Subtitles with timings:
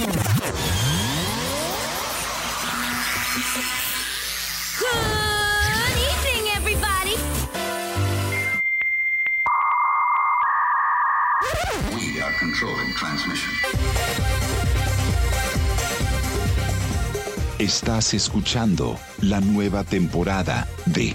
[0.00, 0.06] Good
[6.08, 7.16] evening, everybody.
[11.94, 13.52] We are controlling transmission.
[17.58, 21.14] Estás escuchando la nueva temporada de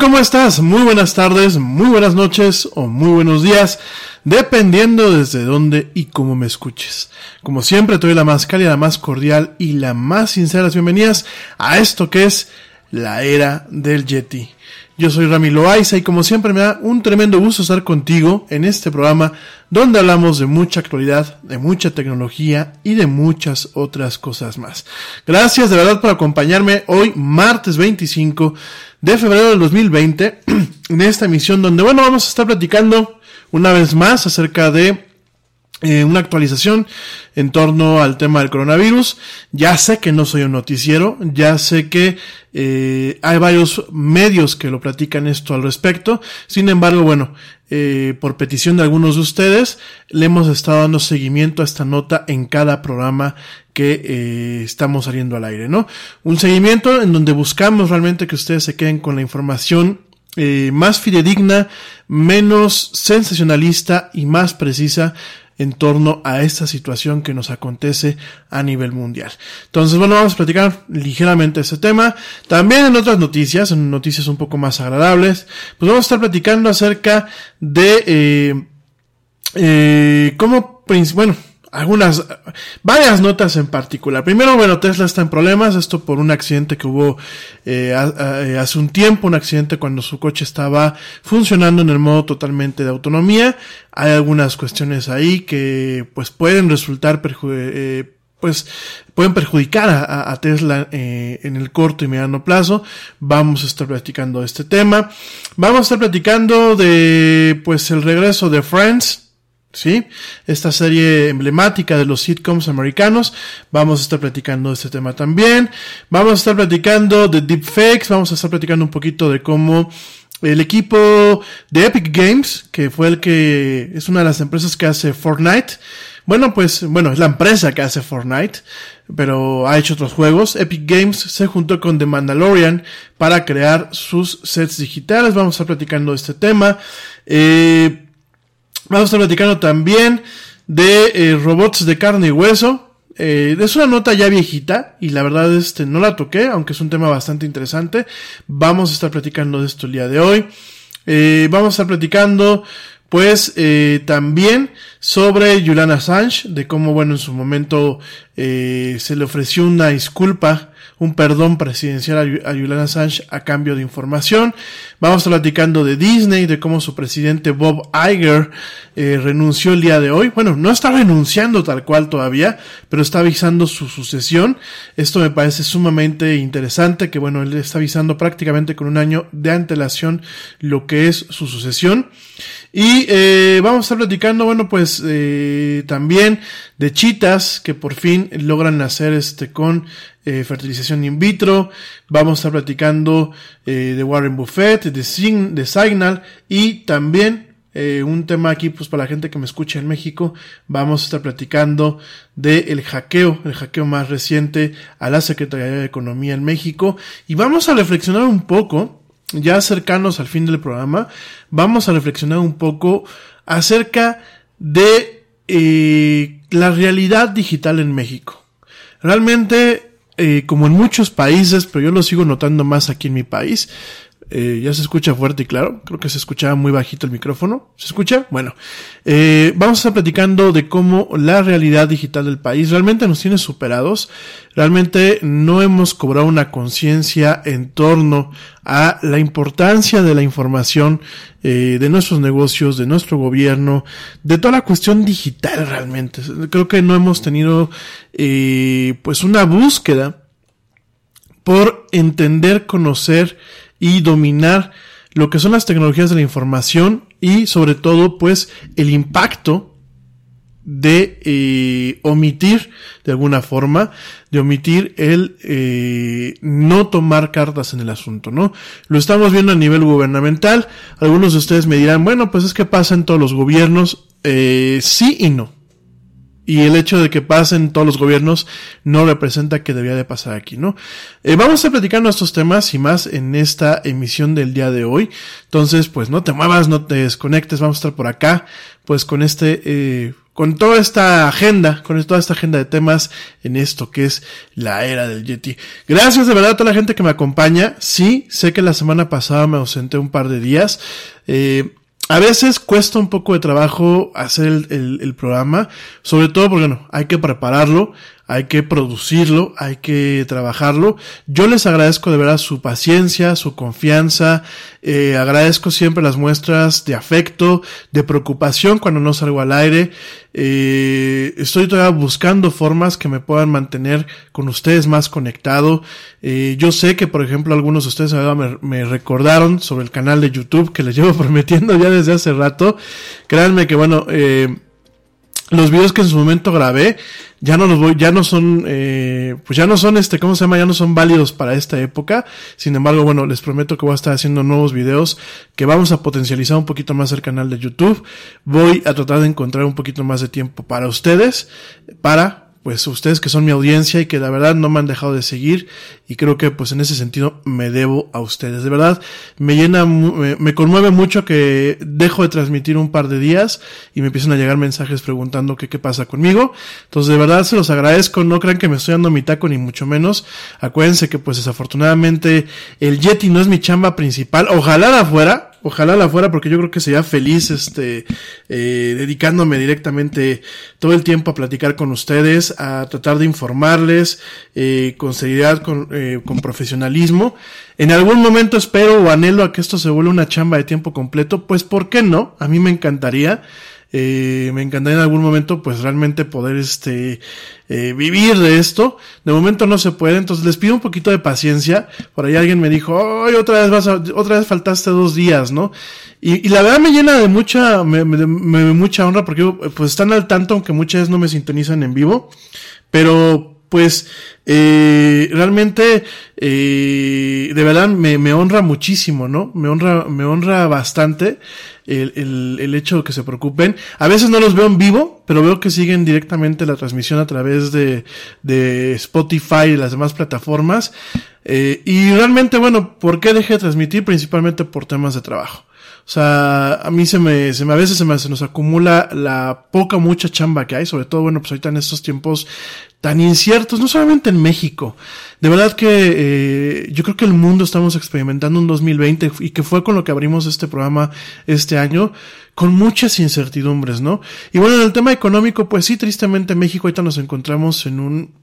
[0.00, 0.60] ¿Cómo estás?
[0.60, 3.78] Muy buenas tardes, muy buenas noches o muy buenos días,
[4.24, 7.10] dependiendo desde dónde y cómo me escuches.
[7.42, 11.26] Como siempre, te doy la más cálida, la más cordial y la más sincera bienvenidas
[11.58, 12.48] a esto que es
[12.90, 14.48] la era del Yeti.
[15.00, 18.66] Yo soy Rami Loaiza y como siempre me da un tremendo gusto estar contigo en
[18.66, 19.32] este programa
[19.70, 24.84] donde hablamos de mucha actualidad, de mucha tecnología y de muchas otras cosas más.
[25.26, 28.52] Gracias de verdad por acompañarme hoy martes 25
[29.00, 30.40] de febrero del 2020
[30.90, 33.20] en esta emisión donde bueno vamos a estar platicando
[33.52, 35.09] una vez más acerca de
[35.82, 36.86] eh, una actualización
[37.36, 39.16] en torno al tema del coronavirus.
[39.52, 42.18] Ya sé que no soy un noticiero, ya sé que
[42.52, 46.20] eh, hay varios medios que lo platican esto al respecto.
[46.46, 47.34] Sin embargo, bueno,
[47.72, 49.78] eh, por petición de algunos de ustedes,
[50.08, 53.36] le hemos estado dando seguimiento a esta nota en cada programa
[53.72, 55.86] que eh, estamos saliendo al aire, ¿no?
[56.24, 60.00] Un seguimiento en donde buscamos realmente que ustedes se queden con la información
[60.36, 61.68] eh, más fidedigna,
[62.08, 65.14] menos sensacionalista y más precisa
[65.60, 68.16] en torno a esta situación que nos acontece
[68.48, 69.30] a nivel mundial.
[69.66, 72.14] Entonces, bueno, vamos a platicar ligeramente ese tema.
[72.48, 75.46] También en otras noticias, en noticias un poco más agradables,
[75.76, 77.28] pues vamos a estar platicando acerca
[77.60, 78.66] de eh,
[79.54, 81.36] eh, cómo, bueno,
[81.70, 82.24] algunas,
[82.82, 84.24] varias notas en particular.
[84.24, 87.16] Primero, bueno, Tesla está en problemas, esto por un accidente que hubo
[87.64, 87.94] eh,
[88.58, 92.90] hace un tiempo, un accidente cuando su coche estaba funcionando en el modo totalmente de
[92.90, 93.56] autonomía.
[93.92, 98.66] Hay algunas cuestiones ahí que pues pueden resultar eh, pues
[99.14, 102.82] pueden perjudicar a, a Tesla eh, en el corto y mediano plazo.
[103.20, 105.10] Vamos a estar platicando de este tema.
[105.56, 109.29] Vamos a estar platicando de pues el regreso de Friends
[109.72, 110.06] ¿sí?
[110.46, 113.32] Esta serie emblemática de los sitcoms americanos.
[113.70, 115.70] Vamos a estar platicando de este tema también.
[116.08, 118.08] Vamos a estar platicando de deepfakes.
[118.08, 119.90] Vamos a estar platicando un poquito de cómo
[120.42, 124.86] el equipo de Epic Games, que fue el que es una de las empresas que
[124.86, 125.74] hace Fortnite.
[126.26, 128.60] Bueno, pues, bueno, es la empresa que hace Fortnite,
[129.14, 130.56] pero ha hecho otros juegos.
[130.56, 132.84] Epic Games se juntó con The Mandalorian
[133.18, 135.34] para crear sus sets digitales.
[135.34, 136.78] Vamos a estar platicando de este tema.
[137.26, 137.99] Eh,
[138.90, 140.20] Vamos a estar platicando también
[140.66, 142.96] de eh, robots de carne y hueso.
[143.16, 146.80] Eh, es una nota ya viejita y la verdad este no la toqué, aunque es
[146.80, 148.04] un tema bastante interesante.
[148.48, 150.46] Vamos a estar platicando de esto el día de hoy.
[151.06, 152.64] Eh, vamos a estar platicando
[153.08, 153.54] pues
[154.06, 157.98] también sobre Julian Assange, de cómo, bueno, en su momento
[158.36, 160.69] se le ofreció una disculpa,
[161.00, 164.54] un perdón presidencial a, Julian Assange a cambio de información.
[165.00, 168.50] Vamos platicando de Disney, de cómo su presidente Bob Iger
[168.96, 170.28] eh, renunció el día de hoy.
[170.28, 172.58] Bueno, no está renunciando tal cual todavía,
[172.90, 174.58] pero está avisando su sucesión.
[174.96, 179.52] Esto me parece sumamente interesante, que bueno, él está avisando prácticamente con un año de
[179.52, 180.20] antelación
[180.58, 182.10] lo que es su sucesión.
[182.72, 186.40] Y eh, vamos a estar platicando, bueno, pues eh, también
[186.78, 189.86] de chitas que por fin logran nacer este con
[190.24, 191.70] eh, fertilización in vitro.
[192.08, 193.32] Vamos a estar platicando
[193.66, 198.88] eh, de Warren Buffett, de, Sign, de Signal y también Eh, un tema aquí, pues
[198.88, 200.34] para la gente que me escucha en México,
[200.66, 201.98] vamos a estar platicando
[202.34, 206.96] del el hackeo, el hackeo más reciente a la Secretaría de Economía en México.
[207.28, 208.99] Y vamos a reflexionar un poco,
[209.32, 211.08] ya cercanos al fin del programa,
[211.50, 213.04] vamos a reflexionar un poco
[213.46, 214.22] acerca
[214.58, 218.44] de eh, la realidad digital en México.
[219.02, 223.22] Realmente, eh, como en muchos países, pero yo lo sigo notando más aquí en mi
[223.22, 223.68] país,
[224.30, 225.82] eh, ya se escucha fuerte y claro.
[225.84, 227.72] Creo que se escuchaba muy bajito el micrófono.
[227.76, 228.26] ¿Se escucha?
[228.30, 228.54] Bueno,
[229.04, 233.38] eh, vamos a estar platicando de cómo la realidad digital del país realmente nos tiene
[233.38, 234.08] superados.
[234.54, 238.30] Realmente no hemos cobrado una conciencia en torno
[238.64, 241.00] a la importancia de la información
[241.42, 243.84] eh, de nuestros negocios, de nuestro gobierno,
[244.22, 246.22] de toda la cuestión digital realmente.
[246.50, 247.70] Creo que no hemos tenido
[248.12, 250.24] eh, pues una búsqueda
[251.42, 253.38] por entender, conocer
[253.80, 254.70] y dominar
[255.14, 259.70] lo que son las tecnologías de la información y sobre todo pues el impacto
[260.62, 262.70] de eh, omitir
[263.04, 263.90] de alguna forma,
[264.30, 268.52] de omitir el eh, no tomar cartas en el asunto, ¿no?
[268.86, 270.68] Lo estamos viendo a nivel gubernamental.
[270.98, 274.06] Algunos de ustedes me dirán, bueno, pues es que pasa en todos los gobiernos.
[274.22, 275.59] Eh, sí y no.
[276.46, 278.46] Y el hecho de que pasen todos los gobiernos
[278.82, 280.74] no representa que debería de pasar aquí, ¿no?
[281.22, 284.84] Eh, vamos a estar platicando estos temas y más en esta emisión del día de
[284.84, 285.10] hoy.
[285.44, 288.46] Entonces, pues no te muevas, no te desconectes, vamos a estar por acá,
[288.84, 293.10] pues con este, eh, con toda esta agenda, con toda esta agenda de temas
[293.44, 294.22] en esto que es
[294.54, 295.56] la era del Yeti.
[295.86, 297.76] Gracias de verdad a toda la gente que me acompaña.
[297.78, 300.80] Sí, sé que la semana pasada me ausenté un par de días.
[301.26, 301.74] Eh,
[302.08, 305.68] a veces cuesta un poco de trabajo hacer el, el, programa,
[306.02, 307.92] sobre todo porque no, hay que prepararlo,
[308.30, 310.96] hay que producirlo, hay que trabajarlo.
[311.26, 314.44] Yo les agradezco de verdad su paciencia, su confianza,
[314.82, 319.90] eh, agradezco siempre las muestras de afecto, de preocupación cuando no salgo al aire.
[320.32, 325.82] Eh, estoy todavía buscando formas que me puedan mantener con ustedes más conectado.
[326.22, 328.14] Eh, yo sé que, por ejemplo, algunos de ustedes
[328.62, 332.76] me, recordaron sobre el canal de YouTube que les llevo prometiendo ya desde hace rato.
[333.26, 334.06] Créanme que, bueno,
[335.50, 336.96] los videos que en su momento grabé
[337.40, 340.44] ya no los voy, ya no son, eh, pues ya no son este, ¿cómo se
[340.44, 340.58] llama?
[340.58, 342.26] Ya no son válidos para esta época.
[342.56, 345.18] Sin embargo, bueno, les prometo que voy a estar haciendo nuevos videos
[345.56, 348.04] que vamos a potencializar un poquito más el canal de YouTube.
[348.44, 351.48] Voy a tratar de encontrar un poquito más de tiempo para ustedes,
[352.02, 355.14] para pues ustedes que son mi audiencia y que la verdad no me han dejado
[355.14, 355.68] de seguir
[356.06, 358.62] y creo que pues en ese sentido me debo a ustedes.
[358.62, 359.00] De verdad
[359.38, 363.62] me llena, me, conmueve mucho que dejo de transmitir un par de días
[363.94, 366.52] y me empiezan a llegar mensajes preguntando qué qué pasa conmigo.
[366.84, 369.56] Entonces de verdad se los agradezco, no crean que me estoy dando mi taco ni
[369.56, 370.26] mucho menos.
[370.60, 372.46] Acuérdense que pues desafortunadamente
[372.78, 374.48] el Yeti no es mi chamba principal.
[374.50, 378.04] Ojalá la fuera, ojalá la fuera porque yo creo que sería feliz este
[378.48, 380.42] eh, dedicándome directamente
[380.78, 384.20] todo el tiempo a platicar con ustedes a tratar de informarles
[384.54, 387.34] eh, con seriedad con, eh, con profesionalismo.
[387.78, 390.92] En algún momento espero o anhelo a que esto se vuelva una chamba de tiempo
[390.92, 393.42] completo pues por qué no a mí me encantaría
[393.92, 397.20] eh, me encantaría en algún momento pues realmente poder este
[397.68, 398.98] eh, vivir de esto.
[399.24, 401.88] De momento no se puede, entonces les pido un poquito de paciencia.
[402.14, 405.50] Por ahí alguien me dijo, ay, otra vez vas a, otra vez faltaste dos días,
[405.50, 405.72] ¿no?
[406.20, 409.44] Y, y la verdad me llena de mucha, me, me, me, mucha honra porque
[409.74, 412.30] pues están al tanto, aunque muchas veces no me sintonizan en vivo.
[412.90, 414.08] Pero pues
[414.44, 416.04] eh, realmente
[416.36, 419.52] eh, de verdad me, me, honra muchísimo, ¿no?
[419.54, 421.38] Me honra, me honra bastante
[421.86, 423.76] el, el, el, hecho de que se preocupen.
[423.98, 427.26] A veces no los veo en vivo, pero veo que siguen directamente la transmisión a
[427.26, 428.04] través de,
[428.42, 430.92] de Spotify y las demás plataformas.
[431.44, 434.04] Eh, y realmente, bueno, ¿por qué dejé de transmitir?
[434.04, 435.64] Principalmente por temas de trabajo.
[436.10, 439.08] O sea, a mí se me, se me a veces se, me, se nos acumula
[439.12, 442.48] la poca, mucha chamba que hay, sobre todo, bueno, pues ahorita en estos tiempos
[443.00, 444.96] tan inciertos, no solamente en México.
[445.40, 449.62] De verdad que eh, yo creo que el mundo estamos experimentando un 2020 y que
[449.62, 451.10] fue con lo que abrimos este programa
[451.46, 452.12] este año,
[452.54, 454.20] con muchas incertidumbres, ¿no?
[454.52, 458.00] Y bueno, en el tema económico, pues sí, tristemente en México ahorita nos encontramos en
[458.00, 458.34] un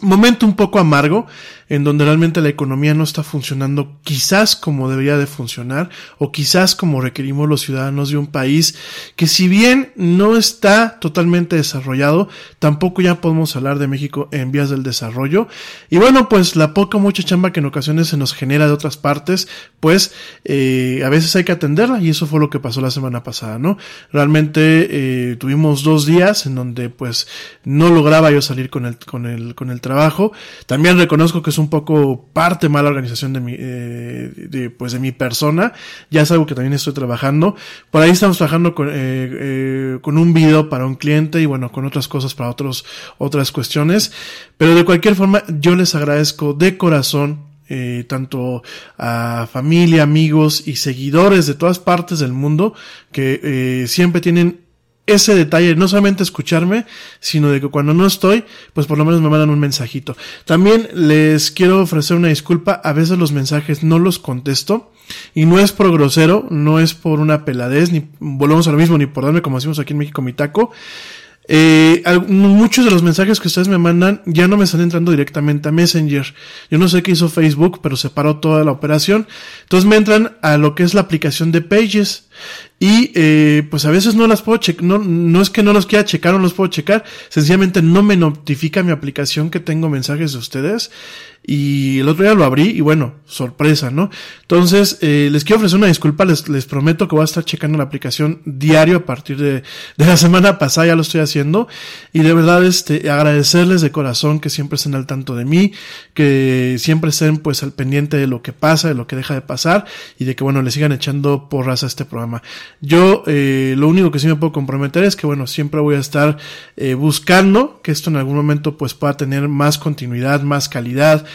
[0.00, 1.26] momento un poco amargo
[1.68, 6.74] en donde realmente la economía no está funcionando quizás como debería de funcionar o quizás
[6.74, 8.76] como requerimos los ciudadanos de un país
[9.16, 14.70] que si bien no está totalmente desarrollado, tampoco ya podemos hablar de México en vías
[14.70, 15.48] del desarrollo.
[15.90, 18.96] Y bueno, pues la poca mucha chamba que en ocasiones se nos genera de otras
[18.96, 19.48] partes,
[19.80, 20.12] pues
[20.44, 23.58] eh, a veces hay que atenderla y eso fue lo que pasó la semana pasada,
[23.58, 23.78] ¿no?
[24.12, 27.28] Realmente eh, tuvimos dos días en donde pues
[27.64, 30.32] no lograba yo salir con el, con el, con el trabajo.
[30.66, 34.98] También reconozco que es un poco parte mala organización de mi, eh, de, pues de
[34.98, 35.72] mi persona.
[36.10, 37.56] Ya es algo que también estoy trabajando.
[37.90, 41.72] Por ahí estamos trabajando con, eh, eh, con un video para un cliente y bueno,
[41.72, 42.84] con otras cosas para otros,
[43.18, 44.12] otras cuestiones.
[44.56, 47.48] Pero de cualquier forma, yo les agradezco de corazón
[48.06, 48.62] tanto
[48.96, 52.72] a familia, amigos y seguidores de todas partes del mundo
[53.12, 54.67] que siempre tienen
[55.08, 56.86] ese detalle, no solamente escucharme,
[57.18, 60.16] sino de que cuando no estoy, pues por lo menos me mandan un mensajito.
[60.44, 64.92] También les quiero ofrecer una disculpa, a veces los mensajes no los contesto,
[65.34, 68.98] y no es por grosero, no es por una peladez, ni volvemos a lo mismo,
[68.98, 70.70] ni por darme como decimos aquí en México mi taco,
[71.50, 75.70] eh, muchos de los mensajes que ustedes me mandan ya no me están entrando directamente
[75.70, 76.34] a Messenger.
[76.70, 79.26] Yo no sé qué hizo Facebook, pero se paró toda la operación.
[79.62, 82.28] Entonces me entran a lo que es la aplicación de Pages.
[82.78, 85.86] Y eh, pues a veces no las puedo checar, no, no es que no los
[85.86, 90.32] quiera checar, no los puedo checar, sencillamente no me notifica mi aplicación que tengo mensajes
[90.32, 90.92] de ustedes.
[91.50, 94.10] Y el otro día lo abrí y bueno, sorpresa, ¿no?
[94.42, 97.78] Entonces, eh, les quiero ofrecer una disculpa, les, les prometo que voy a estar checando
[97.78, 99.62] la aplicación diario a partir de,
[99.96, 101.66] de la semana pasada, ya lo estoy haciendo.
[102.12, 105.72] Y de verdad, este, agradecerles de corazón que siempre estén al tanto de mí,
[106.12, 109.40] que siempre estén pues al pendiente de lo que pasa, de lo que deja de
[109.40, 109.86] pasar
[110.18, 112.42] y de que bueno, le sigan echando porras a este programa.
[112.82, 115.98] Yo, eh, lo único que sí me puedo comprometer es que bueno, siempre voy a
[115.98, 116.36] estar
[116.76, 121.24] eh, buscando que esto en algún momento pues pueda tener más continuidad, más calidad,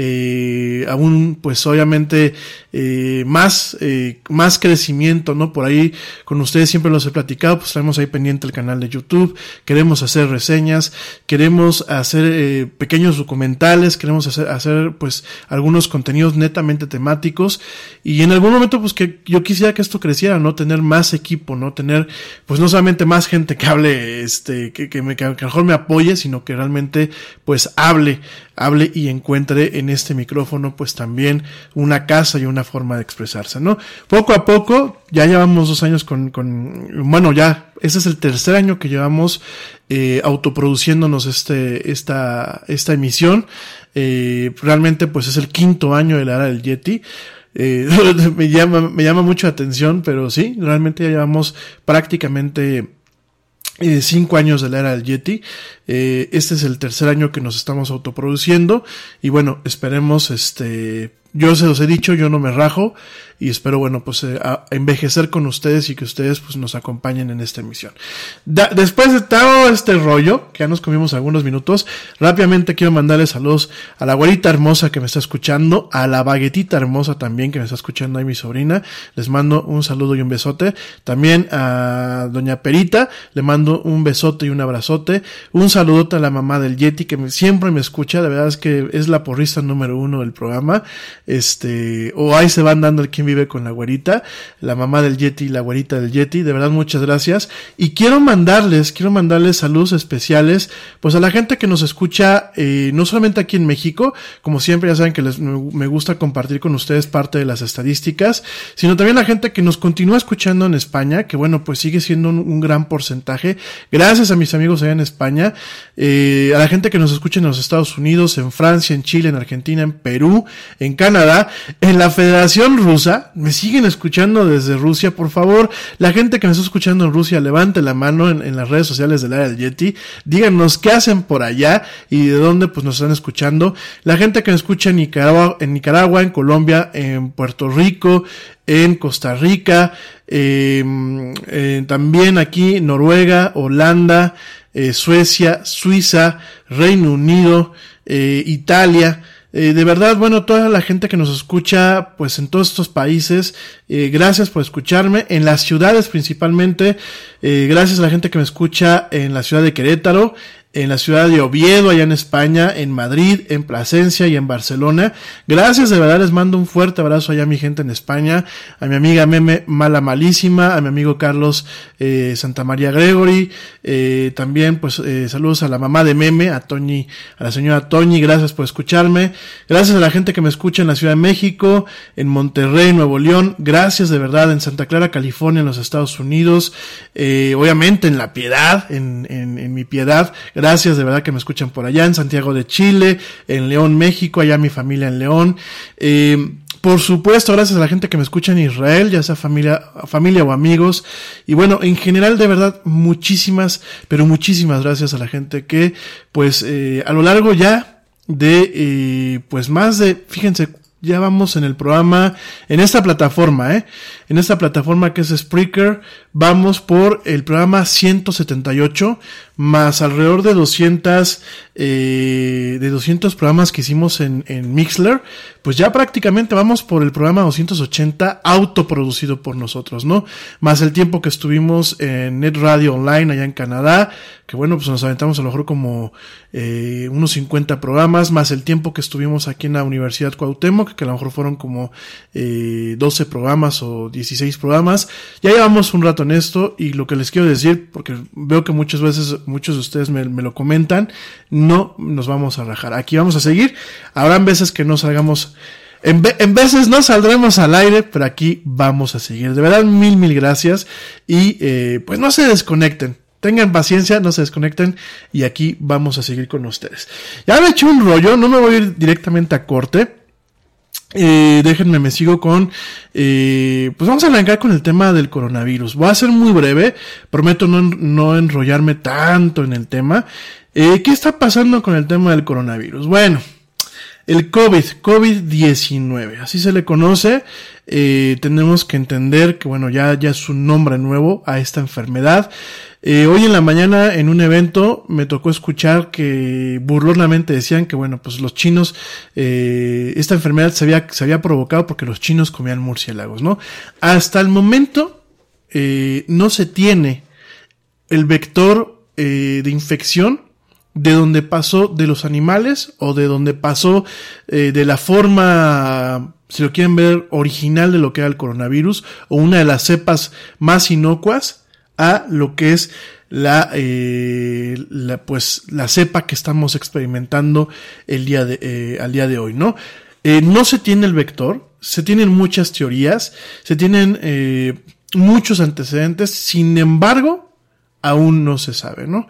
[0.00, 2.32] eh, aún pues obviamente
[2.72, 5.52] eh, más, eh, más crecimiento, ¿no?
[5.52, 5.92] Por ahí
[6.24, 10.04] con ustedes siempre los he platicado, pues tenemos ahí pendiente el canal de YouTube, queremos
[10.04, 10.92] hacer reseñas,
[11.26, 17.60] queremos hacer eh, pequeños documentales, queremos hacer, hacer pues algunos contenidos netamente temáticos
[18.04, 20.54] y en algún momento pues que yo quisiera que esto creciera, ¿no?
[20.54, 21.72] Tener más equipo, ¿no?
[21.72, 22.06] Tener
[22.46, 26.14] pues no solamente más gente que hable, este, que, que, me, que mejor me apoye,
[26.14, 27.10] sino que realmente
[27.44, 28.20] pues hable,
[28.54, 31.42] hable y encuentre en este micrófono pues también
[31.74, 33.78] una casa y una forma de expresarse, ¿no?
[34.06, 38.56] Poco a poco, ya llevamos dos años con, con bueno, ya, ese es el tercer
[38.56, 39.40] año que llevamos
[39.88, 43.46] eh, autoproduciéndonos este, esta, esta emisión.
[43.94, 47.02] Eh, realmente pues es el quinto año de la era del Yeti.
[47.54, 47.88] Eh,
[48.36, 52.97] me llama, me llama mucho la atención, pero sí, realmente ya llevamos prácticamente
[53.80, 55.42] eh, cinco años de la era del Yeti.
[55.86, 58.84] Eh, este es el tercer año que nos estamos autoproduciendo.
[59.22, 62.94] Y bueno, esperemos, este, yo se los he dicho, yo no me rajo
[63.40, 67.40] y espero, bueno, pues eh, envejecer con ustedes y que ustedes pues nos acompañen en
[67.40, 67.92] esta emisión.
[68.44, 71.86] Después de todo este rollo, que ya nos comimos algunos minutos,
[72.18, 76.76] rápidamente quiero mandarles saludos a la güerita hermosa que me está escuchando, a la baguetita
[76.76, 78.82] hermosa también que me está escuchando ahí mi sobrina,
[79.14, 84.46] les mando un saludo y un besote, también a doña Perita, le mando un besote
[84.46, 88.28] y un abrazote, un saludote a la mamá del Yeti que siempre me escucha, de
[88.28, 90.82] verdad es que es la porrista número uno del programa,
[91.28, 94.22] este, o ahí se van dando el quien vive con la güerita,
[94.60, 97.50] la mamá del Yeti y la güerita del Yeti, de verdad muchas gracias.
[97.76, 102.92] Y quiero mandarles, quiero mandarles saludos especiales, pues a la gente que nos escucha, eh,
[102.94, 106.74] no solamente aquí en México, como siempre ya saben que les, me gusta compartir con
[106.74, 108.42] ustedes parte de las estadísticas,
[108.74, 112.30] sino también la gente que nos continúa escuchando en España, que bueno, pues sigue siendo
[112.30, 113.58] un, gran porcentaje.
[113.92, 115.52] Gracias a mis amigos allá en España,
[115.96, 119.28] eh, a la gente que nos escucha en los Estados Unidos, en Francia, en Chile,
[119.28, 120.46] en Argentina, en Perú,
[120.80, 121.17] en Canadá,
[121.80, 126.52] en la Federación Rusa, me siguen escuchando desde Rusia, por favor, la gente que me
[126.52, 129.94] está escuchando en Rusia, levante la mano en, las redes sociales del área del Yeti,
[130.24, 133.74] díganos qué hacen por allá y de dónde pues nos están escuchando.
[134.04, 138.24] La gente que me escucha en Nicaragua, en Nicaragua, en Colombia, en Puerto Rico,
[138.66, 139.94] en Costa Rica,
[140.26, 140.84] eh,
[141.46, 144.34] eh, también aquí Noruega, Holanda,
[144.74, 147.72] eh, Suecia, Suiza, Reino Unido,
[148.10, 152.88] Italia, eh, de verdad, bueno, toda la gente que nos escucha, pues en todos estos
[152.90, 153.54] países,
[153.88, 155.24] eh, gracias por escucharme.
[155.30, 156.98] En las ciudades principalmente,
[157.40, 160.34] eh, gracias a la gente que me escucha en la ciudad de Querétaro,
[160.74, 165.14] en la ciudad de Oviedo, allá en España, en Madrid, en Plasencia y en Barcelona.
[165.46, 168.44] Gracias, de verdad les mando un fuerte abrazo allá a mi gente en España,
[168.78, 171.64] a mi amiga Meme Mala Malísima, a mi amigo Carlos
[171.98, 173.50] eh, Santa María Gregory,
[173.82, 177.88] eh, también pues eh, saludos a la mamá de Meme, a Toñi, a la señora
[177.88, 179.32] Toñi, gracias por escucharme.
[179.68, 183.18] Gracias a la gente que me escucha en la Ciudad de México, en Monterrey, Nuevo
[183.18, 186.74] León, gracias de verdad en Santa Clara, California, en los Estados Unidos,
[187.14, 191.38] eh, obviamente en La Piedad, en, en, en mi Piedad, Gracias de verdad que me
[191.38, 195.56] escuchan por allá en Santiago de Chile, en León, México, allá mi familia en León.
[195.98, 199.80] Eh, por supuesto, gracias a la gente que me escucha en Israel, ya sea familia,
[200.08, 201.04] familia o amigos.
[201.46, 205.94] Y bueno, en general, de verdad, muchísimas, pero muchísimas gracias a la gente que,
[206.32, 211.62] pues, eh, a lo largo ya de, eh, pues más de, fíjense, ya vamos en
[211.62, 212.34] el programa,
[212.68, 213.86] en esta plataforma, ¿eh?
[214.28, 216.00] En esta plataforma que es Spreaker,
[216.38, 219.18] vamos por el programa 178,
[219.56, 221.42] más alrededor de 200,
[221.74, 225.20] eh, de 200 programas que hicimos en, en Mixler,
[225.62, 230.26] pues ya prácticamente vamos por el programa 280 autoproducido por nosotros, ¿no?
[230.60, 234.10] Más el tiempo que estuvimos en Net Radio Online allá en Canadá,
[234.46, 236.12] que bueno, pues nos aventamos a lo mejor como
[236.52, 241.04] eh, unos 50 programas, más el tiempo que estuvimos aquí en la Universidad Cuauhtémoc, que
[241.04, 241.90] a lo mejor fueron como
[242.32, 245.08] eh, 12 programas o 16 programas.
[245.42, 249.00] Ya llevamos un rato esto y lo que les quiero decir, porque veo que muchas
[249.00, 251.10] veces muchos de ustedes me, lo comentan,
[251.50, 252.94] no nos vamos a rajar.
[252.94, 253.74] Aquí vamos a seguir.
[254.14, 255.54] Habrán veces que no salgamos
[256.02, 259.54] en, en, veces no saldremos al aire, pero aquí vamos a seguir.
[259.54, 260.86] De verdad, mil, mil gracias.
[261.26, 263.16] Y eh, pues no se desconecten.
[263.40, 264.96] Tengan paciencia, no se desconecten
[265.32, 267.08] y aquí vamos a seguir con ustedes.
[267.46, 270.17] Ya me he hecho un rollo, no me voy a ir directamente a corte.
[271.14, 272.70] Eh, déjenme, me sigo con,
[273.14, 275.94] eh, pues vamos a arrancar con el tema del coronavirus.
[275.94, 276.94] Voy a ser muy breve,
[277.30, 280.26] prometo no, no enrollarme tanto en el tema.
[280.74, 283.06] Eh, ¿Qué está pasando con el tema del coronavirus?
[283.06, 283.40] Bueno,
[284.28, 287.44] el COVID, COVID-19, así se le conoce.
[287.86, 292.50] Eh, tenemos que entender que, bueno, ya, ya es un nombre nuevo a esta enfermedad.
[293.00, 297.96] Eh, hoy en la mañana en un evento me tocó escuchar que burlonamente decían que,
[297.96, 298.94] bueno, pues los chinos,
[299.34, 303.58] eh, esta enfermedad se había, se había provocado porque los chinos comían murciélagos, ¿no?
[304.02, 305.24] Hasta el momento,
[305.72, 307.22] no se tiene
[308.10, 310.47] el vector de infección
[310.98, 314.04] de donde pasó de los animales o de donde pasó
[314.48, 319.04] eh, de la forma, si lo quieren ver, original de lo que era el coronavirus
[319.28, 321.64] o una de las cepas más inocuas
[321.96, 322.90] a lo que es
[323.30, 327.68] la, eh, la pues la cepa que estamos experimentando
[328.06, 329.76] el día de eh, al día de hoy, ¿no?
[330.24, 334.74] Eh, no se tiene el vector, se tienen muchas teorías, se tienen eh,
[335.14, 337.52] muchos antecedentes, sin embargo,
[338.02, 339.28] aún no se sabe, ¿no?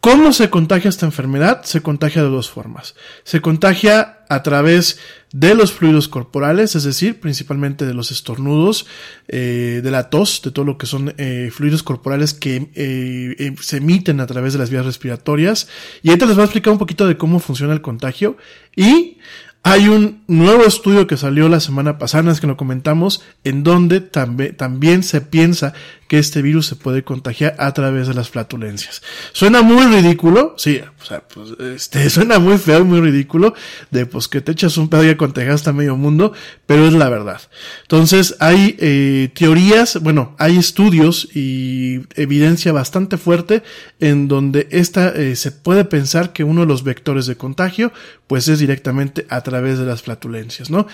[0.00, 1.62] ¿Cómo se contagia esta enfermedad?
[1.64, 2.94] Se contagia de dos formas.
[3.22, 4.98] Se contagia a través
[5.30, 8.86] de los fluidos corporales, es decir, principalmente de los estornudos,
[9.28, 13.76] eh, de la tos, de todo lo que son eh, fluidos corporales que eh, se
[13.76, 15.68] emiten a través de las vías respiratorias.
[16.02, 18.38] Y ahorita les voy a explicar un poquito de cómo funciona el contagio.
[18.74, 19.18] Y
[19.62, 24.00] hay un nuevo estudio que salió la semana pasada, es que lo comentamos, en donde
[24.00, 25.74] también, también se piensa
[26.10, 29.00] que este virus se puede contagiar a través de las flatulencias.
[29.32, 33.54] Suena muy ridículo, sí, o sea, pues, este, suena muy feo, muy ridículo,
[33.92, 36.32] de pues que te echas un pedo y contagias a medio mundo,
[36.66, 37.40] pero es la verdad.
[37.82, 43.62] Entonces, hay eh, teorías, bueno, hay estudios y evidencia bastante fuerte
[44.00, 47.92] en donde esta eh, se puede pensar que uno de los vectores de contagio,
[48.26, 50.88] pues es directamente a través de las flatulencias, ¿no?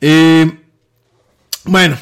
[0.00, 0.50] Eh,
[1.64, 1.96] bueno,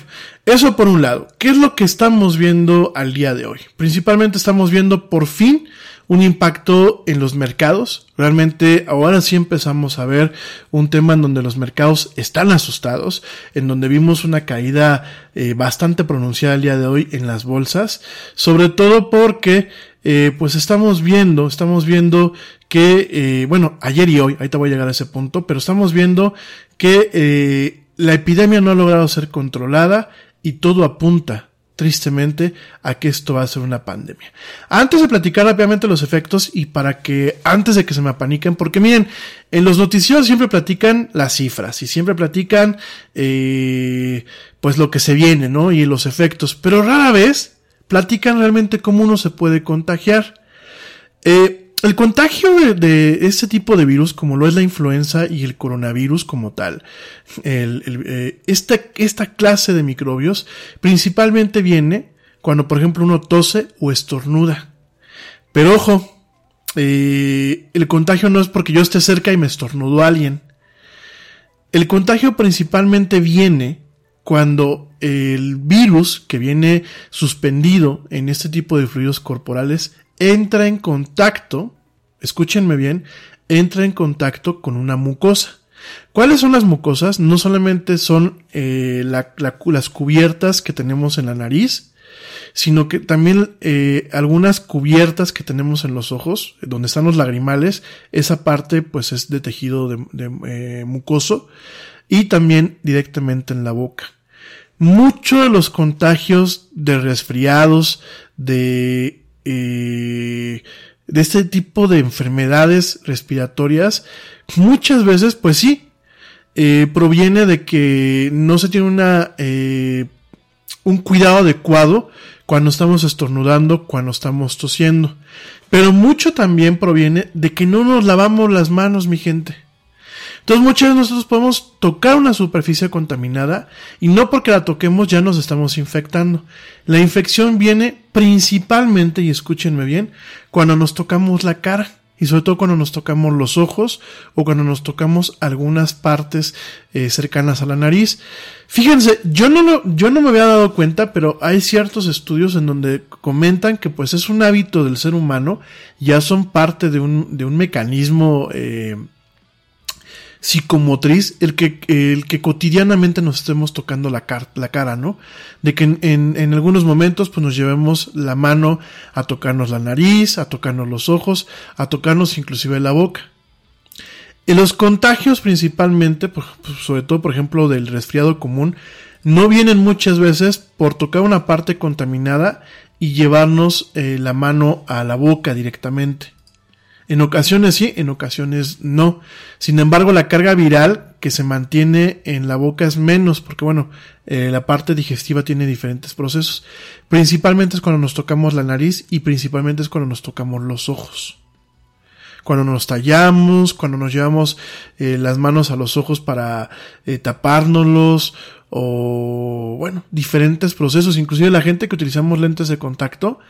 [0.53, 1.29] eso por un lado.
[1.39, 3.61] ¿Qué es lo que estamos viendo al día de hoy?
[3.77, 5.69] Principalmente estamos viendo por fin
[6.11, 8.09] un impacto en los mercados.
[8.17, 10.33] Realmente ahora sí empezamos a ver
[10.73, 13.23] un tema en donde los mercados están asustados,
[13.55, 15.05] en donde vimos una caída
[15.37, 18.03] eh, bastante pronunciada el día de hoy en las bolsas,
[18.35, 19.69] sobre todo porque
[20.03, 22.33] eh, pues estamos viendo, estamos viendo
[22.67, 25.59] que, eh, bueno, ayer y hoy, ahí te voy a llegar a ese punto, pero
[25.59, 26.35] estamos viendo
[26.77, 30.11] que la epidemia no ha logrado ser controlada
[30.43, 31.51] y todo apunta
[31.81, 34.31] tristemente a que esto va a ser una pandemia.
[34.69, 38.55] Antes de platicar rápidamente los efectos y para que antes de que se me apaniquen,
[38.55, 39.09] porque miren,
[39.51, 42.77] en los noticieros siempre platican las cifras y siempre platican
[43.15, 44.27] eh,
[44.61, 45.73] pues lo que se viene, ¿no?
[45.73, 47.57] Y los efectos, pero rara vez
[47.89, 50.35] platican realmente cómo uno se puede contagiar.
[51.25, 55.45] Eh, el contagio de, de, este tipo de virus, como lo es la influenza y
[55.45, 56.85] el coronavirus como tal,
[57.43, 60.47] eh, esta, esta clase de microbios
[60.81, 62.13] principalmente viene
[62.43, 64.75] cuando, por ejemplo, uno tose o estornuda.
[65.53, 66.23] Pero ojo,
[66.77, 70.43] eh, el contagio no es porque yo esté cerca y me estornudó alguien.
[71.73, 73.83] El contagio principalmente viene
[74.23, 81.75] cuando el virus que viene suspendido en este tipo de fluidos corporales entra en contacto,
[82.21, 83.05] escúchenme bien,
[83.49, 85.59] entra en contacto con una mucosa.
[86.13, 87.19] ¿Cuáles son las mucosas?
[87.19, 91.95] No solamente son eh, la, la, las cubiertas que tenemos en la nariz,
[92.53, 97.83] sino que también eh, algunas cubiertas que tenemos en los ojos, donde están los lagrimales,
[98.13, 101.49] esa parte pues es de tejido de, de eh, mucoso
[102.09, 104.05] y también directamente en la boca.
[104.79, 108.03] Muchos de los contagios de resfriados,
[108.37, 110.63] de eh,
[111.07, 114.05] de este tipo de enfermedades respiratorias,
[114.57, 115.89] muchas veces, pues sí,
[116.55, 120.07] eh, proviene de que no se tiene una, eh,
[120.85, 122.11] un cuidado adecuado
[122.47, 125.17] cuando estamos estornudando, cuando estamos tosiendo.
[125.69, 129.57] Pero mucho también proviene de que no nos lavamos las manos, mi gente.
[130.41, 133.69] Entonces muchas veces nosotros podemos tocar una superficie contaminada
[134.01, 136.45] y no porque la toquemos ya nos estamos infectando.
[136.87, 140.11] La infección viene principalmente, y escúchenme bien,
[140.51, 144.01] cuando nos tocamos la cara y sobre todo cuando nos tocamos los ojos
[144.35, 146.55] o cuando nos tocamos algunas partes
[146.93, 148.21] eh, cercanas a la nariz.
[148.67, 152.67] Fíjense, yo no, lo, yo no me había dado cuenta, pero hay ciertos estudios en
[152.67, 155.61] donde comentan que pues es un hábito del ser humano,
[155.99, 158.97] ya son parte de un, de un mecanismo eh,
[160.41, 164.25] psicomotriz el que, el que cotidianamente nos estemos tocando la,
[164.55, 165.19] la cara, ¿no?
[165.63, 168.81] De que en, en, algunos momentos pues nos llevemos la mano
[169.13, 173.21] a tocarnos la nariz, a tocarnos los ojos, a tocarnos inclusive la boca.
[174.47, 176.47] En los contagios principalmente, pues,
[176.81, 178.77] sobre todo por ejemplo del resfriado común,
[179.23, 182.63] no vienen muchas veces por tocar una parte contaminada
[182.99, 186.33] y llevarnos eh, la mano a la boca directamente.
[187.11, 189.19] En ocasiones sí, en ocasiones no.
[189.59, 193.91] Sin embargo, la carga viral que se mantiene en la boca es menos, porque bueno,
[194.27, 196.65] eh, la parte digestiva tiene diferentes procesos.
[197.09, 201.41] Principalmente es cuando nos tocamos la nariz y principalmente es cuando nos tocamos los ojos.
[202.45, 204.57] Cuando nos tallamos, cuando nos llevamos
[204.99, 206.71] eh, las manos a los ojos para
[207.07, 208.35] eh, tapárnoslos
[208.69, 211.19] o bueno, diferentes procesos.
[211.19, 213.41] Inclusive la gente que utilizamos lentes de contacto,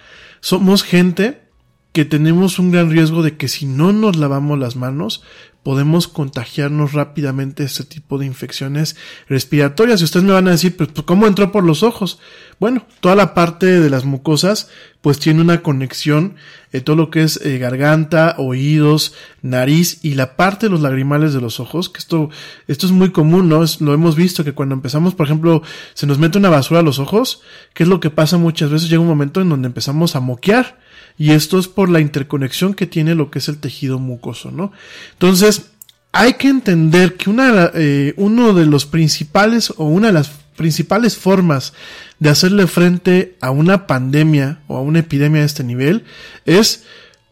[0.40, 1.49] somos gente
[1.92, 5.22] que tenemos un gran riesgo de que si no nos lavamos las manos,
[5.62, 8.96] podemos contagiarnos rápidamente este tipo de infecciones
[9.28, 10.00] respiratorias.
[10.00, 12.18] Y ustedes me van a decir, pues, ¿cómo entró por los ojos?
[12.58, 14.70] Bueno, toda la parte de las mucosas,
[15.02, 16.36] pues tiene una conexión,
[16.72, 21.34] eh, todo lo que es eh, garganta, oídos, nariz y la parte de los lagrimales
[21.34, 22.30] de los ojos, que esto,
[22.66, 23.62] esto es muy común, ¿no?
[23.62, 25.62] Es, lo hemos visto que cuando empezamos, por ejemplo,
[25.94, 27.42] se nos mete una basura a los ojos,
[27.74, 30.78] que es lo que pasa muchas veces, llega un momento en donde empezamos a moquear
[31.18, 34.72] y esto es por la interconexión que tiene lo que es el tejido mucoso, ¿no?
[35.12, 35.70] Entonces,
[36.12, 41.16] hay que entender que una, eh, uno de los principales o una de las principales
[41.16, 41.72] formas
[42.18, 46.04] de hacerle frente a una pandemia o a una epidemia de este nivel
[46.44, 46.84] es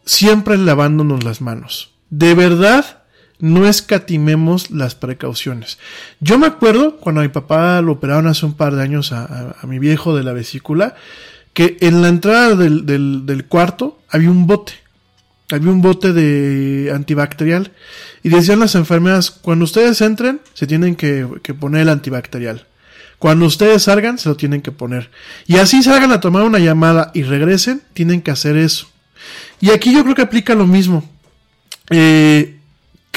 [0.05, 1.91] siempre lavándonos las manos.
[2.09, 3.03] De verdad,
[3.39, 5.79] no escatimemos las precauciones.
[6.21, 9.57] Yo me acuerdo cuando a mi papá lo operaron hace un par de años a,
[9.61, 10.95] a mi viejo de la vesícula,
[11.59, 14.75] que en la entrada del, del, cuarto había un bote.
[15.51, 17.73] Había un bote de antibacterial.
[18.23, 22.69] Y decían las enfermeras, cuando ustedes entren, se tienen que, que poner el antibacterial.
[23.19, 25.11] Cuando ustedes salgan, se lo tienen que poner.
[25.49, 28.89] Y así salgan a tomar una llamada y regresen, tienen que hacer eso.
[29.61, 31.11] Y aquí yo creo que aplica lo mismo.
[31.91, 32.58] Eh,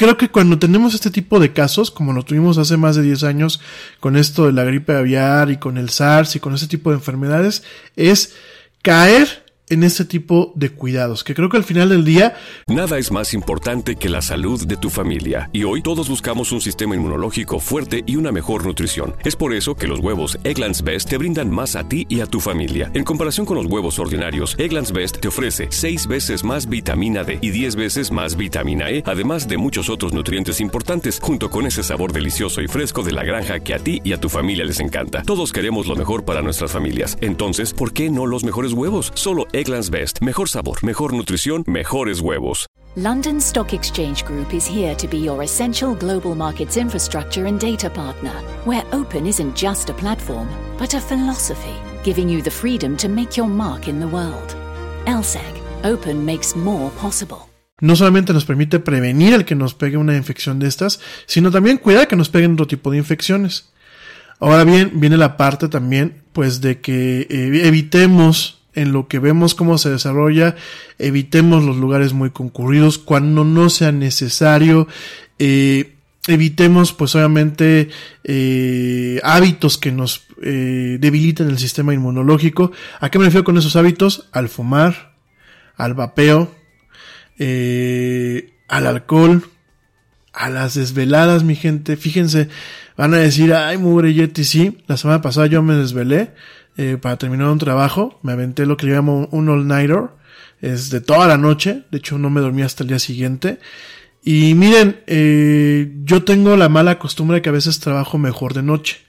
[0.02, 3.22] creo que cuando tenemos este tipo de casos, como lo tuvimos hace más de 10
[3.22, 3.60] años
[4.00, 6.96] con esto de la gripe aviar y con el SARS y con este tipo de
[6.96, 7.62] enfermedades,
[7.94, 8.34] es
[8.82, 9.41] caer
[9.72, 12.34] en este tipo de cuidados, que creo que al final del día...
[12.66, 16.60] Nada es más importante que la salud de tu familia, y hoy todos buscamos un
[16.60, 19.14] sistema inmunológico fuerte y una mejor nutrición.
[19.24, 22.26] Es por eso que los huevos Egglands Best te brindan más a ti y a
[22.26, 22.90] tu familia.
[22.92, 27.38] En comparación con los huevos ordinarios, Egglands Best te ofrece 6 veces más vitamina D
[27.40, 31.82] y 10 veces más vitamina E, además de muchos otros nutrientes importantes, junto con ese
[31.82, 34.80] sabor delicioso y fresco de la granja que a ti y a tu familia les
[34.80, 35.22] encanta.
[35.22, 39.12] Todos queremos lo mejor para nuestras familias, entonces, ¿por qué no los mejores huevos?
[39.14, 40.20] Solo Egglands Best.
[40.20, 42.66] Mejor sabor, mejor nutrición, mejores huevos.
[42.96, 47.88] London Stock Exchange Group is here to be your essential global markets infrastructure and data
[47.88, 50.48] partner, where open isn't just a platform,
[50.78, 54.56] but a philosophy, giving you the freedom to make your mark in the world.
[55.06, 57.48] LSEG, open makes more possible.
[57.82, 61.78] no solamente nos permite prevenir el que nos pegue una infección de estas, sino también
[61.78, 63.72] cuidar que nos peguen otro tipo de infecciones.
[64.38, 69.54] Ahora bien, viene la parte también, pues, de que eh, evitemos en lo que vemos
[69.54, 70.56] cómo se desarrolla,
[70.98, 74.88] evitemos los lugares muy concurridos cuando no sea necesario,
[75.38, 75.94] eh,
[76.26, 77.88] evitemos pues obviamente
[78.24, 82.72] eh, hábitos que nos eh, debiliten el sistema inmunológico.
[83.00, 84.28] ¿A qué me refiero con esos hábitos?
[84.32, 85.14] Al fumar,
[85.76, 86.54] al vapeo,
[88.68, 89.44] al alcohol,
[90.32, 91.96] a las desveladas, mi gente.
[91.96, 92.48] Fíjense,
[92.96, 96.30] van a decir, ay, mugre Yeti, sí, la semana pasada yo me desvelé
[96.76, 98.18] eh, para terminar un trabajo.
[98.22, 100.10] Me aventé lo que le llamo un all-nighter.
[100.60, 101.84] Es de toda la noche.
[101.90, 103.58] De hecho, no me dormí hasta el día siguiente.
[104.24, 108.62] Y miren, eh, yo tengo la mala costumbre de que a veces trabajo mejor de
[108.62, 109.00] noche.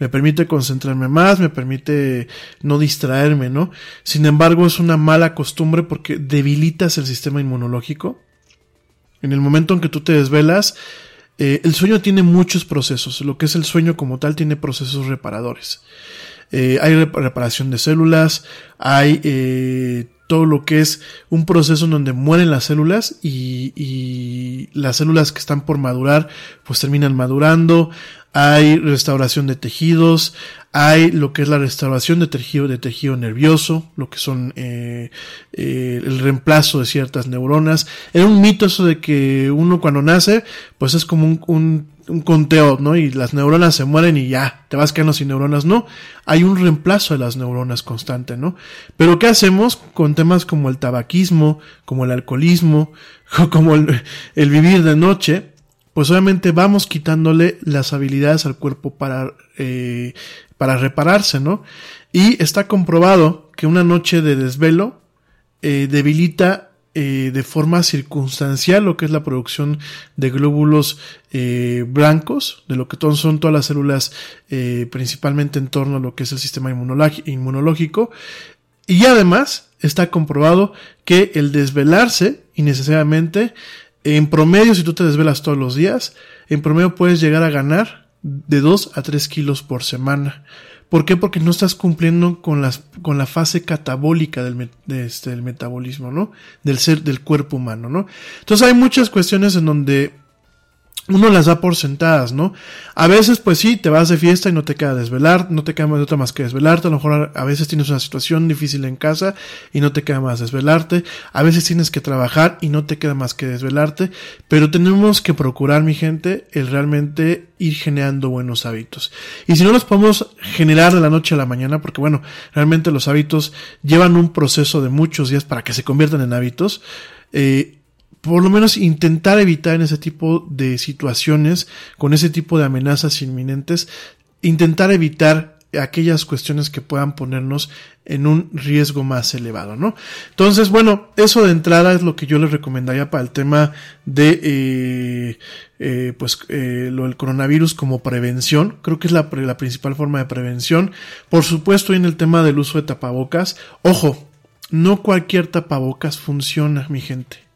[0.00, 2.28] me permite concentrarme más, me permite
[2.62, 3.72] no distraerme, ¿no?
[4.04, 8.20] Sin embargo, es una mala costumbre porque debilitas el sistema inmunológico.
[9.22, 10.76] En el momento en que tú te desvelas,
[11.38, 13.20] eh, el sueño tiene muchos procesos.
[13.22, 15.82] Lo que es el sueño como tal tiene procesos reparadores.
[16.50, 18.44] Eh, hay reparación de células,
[18.78, 24.68] hay eh, todo lo que es un proceso en donde mueren las células y, y,
[24.72, 26.28] las células que están por madurar
[26.64, 27.90] pues terminan madurando,
[28.32, 30.34] hay restauración de tejidos,
[30.72, 35.10] hay lo que es la restauración de tejido, de tejido nervioso, lo que son eh,
[35.52, 37.86] eh, el reemplazo de ciertas neuronas.
[38.12, 40.44] Era un mito eso de que uno cuando nace,
[40.76, 42.96] pues es como un, un, un conteo, ¿no?
[42.96, 45.64] Y las neuronas se mueren y ya, te vas quedando sin neuronas.
[45.64, 45.86] No,
[46.24, 48.56] hay un reemplazo de las neuronas constante, ¿no?
[48.96, 52.92] Pero ¿qué hacemos con temas como el tabaquismo, como el alcoholismo,
[53.50, 54.02] como el,
[54.34, 55.52] vivir de noche?
[55.94, 60.14] pues obviamente vamos quitándole las habilidades al cuerpo para, eh,
[60.56, 61.64] para repararse, ¿no?
[62.12, 65.00] Y está comprobado que una noche de desvelo
[65.60, 66.67] eh, debilita
[67.00, 69.78] eh, de forma circunstancial lo que es la producción
[70.16, 70.98] de glóbulos
[71.30, 74.10] eh, blancos, de lo que son todas las células
[74.50, 78.10] eh, principalmente en torno a lo que es el sistema inmunológico.
[78.88, 80.72] Y además está comprobado
[81.04, 83.54] que el desvelarse innecesariamente
[84.02, 86.16] en promedio, si tú te desvelas todos los días,
[86.48, 90.44] en promedio puedes llegar a ganar de 2 a 3 kilos por semana.
[90.88, 91.16] ¿Por qué?
[91.16, 92.68] Porque no estás cumpliendo con,
[93.02, 96.32] con la fase catabólica del, de este, del metabolismo, ¿no?
[96.62, 98.06] Del ser, del cuerpo humano, ¿no?
[98.40, 100.14] Entonces hay muchas cuestiones en donde
[101.08, 102.52] uno las da por sentadas, ¿no?
[102.94, 105.74] A veces, pues sí, te vas de fiesta y no te queda desvelar, no te
[105.74, 106.88] queda más de otra más que desvelarte.
[106.88, 109.34] A lo mejor a veces tienes una situación difícil en casa
[109.72, 111.04] y no te queda más desvelarte.
[111.32, 114.10] A veces tienes que trabajar y no te queda más que desvelarte.
[114.48, 119.10] Pero tenemos que procurar, mi gente, el realmente ir generando buenos hábitos.
[119.46, 122.90] Y si no los podemos generar de la noche a la mañana, porque bueno, realmente
[122.90, 126.82] los hábitos llevan un proceso de muchos días para que se conviertan en hábitos,
[127.32, 127.77] eh,
[128.20, 133.88] por lo menos intentar evitar ese tipo de situaciones, con ese tipo de amenazas inminentes,
[134.42, 137.70] intentar evitar aquellas cuestiones que puedan ponernos
[138.06, 139.94] en un riesgo más elevado, ¿no?
[140.30, 143.72] Entonces, bueno, eso de entrada es lo que yo les recomendaría para el tema
[144.06, 145.38] de, eh,
[145.78, 148.78] eh, pues, eh, lo del coronavirus como prevención.
[148.80, 150.92] Creo que es la, la principal forma de prevención.
[151.28, 153.56] Por supuesto, en el tema del uso de tapabocas.
[153.82, 154.26] Ojo,
[154.70, 157.47] no cualquier tapabocas funciona, mi gente.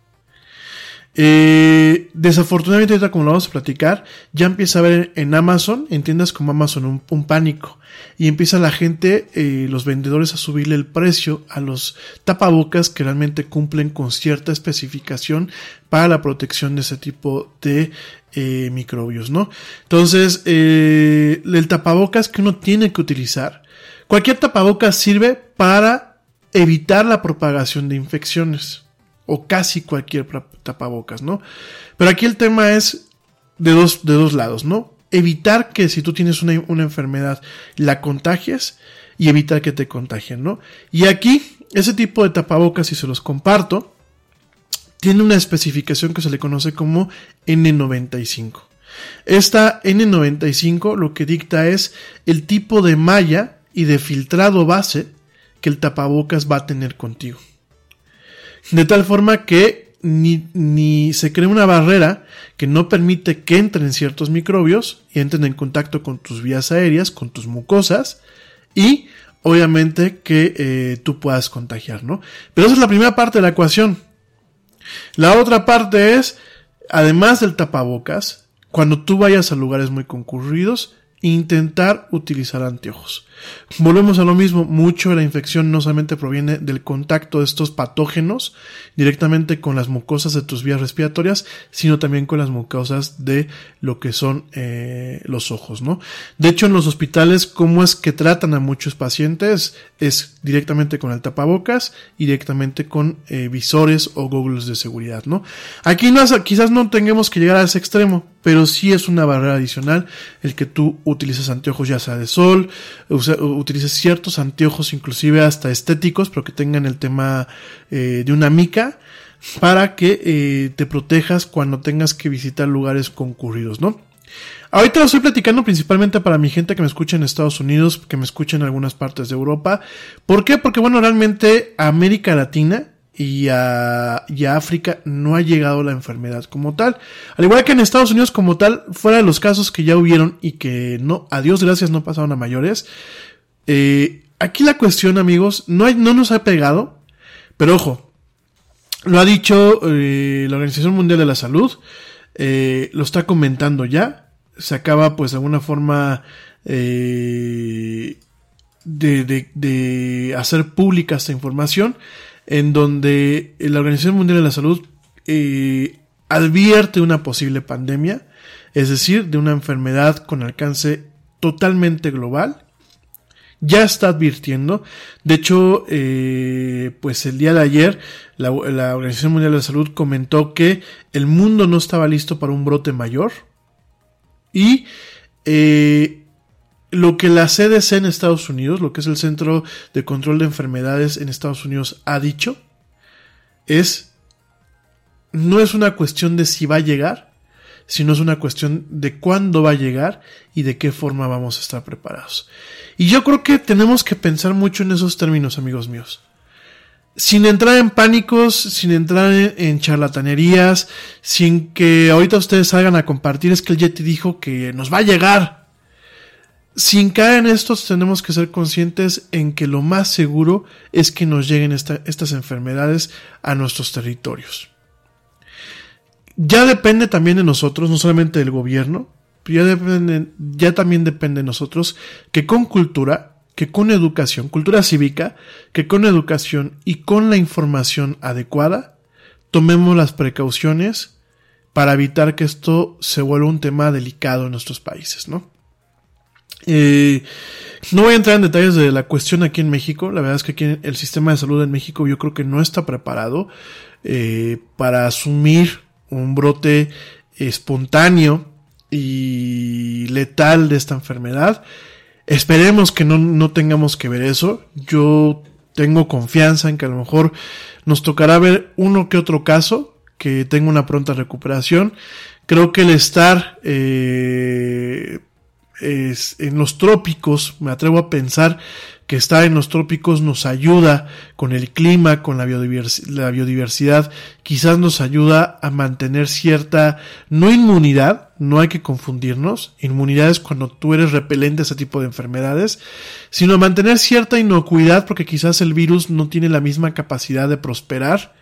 [1.15, 6.03] Eh, desafortunadamente, ahorita como lo vamos a platicar, ya empieza a haber en Amazon, en
[6.03, 7.79] tiendas como Amazon, un, pánico.
[8.17, 13.05] Y empieza la gente, eh, los vendedores, a subirle el precio a los tapabocas que
[13.05, 15.51] realmente cumplen con cierta especificación
[15.91, 17.91] para la protección de ese tipo de
[18.35, 19.51] eh, microbios, ¿no?
[19.83, 23.63] Entonces, eh, el tapabocas que uno tiene que utilizar,
[24.07, 26.23] cualquier tapabocas sirve para
[26.55, 28.85] evitar la propagación de infecciones
[29.27, 30.27] o casi cualquier
[30.63, 31.41] tapabocas, ¿no?
[31.97, 33.07] Pero aquí el tema es
[33.59, 34.93] de dos, de dos lados, ¿no?
[35.11, 37.43] Evitar que si tú tienes una, una enfermedad
[37.77, 38.79] la contagies
[39.19, 40.59] y evitar que te contagien, ¿no?
[40.91, 43.95] Y aquí, ese tipo de tapabocas, si se los comparto,
[45.01, 47.09] tiene una especificación que se le conoce como
[47.47, 48.63] N95.
[49.27, 51.95] Esta N95 lo que dicta es
[52.27, 55.09] el tipo de malla y de filtrado base
[55.61, 57.39] que el tapabocas va a tener contigo.
[58.71, 63.93] De tal forma que ni, ni, se crea una barrera que no permite que entren
[63.93, 68.21] ciertos microbios y entren en contacto con tus vías aéreas, con tus mucosas
[68.75, 69.07] y
[69.43, 72.21] obviamente que eh, tú puedas contagiar, ¿no?
[72.55, 73.99] Pero esa es la primera parte de la ecuación.
[75.17, 76.39] La otra parte es,
[76.91, 83.27] además del tapabocas, cuando tú vayas a lugares muy concurridos, intentar utilizar anteojos.
[83.79, 87.71] Volvemos a lo mismo, mucho de la infección no solamente proviene del contacto de estos
[87.71, 88.55] patógenos
[88.97, 93.49] directamente con las mucosas de tus vías respiratorias, sino también con las mucosas de
[93.81, 96.01] lo que son eh, los ojos, ¿no?
[96.39, 99.77] De hecho, en los hospitales, ¿cómo es que tratan a muchos pacientes?
[99.99, 105.43] Es directamente con el tapabocas y directamente con eh, visores o goggles de seguridad, ¿no?
[105.85, 106.13] Aquí
[106.45, 110.07] quizás no tengamos que llegar a ese extremo, pero sí es una barrera adicional
[110.43, 112.71] el que tú utilices anteojos ya sea de sol,
[113.41, 117.49] utilices ciertos anteojos inclusive hasta estéticos, pero que tengan el tema
[117.91, 118.99] eh, de una mica
[119.61, 124.01] para que eh, te protejas cuando tengas que visitar lugares concurridos, ¿no?
[124.71, 128.17] Ahorita lo estoy platicando principalmente para mi gente que me escucha en Estados Unidos, que
[128.17, 129.81] me escucha en algunas partes de Europa.
[130.25, 130.57] ¿Por qué?
[130.57, 136.75] Porque bueno, realmente América Latina y a, y África no ha llegado la enfermedad como
[136.75, 136.97] tal.
[137.37, 140.39] Al igual que en Estados Unidos como tal, fuera de los casos que ya hubieron
[140.41, 142.87] y que no, a Dios gracias no pasaron a mayores.
[143.67, 146.99] Eh, aquí la cuestión, amigos, no, no nos ha pegado,
[147.57, 148.13] pero ojo,
[149.05, 151.71] lo ha dicho eh, la Organización Mundial de la Salud,
[152.35, 156.23] eh, lo está comentando ya, se acaba pues de alguna forma
[156.65, 158.17] de,
[158.85, 161.97] de, de hacer pública esta información
[162.53, 164.83] en donde la Organización Mundial de la Salud
[165.27, 168.27] eh, advierte una posible pandemia,
[168.75, 171.05] es decir, de una enfermedad con alcance
[171.41, 172.67] totalmente global.
[173.61, 174.83] Ya está advirtiendo.
[175.25, 178.01] De hecho, eh, pues el día de ayer
[178.37, 180.83] la, la, Organización Mundial de la Salud comentó que
[181.15, 183.33] el mundo no estaba listo para un brote mayor.
[184.53, 184.85] Y
[185.47, 186.22] eh,
[186.93, 189.65] lo que la CDC en Estados Unidos, lo que es el Centro
[189.95, 192.59] de Control de Enfermedades en Estados Unidos, ha dicho
[193.67, 194.13] es,
[195.33, 197.33] no es una cuestión de si va a llegar,
[197.87, 200.21] sino es una cuestión de cuándo va a llegar
[200.55, 202.49] y de qué forma vamos a estar preparados.
[202.99, 206.21] Y yo creo que tenemos que pensar mucho en esos términos, amigos míos.
[207.17, 210.89] Sin entrar en pánicos, sin entrar en, charlatanerías,
[211.23, 214.99] sin que ahorita ustedes salgan a compartir, es que el Yeti dijo que nos va
[214.99, 215.62] a llegar
[216.75, 221.27] sin caer en esto, tenemos que ser conscientes en que lo más seguro es que
[221.27, 223.11] nos lleguen esta, estas enfermedades
[223.43, 224.71] a nuestros territorios.
[226.37, 229.09] Ya depende también de nosotros, no solamente del gobierno,
[229.45, 231.97] ya, depende, ya también depende de nosotros
[232.31, 235.37] que con cultura, que con educación, cultura cívica,
[235.73, 238.97] que con educación y con la información adecuada,
[239.51, 241.19] tomemos las precauciones
[241.75, 245.51] para evitar que esto se vuelva un tema delicado en nuestros países, ¿no?
[246.67, 247.23] Eh,
[247.91, 250.11] no voy a entrar en detalles de la cuestión aquí en México.
[250.11, 252.61] La verdad es que aquí el sistema de salud en México yo creo que no
[252.61, 253.49] está preparado
[254.05, 256.91] eh, para asumir un brote
[257.37, 258.47] espontáneo
[258.91, 261.65] y letal de esta enfermedad.
[262.27, 264.65] Esperemos que no, no tengamos que ver eso.
[264.75, 265.43] Yo
[265.75, 267.33] tengo confianza en que a lo mejor
[267.85, 271.95] nos tocará ver uno que otro caso que tenga una pronta recuperación.
[272.47, 275.19] Creo que el estar eh,
[275.83, 278.59] en los trópicos, me atrevo a pensar
[279.07, 284.11] que estar en los trópicos nos ayuda con el clima, con la, biodivers la biodiversidad,
[284.43, 290.69] quizás nos ayuda a mantener cierta, no inmunidad, no hay que confundirnos, inmunidad es cuando
[290.69, 292.79] tú eres repelente a ese tipo de enfermedades,
[293.29, 298.35] sino mantener cierta inocuidad porque quizás el virus no tiene la misma capacidad de prosperar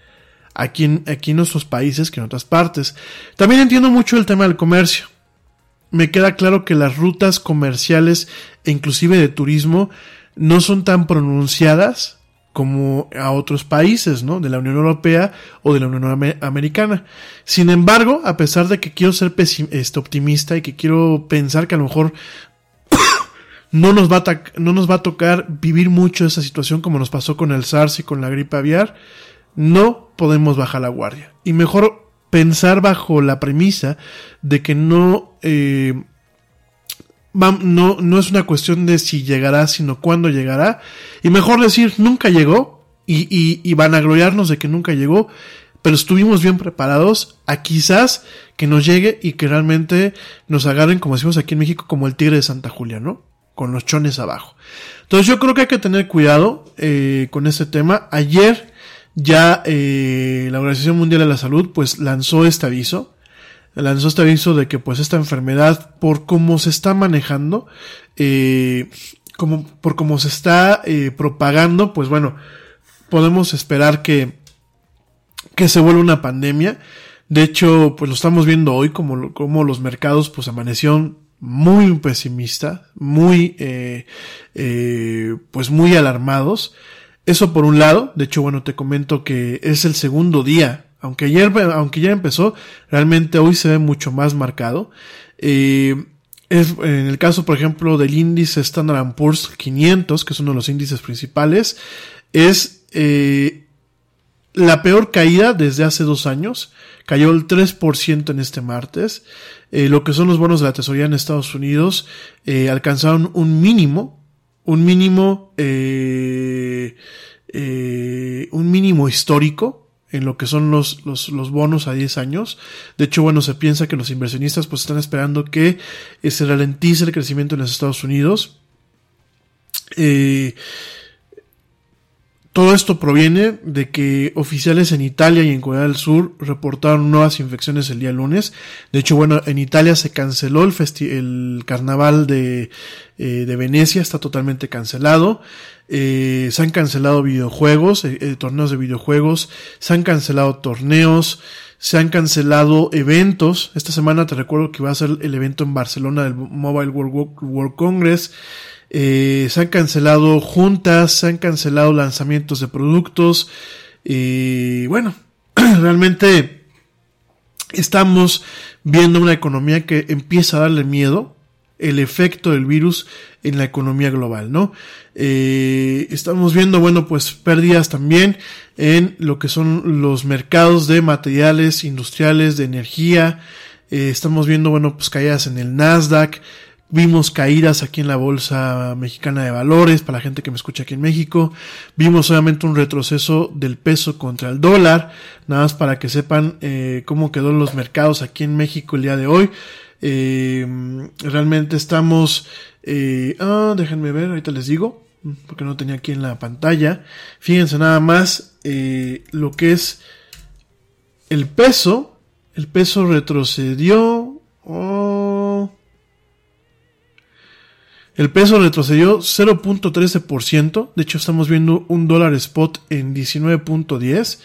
[0.55, 2.95] aquí en nuestros países que en otras partes.
[3.36, 5.07] También entiendo mucho el tema del comercio
[5.91, 8.28] me queda claro que las rutas comerciales
[8.64, 9.91] e inclusive de turismo
[10.36, 12.20] no son tan pronunciadas
[12.53, 14.41] como a otros países, ¿no?
[14.41, 15.32] De la Unión Europea
[15.62, 17.05] o de la Unión Americana.
[17.45, 21.76] Sin embargo, a pesar de que quiero ser este, optimista y que quiero pensar que
[21.76, 22.12] a lo mejor
[23.70, 27.11] no nos, va a no nos va a tocar vivir mucho esa situación como nos
[27.11, 28.97] pasó con el SARS y con la gripe aviar,
[29.55, 31.32] no podemos bajar la guardia.
[31.45, 33.99] Y mejor pensar bajo la premisa
[34.41, 36.03] de que no, eh,
[37.33, 40.81] no, no es una cuestión de si llegará, sino cuándo llegará.
[41.22, 45.26] Y mejor decir, nunca llegó y, y, van a gloriarnos de que nunca llegó,
[45.83, 48.24] pero estuvimos bien preparados a quizás
[48.57, 50.14] que nos llegue y que realmente
[50.47, 53.24] nos agarren, como decimos aquí en México, como el tigre de Santa Julia, ¿no?
[53.57, 54.55] Con los chones abajo.
[55.03, 58.07] Entonces yo creo que hay que tener cuidado eh, con este tema.
[58.12, 58.69] Ayer
[59.14, 63.14] ya eh, la Organización Mundial de la Salud pues lanzó este aviso.
[63.74, 67.66] Lanzó este aviso de que pues esta enfermedad por cómo se está manejando
[68.16, 68.90] eh,
[69.36, 72.36] como por cómo se está eh, propagando pues bueno
[73.08, 74.38] podemos esperar que
[75.54, 76.80] que se vuelva una pandemia.
[77.28, 82.82] De hecho pues lo estamos viendo hoy como, como los mercados pues amanecieron muy pesimistas
[82.94, 84.06] muy eh,
[84.54, 86.74] eh, pues muy alarmados
[87.31, 91.26] eso por un lado, de hecho, bueno, te comento que es el segundo día, aunque
[91.26, 92.55] ayer, aunque ya empezó,
[92.91, 94.91] realmente hoy se ve mucho más marcado.
[95.39, 96.05] Eh,
[96.51, 100.68] en el caso, por ejemplo, del índice Standard Poor's 500, que es uno de los
[100.68, 101.76] índices principales,
[102.33, 103.66] es eh,
[104.53, 106.72] la peor caída desde hace dos años.
[107.07, 109.22] Cayó el 3% en este martes.
[109.72, 112.09] Eh, lo que son los bonos de la tesorería en Estados Unidos
[112.68, 114.20] alcanzaron un mínimo
[114.64, 115.53] un mínimo,
[117.53, 122.59] eh, un mínimo histórico en lo que son los, los, los, bonos a 10 años.
[122.98, 125.78] De hecho, bueno, se piensa que los inversionistas pues están esperando que
[126.22, 128.59] eh, se ralentice el crecimiento en los Estados Unidos.
[129.96, 130.55] Eh,
[132.53, 137.38] todo esto proviene de que oficiales en Italia y en Corea del Sur reportaron nuevas
[137.38, 138.53] infecciones el día lunes.
[138.92, 142.70] De hecho, bueno, en Italia se canceló el, el carnaval de,
[143.18, 145.42] eh, de, Venecia, está totalmente cancelado.
[145.88, 149.48] Eh, se han cancelado videojuegos, eh, eh, torneos de videojuegos,
[149.78, 151.40] se han cancelado torneos,
[151.78, 153.70] se han cancelado eventos.
[153.76, 157.36] Esta semana te recuerdo que va a ser el evento en Barcelona del Mobile World,
[157.42, 158.32] World Congress.
[158.91, 163.49] Eh, se han cancelado juntas, se han cancelado lanzamientos de productos.
[164.05, 165.14] Y bueno,
[165.55, 166.64] realmente
[167.72, 168.45] estamos
[168.82, 171.36] viendo una economía que empieza a darle miedo
[171.78, 173.07] el efecto del virus
[173.43, 174.72] en la economía global, ¿no?
[175.14, 178.36] Eh, estamos viendo, bueno, pues pérdidas también
[178.76, 183.41] en lo que son los mercados de materiales industriales, de energía.
[183.91, 186.41] Eh, estamos viendo, bueno, pues caídas en el Nasdaq.
[186.93, 190.82] Vimos caídas aquí en la Bolsa Mexicana de Valores, para la gente que me escucha
[190.82, 191.53] aquí en México.
[191.95, 195.12] Vimos obviamente un retroceso del peso contra el dólar,
[195.47, 199.16] nada más para que sepan eh, cómo quedó los mercados aquí en México el día
[199.16, 199.51] de hoy.
[200.03, 200.66] Eh,
[201.18, 202.49] realmente estamos...
[202.82, 205.07] Eh, ah, déjenme ver, ahorita les digo,
[205.47, 207.05] porque no tenía aquí en la pantalla.
[207.38, 210.01] Fíjense nada más eh, lo que es
[211.28, 212.18] el peso.
[212.57, 214.43] El peso retrocedió...
[214.62, 215.09] Oh,
[218.20, 224.40] el peso retrocedió 0.13%, de hecho estamos viendo un dólar spot en 19.10.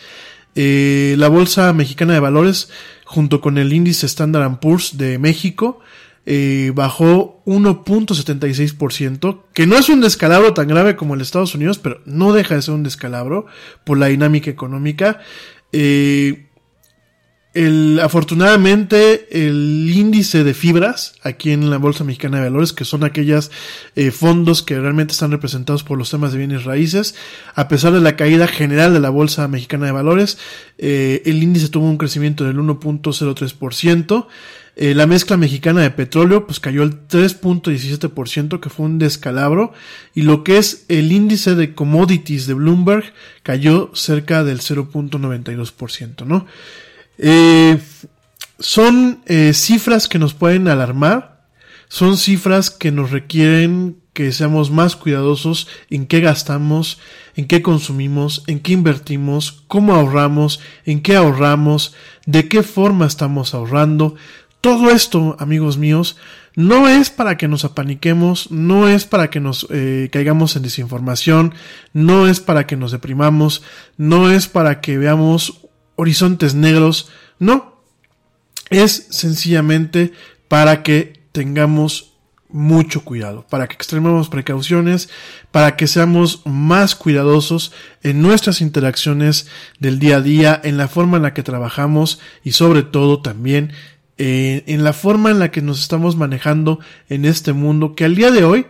[0.55, 2.69] Eh, la Bolsa Mexicana de Valores,
[3.03, 5.82] junto con el índice Standard Poor's de México,
[6.26, 11.99] eh, bajó 1.76%, que no es un descalabro tan grave como el Estados Unidos, pero
[12.05, 13.45] no deja de ser un descalabro
[13.84, 15.19] por la dinámica económica.
[15.73, 16.45] Eh,
[17.56, 23.06] el, afortunadamente, el índice de fibras aquí en la Bolsa Mexicana de Valores, que son
[23.06, 23.49] aquellos
[23.95, 27.16] eh, fondos que realmente están representados por los temas de bienes raíces,
[27.56, 30.38] a pesar de la caída general de la Bolsa Mexicana de Valores,
[30.78, 34.28] eh, el índice tuvo un crecimiento del 1.03%.
[34.76, 39.72] Eh, la mezcla mexicana de petróleo pues cayó al 3.17% que fue un descalabro
[40.14, 46.45] y lo que es el índice de commodities de Bloomberg cayó cerca del 0.92%, ¿no?
[47.18, 47.80] Eh,
[48.59, 51.43] son eh, cifras que nos pueden alarmar,
[51.88, 56.99] son cifras que nos requieren que seamos más cuidadosos en qué gastamos,
[57.36, 61.93] en qué consumimos, en qué invertimos, cómo ahorramos, en qué ahorramos,
[62.26, 64.16] de qué forma estamos ahorrando.
[64.61, 66.16] Todo esto, amigos míos,
[66.55, 71.53] no es para que nos apaniquemos, no es para que nos eh, caigamos en desinformación,
[71.91, 73.63] no es para que nos deprimamos,
[73.97, 75.64] no es para que veamos
[75.96, 77.76] horizontes negros, no.
[78.70, 80.14] Es sencillamente
[80.48, 82.16] para que tengamos
[82.50, 85.10] mucho cuidado, para que extrememos precauciones,
[85.52, 89.48] para que seamos más cuidadosos en nuestras interacciones
[89.80, 93.74] del día a día, en la forma en la que trabajamos y sobre todo también
[94.18, 96.80] eh, en la forma en la que nos estamos manejando
[97.10, 98.66] en este mundo que al día de hoy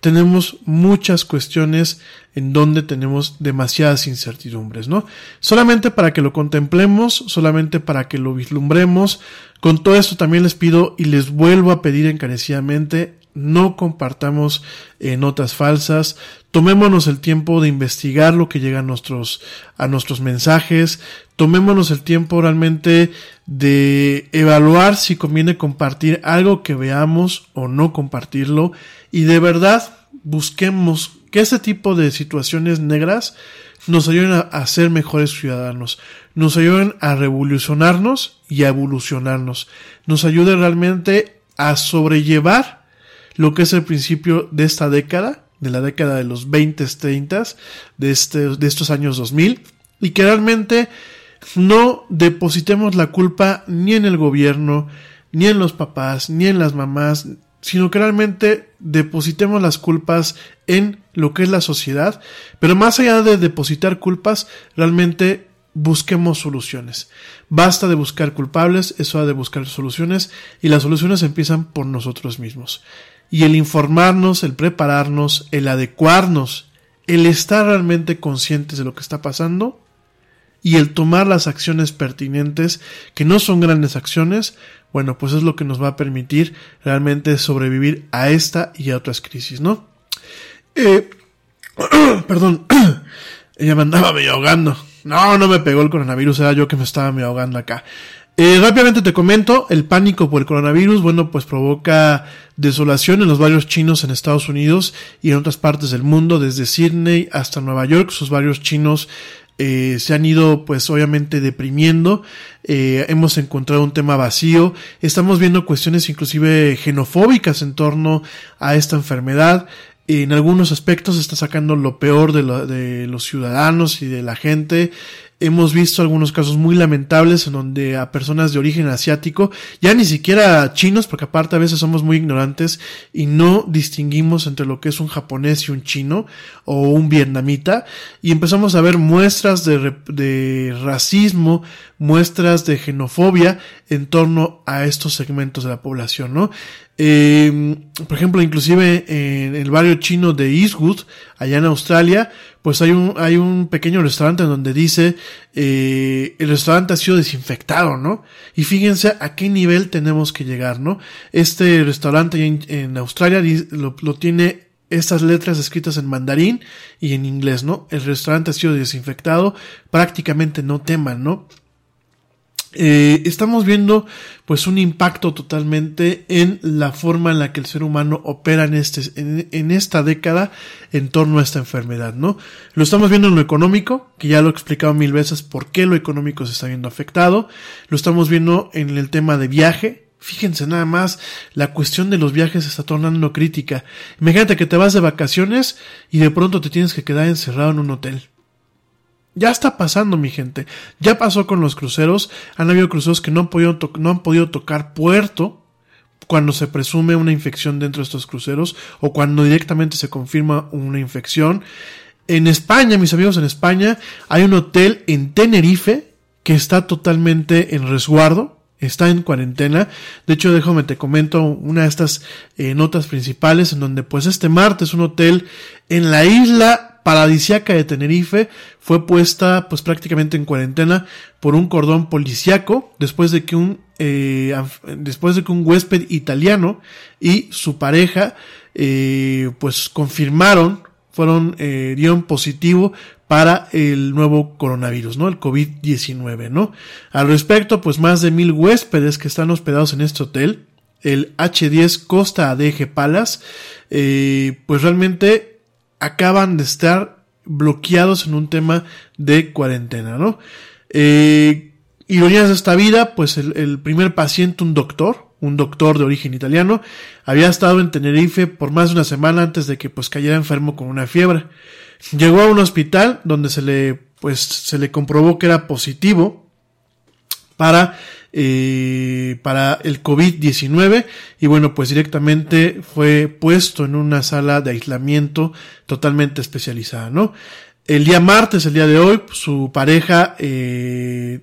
[0.00, 2.00] tenemos muchas cuestiones
[2.34, 5.04] en donde tenemos demasiadas incertidumbres, ¿no?
[5.40, 9.20] Solamente para que lo contemplemos, solamente para que lo vislumbremos.
[9.60, 14.62] Con todo esto también les pido y les vuelvo a pedir encarecidamente no compartamos
[14.98, 16.16] eh, notas falsas,
[16.50, 19.40] tomémonos el tiempo de investigar lo que llega a nuestros,
[19.76, 21.00] a nuestros mensajes,
[21.36, 23.12] tomémonos el tiempo realmente
[23.46, 28.72] de evaluar si conviene compartir algo que veamos o no compartirlo.
[29.10, 33.36] Y de verdad busquemos que ese tipo de situaciones negras
[33.86, 35.98] nos ayuden a, ser mejores ciudadanos,
[36.34, 39.68] nos ayuden a revolucionarnos y a evolucionarnos,
[40.06, 42.79] nos ayude realmente a sobrellevar
[43.36, 47.42] lo que es el principio de esta década, de la década de los 20, 30,
[47.98, 49.62] de, este, de estos años 2000,
[50.00, 50.88] y que realmente
[51.54, 54.88] no depositemos la culpa ni en el gobierno,
[55.32, 57.28] ni en los papás, ni en las mamás,
[57.60, 62.20] sino que realmente depositemos las culpas en lo que es la sociedad,
[62.58, 67.10] pero más allá de depositar culpas, realmente busquemos soluciones.
[67.48, 70.30] Basta de buscar culpables, eso ha de buscar soluciones
[70.62, 72.82] y las soluciones empiezan por nosotros mismos.
[73.30, 76.70] Y el informarnos, el prepararnos, el adecuarnos,
[77.06, 79.80] el estar realmente conscientes de lo que está pasando
[80.62, 82.80] y el tomar las acciones pertinentes,
[83.14, 84.56] que no son grandes acciones,
[84.92, 86.54] bueno, pues es lo que nos va a permitir
[86.84, 89.86] realmente sobrevivir a esta y a otras crisis, ¿no?
[90.74, 91.08] Eh,
[92.26, 92.66] perdón,
[93.56, 94.76] ella me andaba medio ahogando.
[95.02, 97.84] No, no me pegó el coronavirus, era yo que me estaba medio ahogando acá.
[98.42, 102.24] Eh, rápidamente te comento, el pánico por el coronavirus, bueno, pues provoca
[102.56, 106.64] desolación en los barrios chinos en Estados Unidos y en otras partes del mundo, desde
[106.64, 109.10] Sydney hasta Nueva York, sus barrios chinos
[109.58, 112.22] eh, se han ido pues obviamente deprimiendo,
[112.64, 114.72] eh, hemos encontrado un tema vacío,
[115.02, 118.22] estamos viendo cuestiones inclusive xenofóbicas en torno
[118.58, 119.66] a esta enfermedad,
[120.06, 124.92] en algunos aspectos está sacando lo peor de, de los ciudadanos y de la gente,
[125.42, 130.04] Hemos visto algunos casos muy lamentables en donde a personas de origen asiático, ya ni
[130.04, 132.78] siquiera chinos, porque aparte a veces somos muy ignorantes
[133.12, 136.26] y no distinguimos entre lo que es un japonés y un chino
[136.66, 137.86] o un vietnamita,
[138.20, 141.62] y empezamos a ver muestras de, de racismo,
[142.00, 143.58] muestras de xenofobia
[143.90, 146.50] en torno a estos segmentos de la población, ¿no?
[146.96, 147.76] Eh,
[148.08, 151.02] por ejemplo, inclusive en el barrio chino de Eastwood,
[151.36, 152.30] allá en Australia,
[152.62, 155.16] pues hay un, hay un pequeño restaurante en donde dice,
[155.54, 158.22] eh, el restaurante ha sido desinfectado, ¿no?
[158.56, 160.98] Y fíjense a qué nivel tenemos que llegar, ¿no?
[161.32, 166.60] Este restaurante en, en Australia lo, lo tiene estas letras escritas en mandarín
[166.98, 167.86] y en inglés, ¿no?
[167.90, 169.54] El restaurante ha sido desinfectado,
[169.90, 171.46] prácticamente no teman, ¿no?
[172.72, 174.06] Eh, estamos viendo
[174.44, 178.74] pues un impacto totalmente en la forma en la que el ser humano opera en,
[178.74, 180.52] este, en, esta década
[180.92, 182.38] en torno a esta enfermedad, ¿no?
[182.74, 185.84] Lo estamos viendo en lo económico, que ya lo he explicado mil veces por qué
[185.86, 187.48] lo económico se está viendo afectado,
[187.88, 191.18] lo estamos viendo en el tema de viaje, Fíjense nada más,
[191.54, 193.84] la cuestión de los viajes se está tornando crítica.
[194.20, 195.78] Imagínate que te vas de vacaciones
[196.10, 198.29] y de pronto te tienes que quedar encerrado en un hotel.
[199.34, 200.66] Ya está pasando, mi gente.
[200.98, 202.30] Ya pasó con los cruceros.
[202.56, 205.62] Han habido cruceros que no han podido, no han podido tocar puerto
[206.26, 211.00] cuando se presume una infección dentro de estos cruceros o cuando directamente se confirma una
[211.00, 211.62] infección.
[212.28, 217.88] En España, mis amigos, en España hay un hotel en Tenerife que está totalmente en
[217.88, 219.88] resguardo está en cuarentena.
[220.26, 222.22] De hecho, déjame te comento una de estas
[222.56, 225.46] eh, notas principales en donde pues este martes un hotel
[225.88, 228.48] en la isla paradisiaca de Tenerife
[228.78, 231.06] fue puesta pues prácticamente en cuarentena
[231.40, 234.54] por un cordón policiaco después de que un eh,
[234.96, 236.80] después de que un huésped italiano
[237.20, 238.34] y su pareja
[238.74, 240.82] eh, pues confirmaron
[241.12, 242.92] fueron eh, dieron positivo
[243.30, 245.28] para el nuevo coronavirus, ¿no?
[245.28, 246.72] El COVID-19, ¿no?
[247.12, 250.66] Al respecto, pues más de mil huéspedes que están hospedados en este hotel,
[251.02, 253.38] el H10 Costa Adeje Palace,
[253.88, 255.49] eh, pues realmente
[256.00, 258.84] acaban de estar bloqueados en un tema
[259.16, 260.38] de cuarentena, ¿no?
[260.88, 261.74] Eh,
[262.08, 266.34] ironías de esta vida, pues el, el, primer paciente, un doctor, un doctor de origen
[266.34, 266.82] italiano,
[267.24, 270.74] había estado en Tenerife por más de una semana antes de que pues cayera enfermo
[270.74, 271.46] con una fiebre.
[272.16, 276.50] Llegó a un hospital donde se le, pues, se le comprobó que era positivo
[277.56, 277.98] para
[278.32, 281.04] eh, para el COVID-19
[281.40, 285.52] y bueno, pues directamente fue puesto en una sala de aislamiento
[285.86, 287.32] totalmente especializada, ¿no?
[287.86, 291.40] El día martes, el día de hoy, su pareja eh,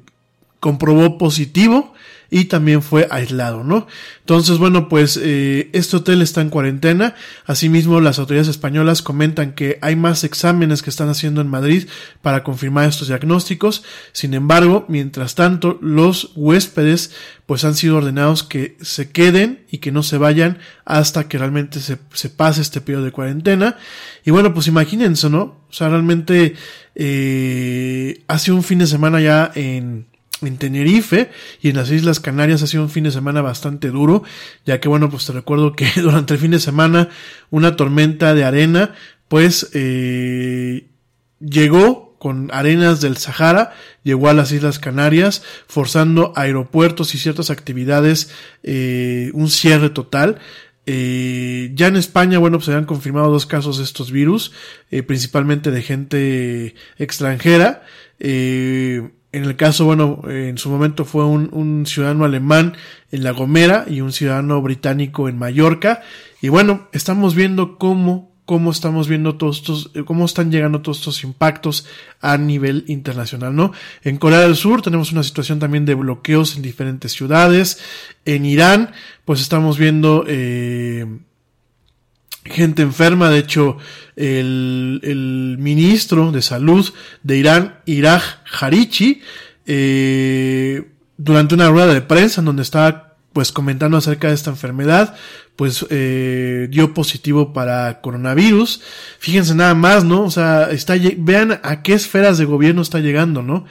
[0.61, 1.93] comprobó positivo
[2.30, 3.88] y también fue aislado, ¿no?
[4.19, 7.15] Entonces, bueno, pues eh, este hotel está en cuarentena.
[7.45, 11.88] Asimismo, las autoridades españolas comentan que hay más exámenes que están haciendo en Madrid
[12.21, 13.84] para confirmar estos diagnósticos.
[14.11, 17.11] Sin embargo, mientras tanto, los huéspedes
[17.45, 21.80] pues han sido ordenados que se queden y que no se vayan hasta que realmente
[21.80, 23.78] se, se pase este periodo de cuarentena.
[24.25, 25.61] Y bueno, pues imagínense, ¿no?
[25.69, 26.55] O sea, realmente
[26.95, 30.07] eh, hace un fin de semana ya en
[30.41, 31.29] en Tenerife
[31.61, 34.23] y en las Islas Canarias ha sido un fin de semana bastante duro,
[34.65, 37.09] ya que bueno, pues te recuerdo que durante el fin de semana
[37.49, 38.93] una tormenta de arena
[39.27, 40.88] pues eh,
[41.39, 43.73] llegó con arenas del Sahara,
[44.03, 48.31] llegó a las Islas Canarias, forzando aeropuertos y ciertas actividades,
[48.63, 50.39] eh, un cierre total.
[50.89, 54.53] Eh, ya en España, bueno, pues se han confirmado dos casos de estos virus,
[54.89, 57.83] eh, principalmente de gente extranjera.
[58.19, 62.75] Eh, en el caso, bueno, en su momento fue un, un, ciudadano alemán
[63.11, 66.01] en La Gomera y un ciudadano británico en Mallorca.
[66.41, 71.23] Y bueno, estamos viendo cómo, cómo estamos viendo todos estos, cómo están llegando todos estos
[71.25, 71.85] impactos
[72.21, 73.73] a nivel internacional, ¿no?
[74.03, 77.79] En Corea del Sur tenemos una situación también de bloqueos en diferentes ciudades.
[78.23, 78.91] En Irán,
[79.25, 81.05] pues estamos viendo, eh,
[82.47, 83.29] gente enferma.
[83.29, 83.77] De hecho,
[84.15, 86.91] el, el, ministro de salud
[87.23, 88.23] de Irán, Iraj
[88.59, 89.21] Harichi,
[89.65, 95.15] eh, durante una rueda de prensa en donde estaba pues comentando acerca de esta enfermedad,
[95.55, 98.81] pues eh, dio positivo para coronavirus.
[99.19, 100.23] Fíjense nada más, ¿no?
[100.23, 103.65] O sea, está, vean a qué esferas de gobierno está llegando, ¿no?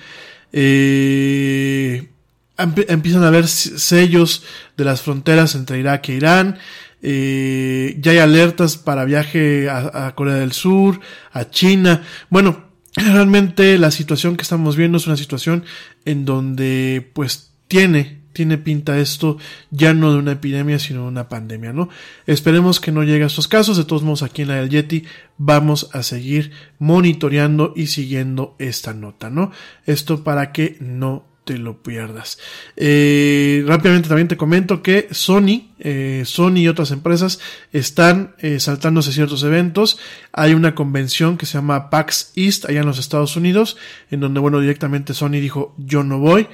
[0.53, 2.09] Eh,
[2.57, 4.45] empiezan a haber sellos
[4.77, 6.59] de las fronteras entre Irak e Irán.
[7.03, 11.01] Eh, ya hay alertas para viaje a, Corea del Sur,
[11.33, 12.03] a China.
[12.31, 12.65] Bueno,
[12.97, 15.65] realmente la situación que estamos viendo es una situación
[16.05, 19.39] en donde pues tiene tiene pinta esto
[19.71, 21.89] ya no de una epidemia, sino de una pandemia, ¿no?
[22.27, 23.79] Esperemos que no llegue a estos casos.
[23.79, 25.07] De todos modos, aquí en la del Yeti
[25.39, 29.53] vamos a seguir monitoreando y siguiendo esta nota, ¿no?
[29.87, 32.39] Esto para que no te lo pierdas.
[32.77, 37.39] Eh, rápidamente también te comento que Sony, eh, Sony y otras empresas
[37.73, 39.97] están eh, saltándose ciertos eventos.
[40.33, 43.77] Hay una convención que se llama PAX East allá en los Estados Unidos,
[44.11, 46.49] en donde, bueno, directamente Sony dijo yo no voy.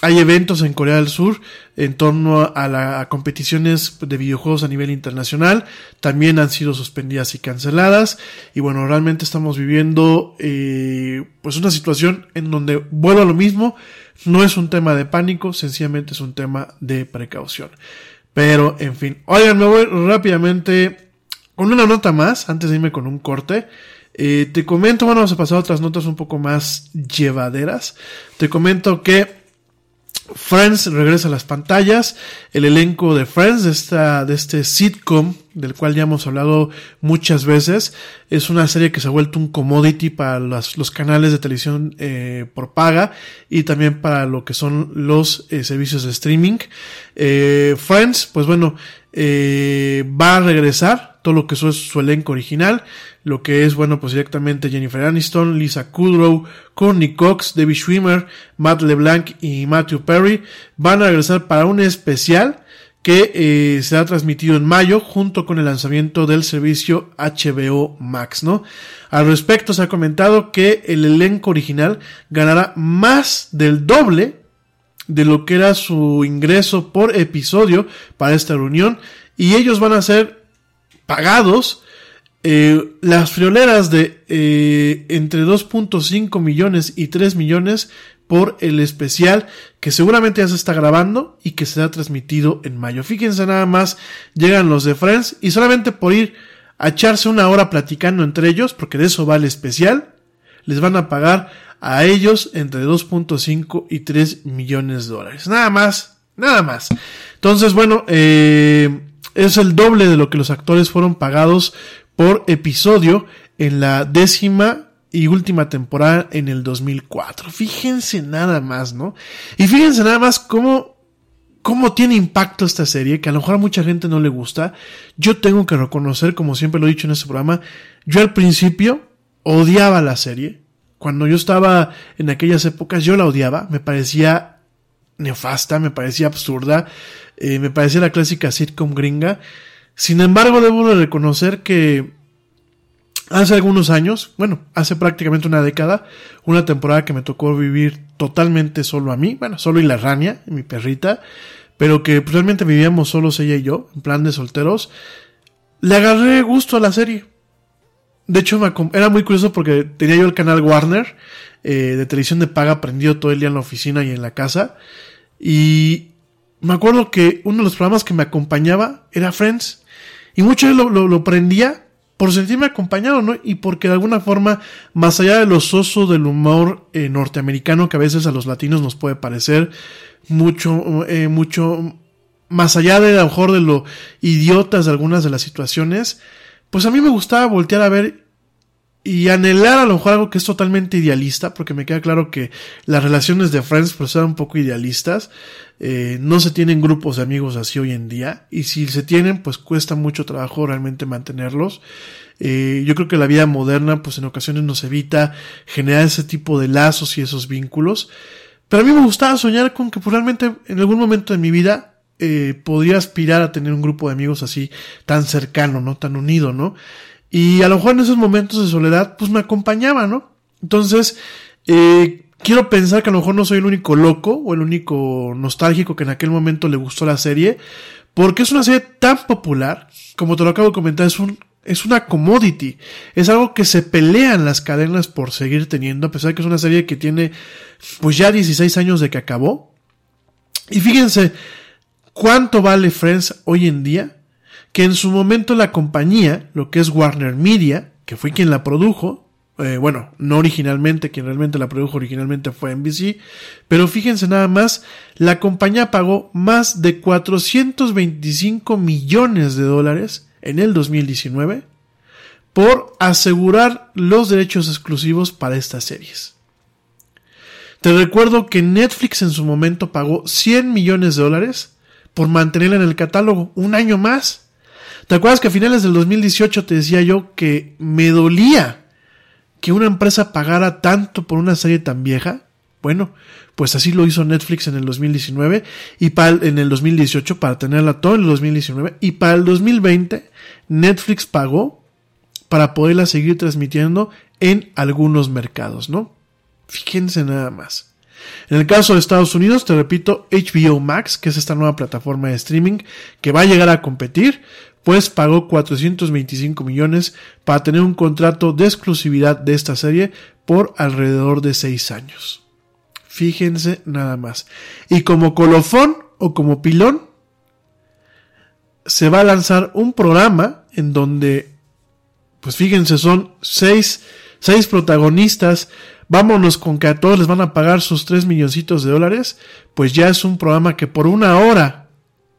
[0.00, 1.40] Hay eventos en Corea del Sur
[1.76, 5.64] en torno a, las competiciones de videojuegos a nivel internacional.
[6.00, 8.18] También han sido suspendidas y canceladas.
[8.54, 13.74] Y bueno, realmente estamos viviendo eh, pues una situación en donde vuelvo a lo mismo.
[14.24, 17.70] No es un tema de pánico, sencillamente es un tema de precaución.
[18.34, 19.18] Pero, en fin.
[19.24, 21.08] Oigan, me voy rápidamente
[21.56, 23.66] con una nota más, antes de irme con un corte.
[24.14, 27.96] Eh, te comento, bueno, vamos a pasar a otras notas un poco más llevaderas.
[28.36, 29.37] Te comento que
[30.34, 32.16] Friends regresa a las pantallas.
[32.52, 36.70] El elenco de Friends, de, esta, de este sitcom, del cual ya hemos hablado
[37.00, 37.94] muchas veces,
[38.30, 42.46] es una serie que se ha vuelto un commodity para los canales de televisión eh,
[42.54, 43.12] por paga
[43.48, 46.58] y también para lo que son los eh, servicios de streaming.
[47.16, 48.76] Eh, Friends, pues bueno,
[49.14, 52.84] va a regresar todo lo que es su elenco original
[53.28, 56.44] lo que es, bueno, pues directamente Jennifer Aniston, Lisa Kudrow,
[56.74, 60.42] Courtney Cox, David Schwimmer, Matt LeBlanc y Matthew Perry
[60.76, 62.64] van a regresar para un especial
[63.02, 68.64] que eh, será transmitido en mayo junto con el lanzamiento del servicio HBO Max, ¿no?
[69.10, 72.00] Al respecto se ha comentado que el elenco original
[72.30, 74.37] ganará más del doble
[75.08, 77.86] de lo que era su ingreso por episodio
[78.16, 78.98] para esta reunión
[79.36, 80.44] y ellos van a ser
[81.06, 81.82] pagados
[82.44, 87.90] eh, las frioleras de eh, entre 2.5 millones y 3 millones
[88.28, 89.46] por el especial
[89.80, 93.02] que seguramente ya se está grabando y que será transmitido en mayo.
[93.02, 93.96] Fíjense nada más,
[94.34, 96.34] llegan los de Friends y solamente por ir
[96.76, 100.14] a echarse una hora platicando entre ellos, porque de eso va el especial,
[100.64, 101.50] les van a pagar
[101.80, 105.48] a ellos entre 2.5 y 3 millones de dólares.
[105.48, 106.88] Nada más, nada más.
[107.34, 109.00] Entonces, bueno, eh,
[109.34, 111.74] es el doble de lo que los actores fueron pagados
[112.16, 113.26] por episodio
[113.58, 117.50] en la décima y última temporada en el 2004.
[117.50, 119.14] Fíjense nada más, ¿no?
[119.56, 120.96] Y fíjense nada más cómo,
[121.62, 124.74] cómo tiene impacto esta serie, que a lo mejor a mucha gente no le gusta.
[125.16, 127.60] Yo tengo que reconocer, como siempre lo he dicho en este programa,
[128.04, 129.02] yo al principio
[129.44, 130.62] odiaba la serie.
[130.98, 134.58] Cuando yo estaba en aquellas épocas, yo la odiaba, me parecía
[135.16, 136.86] nefasta, me parecía absurda,
[137.36, 139.40] eh, me parecía la clásica sitcom gringa.
[139.94, 142.12] Sin embargo, debo reconocer que
[143.30, 146.06] hace algunos años, bueno, hace prácticamente una década,
[146.44, 150.42] una temporada que me tocó vivir totalmente solo a mí, bueno, solo y la rania,
[150.46, 151.20] mi perrita,
[151.76, 154.90] pero que realmente vivíamos solos ella y yo, en plan de solteros,
[155.80, 157.24] le agarré gusto a la serie.
[158.28, 158.60] De hecho,
[158.92, 161.16] era muy curioso porque tenía yo el canal Warner
[161.64, 164.34] eh, de televisión de paga prendido todo el día en la oficina y en la
[164.34, 164.76] casa.
[165.40, 166.08] Y
[166.60, 169.82] me acuerdo que uno de los programas que me acompañaba era Friends.
[170.34, 171.86] Y mucho lo, lo, prendía
[172.18, 173.36] por sentirme acompañado, ¿no?
[173.42, 174.60] Y porque de alguna forma,
[174.92, 178.82] más allá de lo soso del humor eh, norteamericano que a veces a los latinos
[178.82, 179.70] nos puede parecer
[180.28, 181.96] mucho, eh, mucho,
[182.48, 183.84] más allá de a lo mejor de lo
[184.20, 186.20] idiotas de algunas de las situaciones,
[186.70, 188.28] pues a mí me gustaba voltear a ver
[189.04, 192.50] y anhelar a lo mejor algo que es totalmente idealista, porque me queda claro que
[192.84, 195.30] las relaciones de Friends pues eran un poco idealistas,
[195.80, 199.42] eh, no se tienen grupos de amigos así hoy en día, y si se tienen
[199.42, 201.80] pues cuesta mucho trabajo realmente mantenerlos.
[202.40, 205.32] Eh, yo creo que la vida moderna pues en ocasiones nos evita
[205.64, 208.10] generar ese tipo de lazos y esos vínculos,
[208.68, 211.50] pero a mí me gustaba soñar con que pues, realmente en algún momento de mi
[211.50, 214.70] vida eh, podría aspirar a tener un grupo de amigos así
[215.06, 215.96] tan cercano, ¿no?
[215.96, 216.74] Tan unido, ¿no?
[217.30, 220.30] Y a lo mejor en esos momentos de soledad, pues me acompañaba, ¿no?
[220.62, 221.18] Entonces,
[221.66, 225.34] eh, quiero pensar que a lo mejor no soy el único loco o el único
[225.36, 227.58] nostálgico que en aquel momento le gustó la serie,
[228.14, 231.84] porque es una serie tan popular, como te lo acabo de comentar, es un es
[231.84, 232.78] una commodity,
[233.14, 236.46] es algo que se pelean las cadenas por seguir teniendo, a pesar de que es
[236.46, 237.30] una serie que tiene
[238.00, 239.74] pues ya 16 años de que acabó.
[240.70, 241.32] Y fíjense
[242.18, 244.16] cuánto vale Friends hoy en día
[244.72, 248.64] que en su momento la compañía, lo que es Warner Media, que fue quien la
[248.64, 249.24] produjo,
[249.60, 253.18] Eh, bueno, no originalmente, quien realmente la produjo originalmente fue NBC,
[253.66, 254.84] pero fíjense nada más,
[255.16, 261.64] la compañía pagó más de 425 millones de dólares en el 2019
[262.52, 266.36] por asegurar los derechos exclusivos para estas series.
[267.80, 271.77] Te recuerdo que Netflix en su momento pagó 100 millones de dólares
[272.18, 274.48] por mantenerla en el catálogo un año más.
[275.06, 278.86] ¿Te acuerdas que a finales del 2018 te decía yo que me dolía
[279.60, 282.40] que una empresa pagara tanto por una serie tan vieja?
[282.82, 283.14] Bueno,
[283.54, 285.62] pues así lo hizo Netflix en el 2019
[286.00, 290.28] y para en el 2018 para tenerla todo en el 2019 y para el 2020
[290.66, 291.84] Netflix pagó
[292.48, 294.10] para poderla seguir transmitiendo
[294.40, 296.16] en algunos mercados, ¿no?
[296.66, 297.87] Fíjense nada más.
[298.48, 302.28] En el caso de Estados Unidos, te repito, HBO Max, que es esta nueva plataforma
[302.28, 302.78] de streaming
[303.20, 304.42] que va a llegar a competir,
[304.84, 307.14] pues pagó 425 millones
[307.44, 310.12] para tener un contrato de exclusividad de esta serie
[310.46, 312.44] por alrededor de 6 años.
[313.06, 314.46] Fíjense nada más.
[314.88, 317.02] Y como colofón o como pilón,
[318.86, 321.52] se va a lanzar un programa en donde,
[322.40, 324.00] pues fíjense, son 6
[324.40, 325.68] seis, protagonistas.
[326.08, 329.38] Vámonos con que a todos les van a pagar sus 3 milloncitos de dólares.
[329.74, 331.90] Pues ya es un programa que por una hora,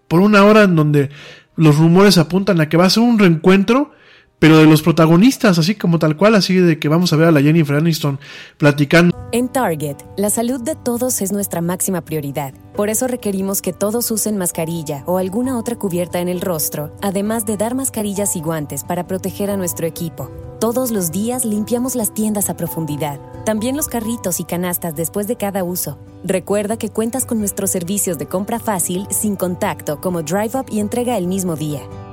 [0.07, 1.09] por una hora en donde
[1.55, 3.91] los rumores apuntan a que va a ser un reencuentro,
[4.40, 7.32] pero de los protagonistas, así como tal cual, así de que vamos a ver a
[7.32, 8.20] la Jennifer Aniston
[8.58, 9.16] platicando.
[9.32, 12.54] En Target, la salud de todos es nuestra máxima prioridad.
[12.76, 17.46] Por eso requerimos que todos usen mascarilla o alguna otra cubierta en el rostro, además
[17.46, 20.32] de dar mascarillas y guantes para proteger a nuestro equipo.
[20.60, 25.36] Todos los días limpiamos las tiendas a profundidad, también los carritos y canastas después de
[25.38, 26.00] cada uso.
[26.24, 30.80] Recuerda que cuentas con nuestros servicios de compra fácil, sin contacto, como Drive Up y
[30.80, 31.82] entrega el mismo día.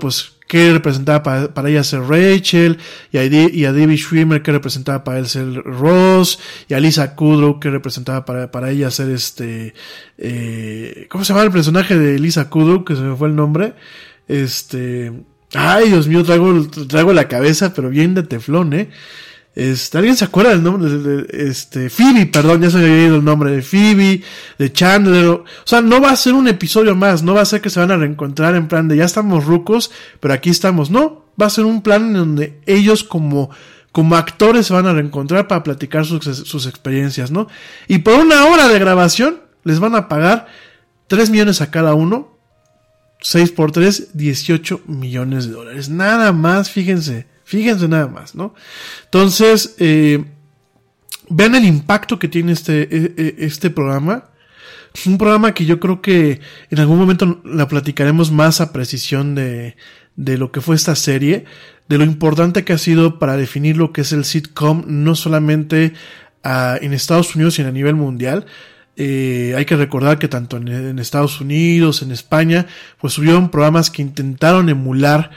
[0.00, 2.78] Pues, ¿qué representaba para, ella ser Rachel?
[3.12, 6.38] Y a, y a David Schwimmer, ¿qué representaba para él ser Ross?
[6.68, 9.74] Y a Lisa Kudrow, ¿qué representaba para, para ella ser este...
[10.18, 12.84] Eh, ¿Cómo se llama el personaje de Lisa Kudrow?
[12.84, 13.74] Que se me fue el nombre.
[14.28, 15.12] Este...
[15.54, 18.90] Ay, Dios mío, traigo, traigo la cabeza, pero bien de teflón, ¿eh?
[19.56, 20.90] Este, ¿Alguien se acuerda del nombre?
[20.90, 24.22] De, este, Phoebe, perdón, ya se había oído el nombre de Phoebe,
[24.58, 25.28] de Chandler.
[25.28, 27.80] O sea, no va a ser un episodio más, no va a ser que se
[27.80, 29.90] van a reencontrar en plan de ya estamos rucos,
[30.20, 30.90] pero aquí estamos.
[30.90, 33.48] No, va a ser un plan en donde ellos como,
[33.92, 37.48] como actores se van a reencontrar para platicar sus, sus experiencias, ¿no?
[37.88, 40.48] Y por una hora de grabación les van a pagar
[41.06, 42.36] 3 millones a cada uno.
[43.22, 45.88] 6 por 3, 18 millones de dólares.
[45.88, 47.26] Nada más, fíjense.
[47.46, 48.54] Fíjense nada más, ¿no?
[49.04, 50.24] Entonces, eh,
[51.28, 54.30] vean el impacto que tiene este, e, e, este programa.
[55.06, 56.40] Un programa que yo creo que
[56.70, 59.76] en algún momento la platicaremos más a precisión de,
[60.16, 61.44] de lo que fue esta serie,
[61.88, 65.92] de lo importante que ha sido para definir lo que es el sitcom, no solamente
[66.42, 68.46] ah, en Estados Unidos, sino a nivel mundial.
[68.96, 72.66] Eh, hay que recordar que tanto en, en, Estados Unidos, en España,
[73.00, 75.30] pues hubieron programas que intentaron emular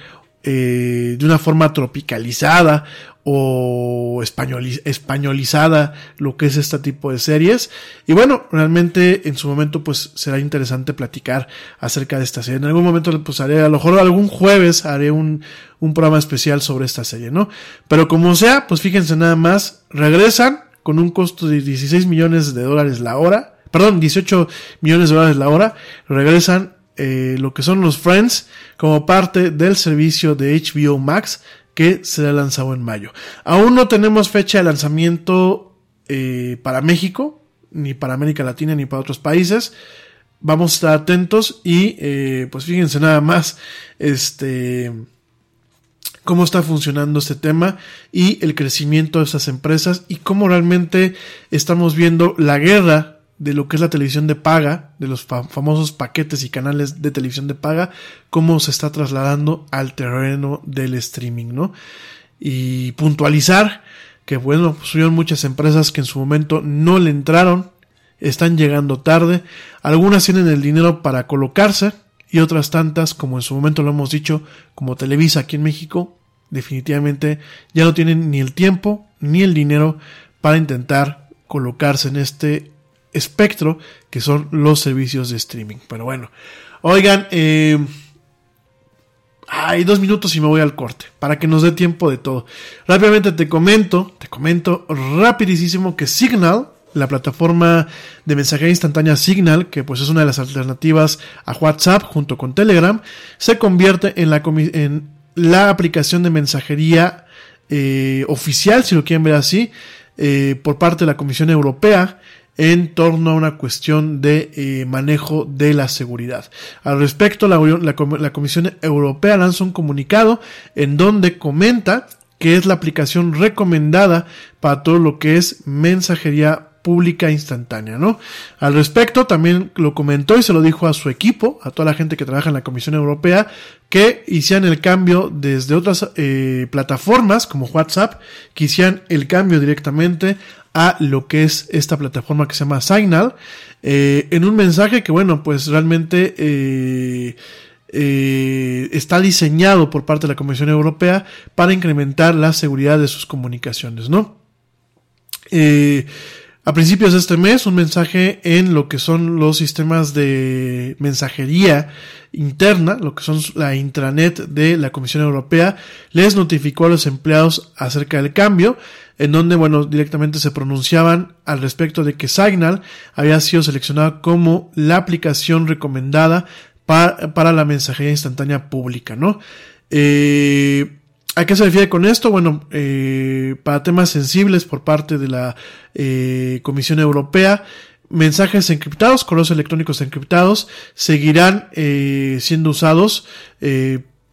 [0.44, 2.86] eh, de una forma tropicalizada
[3.24, 7.70] o españolizada lo que es este tipo de series.
[8.08, 11.48] Y bueno, realmente en su momento pues será interesante platicar
[11.80, 12.58] acerca de esta serie.
[12.58, 15.44] En algún momento pues haré, a lo mejor algún jueves haré un,
[15.80, 17.50] un programa especial sobre esta serie, ¿no?
[17.88, 22.64] Pero como sea, pues fíjense nada más, regresan con un costo de 16 millones de
[22.64, 24.48] dólares la hora, perdón, 18
[24.82, 25.76] millones de dólares la hora,
[26.08, 28.48] regresan eh, lo que son los Friends
[28.78, 31.42] como parte del servicio de HBO Max
[31.74, 33.14] que será lanzado en mayo.
[33.46, 35.78] Aún no tenemos fecha de lanzamiento
[36.10, 37.42] eh, para México,
[37.72, 39.72] ni para América Latina, ni para otros países.
[40.42, 43.58] Vamos a estar atentos y eh, pues fíjense nada más
[43.98, 44.92] este
[46.26, 47.78] cómo está funcionando este tema
[48.12, 51.16] y el crecimiento de estas empresas y cómo realmente
[51.50, 55.94] estamos viendo la guerra de lo que es la televisión de paga, de los famosos
[55.94, 57.90] paquetes y canales de televisión de paga,
[58.30, 61.74] cómo se está trasladando al terreno del streaming, ¿no?
[62.38, 63.82] Y puntualizar
[64.26, 67.72] que, bueno, pues muchas empresas que en su momento no le entraron,
[68.20, 69.42] están llegando tarde,
[69.82, 71.94] algunas tienen el dinero para colocarse
[72.30, 74.44] y otras tantas, como en su momento lo hemos dicho,
[74.76, 76.18] como Televisa aquí en México,
[76.50, 77.40] definitivamente
[77.74, 79.98] ya no tienen ni el tiempo ni el dinero
[80.42, 82.72] para intentar colocarse en este
[83.14, 83.78] espectro
[84.10, 85.78] que son los servicios de streaming.
[85.88, 86.30] Pero bueno,
[86.82, 87.78] oigan, eh,
[89.48, 92.46] hay dos minutos y me voy al corte para que nos dé tiempo de todo.
[92.88, 97.88] Rápidamente te comento, te comento rapidísimo que Signal, la plataforma
[98.26, 102.54] de mensajería instantánea Signal, que pues es una de las alternativas a WhatsApp junto con
[102.54, 103.02] Telegram,
[103.38, 107.26] se convierte en la, en la aplicación de mensajería
[107.70, 109.72] eh, oficial, si lo quieren ver así,
[110.18, 112.20] eh, por parte de la Comisión Europea
[112.60, 116.52] en torno a una cuestión de eh, manejo de la seguridad.
[116.84, 120.42] Al respecto, la, Comisión Europea lanza un comunicado
[120.76, 122.08] en donde comenta
[122.38, 124.28] que es la aplicación recomendada
[124.60, 128.20] para todo lo que es mensajería pública instantánea, ¿no?
[128.60, 131.94] Al respecto, también lo comentó y se lo dijo a su equipo, a toda la
[131.94, 133.48] gente que trabaja en la Comisión Europea,
[133.88, 138.20] que hicieran el cambio desde otras eh, plataformas como WhatsApp,
[138.54, 140.38] que hicieran el cambio directamente
[140.74, 143.36] a lo que es esta plataforma que se llama Signal,
[143.82, 147.36] eh, en un mensaje que, bueno, pues realmente eh,
[147.90, 153.26] eh, está diseñado por parte de la Comisión Europea para incrementar la seguridad de sus
[153.26, 154.38] comunicaciones, ¿no?
[156.66, 161.90] A principios de este mes, un mensaje en lo que son los sistemas de mensajería
[162.32, 165.78] interna, lo que son la intranet de la Comisión Europea,
[166.12, 168.78] les notificó a los empleados acerca del cambio
[169.18, 172.82] en donde, bueno, directamente se pronunciaban al respecto de que Signal
[173.14, 176.46] había sido seleccionada como la aplicación recomendada
[176.86, 179.40] para, la mensajería instantánea pública, ¿no?
[179.92, 180.99] Eh,
[181.40, 182.32] ¿A qué se refiere con esto?
[182.32, 185.56] Bueno, eh, para temas sensibles por parte de la
[185.96, 187.64] eh, Comisión Europea,
[188.10, 193.26] mensajes encriptados, correos electrónicos encriptados, seguirán siendo usados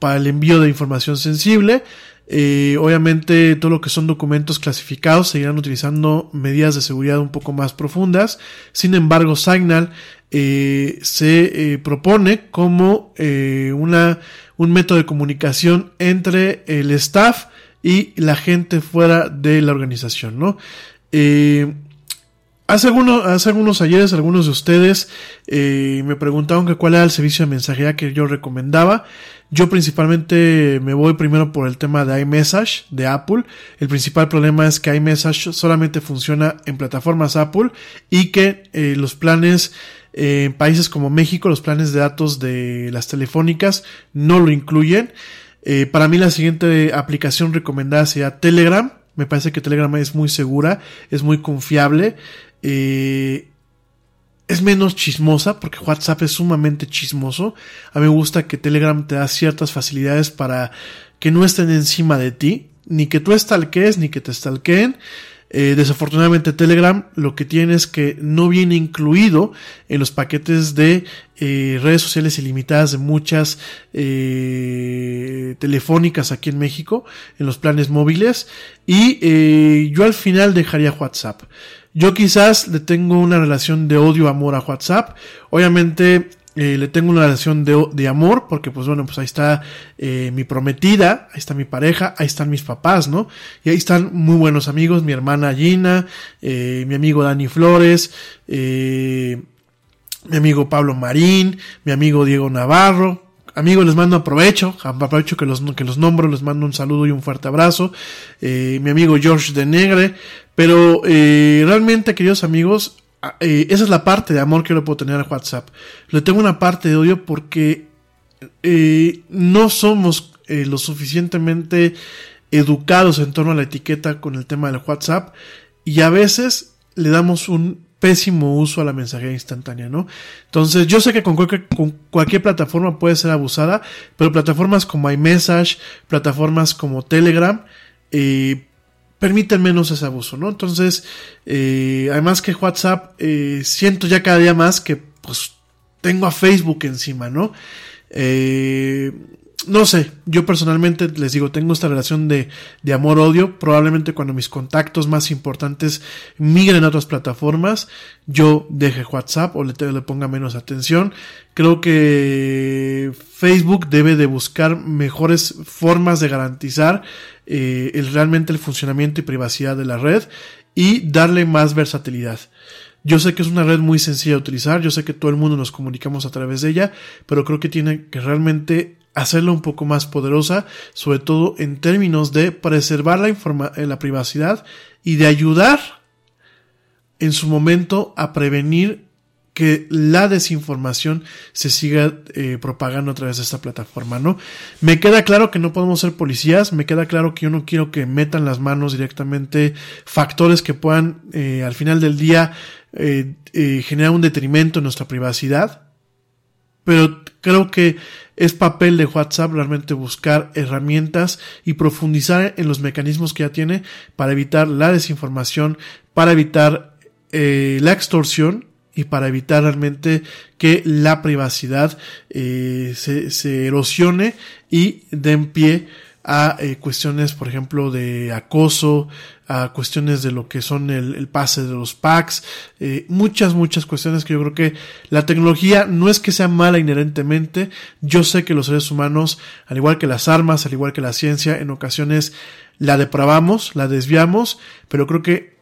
[0.00, 1.84] para el envío de información sensible,
[2.28, 7.52] eh, obviamente todo lo que son documentos clasificados seguirán utilizando medidas de seguridad un poco
[7.52, 8.38] más profundas.
[8.72, 9.92] Sin embargo, Signal
[10.30, 14.18] eh, se eh, propone como una,
[14.56, 17.46] un método de comunicación entre el staff
[17.82, 20.58] y la gente fuera de la organización, ¿no?
[22.68, 25.08] Hace algunos, hace algunos ayeres algunos de ustedes
[25.48, 29.04] me preguntaron que cuál era el servicio de mensajería que yo recomendaba.
[29.50, 33.44] Yo principalmente me voy primero por el tema de iMessage de Apple.
[33.78, 37.70] El principal problema es que iMessage solamente funciona en plataformas Apple
[38.10, 39.72] y que eh, los planes
[40.12, 45.12] eh, en países como México, los planes de datos de las telefónicas no lo incluyen.
[45.62, 48.92] Eh, para mí la siguiente aplicación recomendada sería Telegram.
[49.14, 52.16] Me parece que Telegram es muy segura, es muy confiable.
[52.68, 53.48] Eh,
[54.48, 57.54] es menos chismosa porque WhatsApp es sumamente chismoso.
[57.92, 60.72] A mí me gusta que Telegram te da ciertas facilidades para
[61.20, 64.96] que no estén encima de ti, ni que tú estalquees, ni que te estalqueen.
[65.48, 69.52] Eh, desafortunadamente Telegram lo que tiene es que no viene incluido
[69.88, 71.04] en los paquetes de
[71.36, 73.60] eh, redes sociales ilimitadas de muchas
[73.92, 77.04] eh, telefónicas aquí en México,
[77.38, 78.48] en los planes móviles.
[78.86, 81.42] Y yo al final dejaría WhatsApp.
[81.98, 85.16] Yo quizás le tengo una relación de odio-amor a WhatsApp.
[85.48, 89.62] Obviamente eh, le tengo una relación de, de, amor porque pues bueno, pues ahí está
[89.96, 93.28] eh, mi prometida, ahí está mi pareja, ahí están mis papás, ¿no?
[93.64, 96.06] Y ahí están muy buenos amigos, mi hermana Gina,
[96.42, 98.12] eh, mi amigo Dani Flores,
[98.46, 103.25] mi amigo Pablo Marín, mi amigo Diego Navarro,
[103.56, 107.10] amigos, les mando aprovecho, aprovecho que los, que los nombro, les mando un saludo y
[107.10, 107.92] un fuerte abrazo.
[108.40, 110.14] Eh, mi amigo George de Negre.
[110.54, 114.76] Pero eh, realmente, queridos amigos, ah, eh, esa es la parte de amor que yo
[114.76, 115.68] le puedo tener a WhatsApp.
[116.10, 117.86] Le tengo una parte de odio porque
[119.28, 121.94] no somos lo suficientemente
[122.50, 125.34] educados en torno a la etiqueta con el tema del WhatsApp
[125.84, 130.06] y a veces le damos un pésimo uso a la mensajería instantánea, ¿no?
[130.46, 133.82] Entonces, yo sé que con cualquier, con cualquier plataforma puede ser abusada,
[134.16, 135.78] pero plataformas como iMessage,
[136.08, 137.64] plataformas como Telegram,
[138.10, 138.66] eh,
[139.18, 140.48] permiten menos ese abuso, ¿no?
[140.48, 141.04] Entonces,
[141.46, 145.52] eh, además que WhatsApp, eh, siento ya cada día más que, pues,
[146.00, 147.52] tengo a Facebook encima, ¿no?
[148.10, 149.12] Eh,
[149.66, 152.48] no sé, yo personalmente les digo, tengo esta relación de,
[152.82, 153.58] de amor-odio.
[153.58, 156.02] Probablemente cuando mis contactos más importantes
[156.38, 157.88] migren a otras plataformas,
[158.26, 161.12] yo deje WhatsApp o le, le ponga menos atención.
[161.54, 167.02] Creo que Facebook debe de buscar mejores formas de garantizar
[167.46, 170.24] eh, realmente el funcionamiento y privacidad de la red
[170.74, 172.40] y darle más versatilidad.
[173.04, 175.36] Yo sé que es una red muy sencilla de utilizar, yo sé que todo el
[175.36, 176.92] mundo nos comunicamos a través de ella,
[177.26, 182.32] pero creo que tiene que realmente hacerla un poco más poderosa, sobre todo en términos
[182.32, 184.64] de preservar la, informa eh, la privacidad
[185.02, 185.80] y de ayudar
[187.18, 189.06] en su momento a prevenir
[189.54, 194.36] que la desinformación se siga eh, propagando a través de esta plataforma, ¿no?
[194.82, 197.90] Me queda claro que no podemos ser policías, me queda claro que yo no quiero
[197.90, 199.72] que metan las manos directamente
[200.04, 202.52] factores que puedan eh, al final del día
[202.92, 205.82] generar un detrimento en nuestra privacidad,
[206.84, 207.96] pero creo que
[208.36, 213.82] es papel de WhatsApp realmente buscar herramientas y profundizar en los mecanismos que ya tiene
[214.14, 215.78] para evitar la desinformación,
[216.14, 216.96] para evitar
[217.32, 220.22] eh, la extorsión y para evitar realmente
[220.58, 221.98] que la privacidad
[222.30, 224.34] eh, se, erosione
[224.70, 225.88] y den pie
[226.24, 229.08] a eh, cuestiones, por ejemplo, de acoso,
[229.48, 232.42] a cuestiones de lo que son el, el pase de los packs,
[232.80, 234.74] eh, muchas, muchas cuestiones que yo creo que
[235.10, 237.70] la tecnología no es que sea mala inherentemente,
[238.00, 241.12] yo sé que los seres humanos, al igual que las armas, al igual que la
[241.12, 242.32] ciencia, en ocasiones
[242.78, 245.56] la depravamos, la desviamos, pero creo que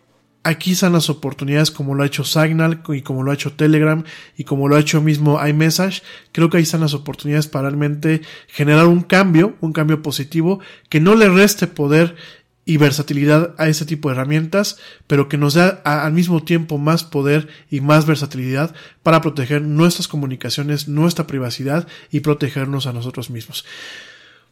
[0.45, 4.05] aquí están las oportunidades como lo ha hecho Signal y como lo ha hecho Telegram
[4.37, 6.03] y como lo ha hecho mismo iMessage.
[6.33, 11.01] Creo que ahí están las oportunidades para realmente generar un cambio, un cambio positivo que
[11.01, 12.15] no le reste poder
[12.65, 17.05] y versatilidad a ese tipo de herramientas, pero que nos da al mismo tiempo más
[17.05, 23.65] poder y más versatilidad para proteger nuestras comunicaciones, nuestra privacidad y protegernos a nosotros mismos.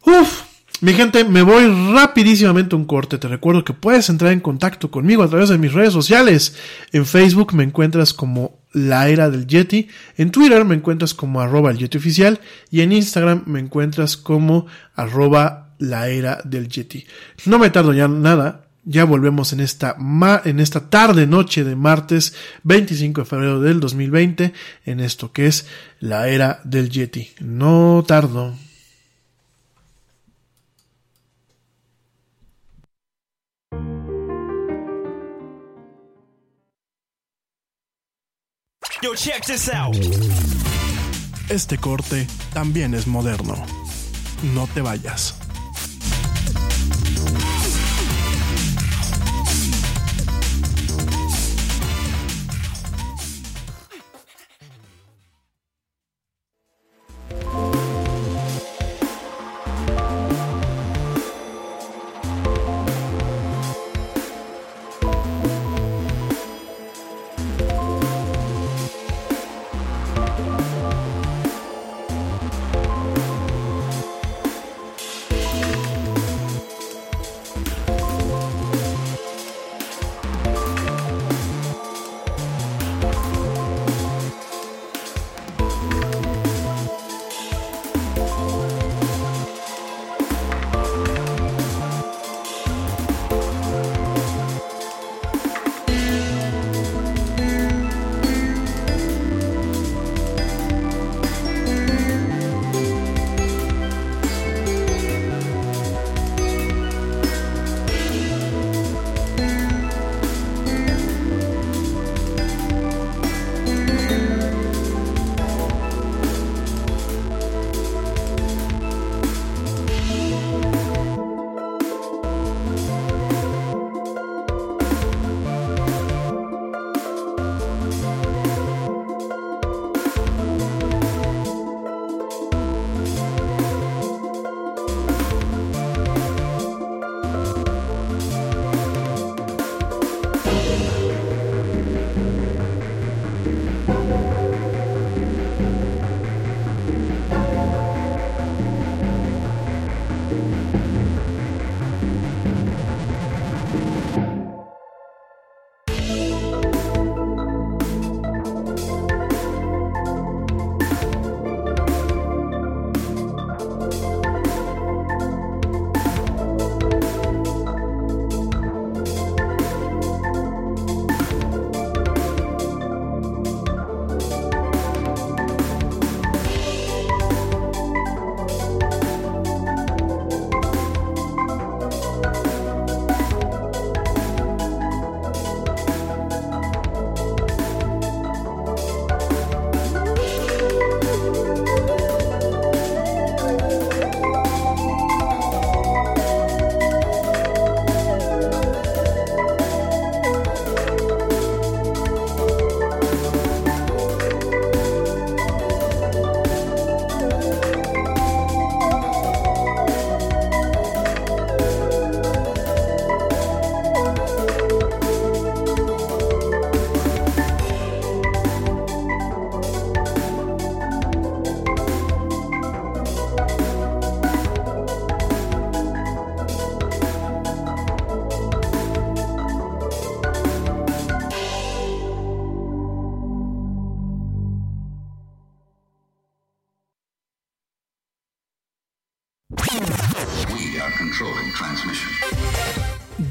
[0.05, 0.43] Uf,
[0.81, 3.17] mi gente, me voy rapidísimamente a un corte.
[3.17, 6.57] Te recuerdo que puedes entrar en contacto conmigo a través de mis redes sociales.
[6.91, 9.87] En Facebook me encuentras como La Era del Yeti.
[10.17, 12.41] En Twitter me encuentras como arroba el Yeti oficial.
[12.69, 17.05] Y en Instagram me encuentras como arroba la Era del Yeti.
[17.45, 18.67] No me tardo ya nada.
[18.85, 19.95] Ya volvemos en esta,
[20.43, 24.51] en esta tarde noche de martes 25 de febrero del 2020
[24.85, 25.67] en esto que es
[25.99, 27.31] la Era del Yeti.
[27.39, 28.55] No tardo.
[39.01, 39.95] Yo, check this out.
[41.49, 43.55] Este corte también es moderno.
[44.53, 45.42] No te vayas.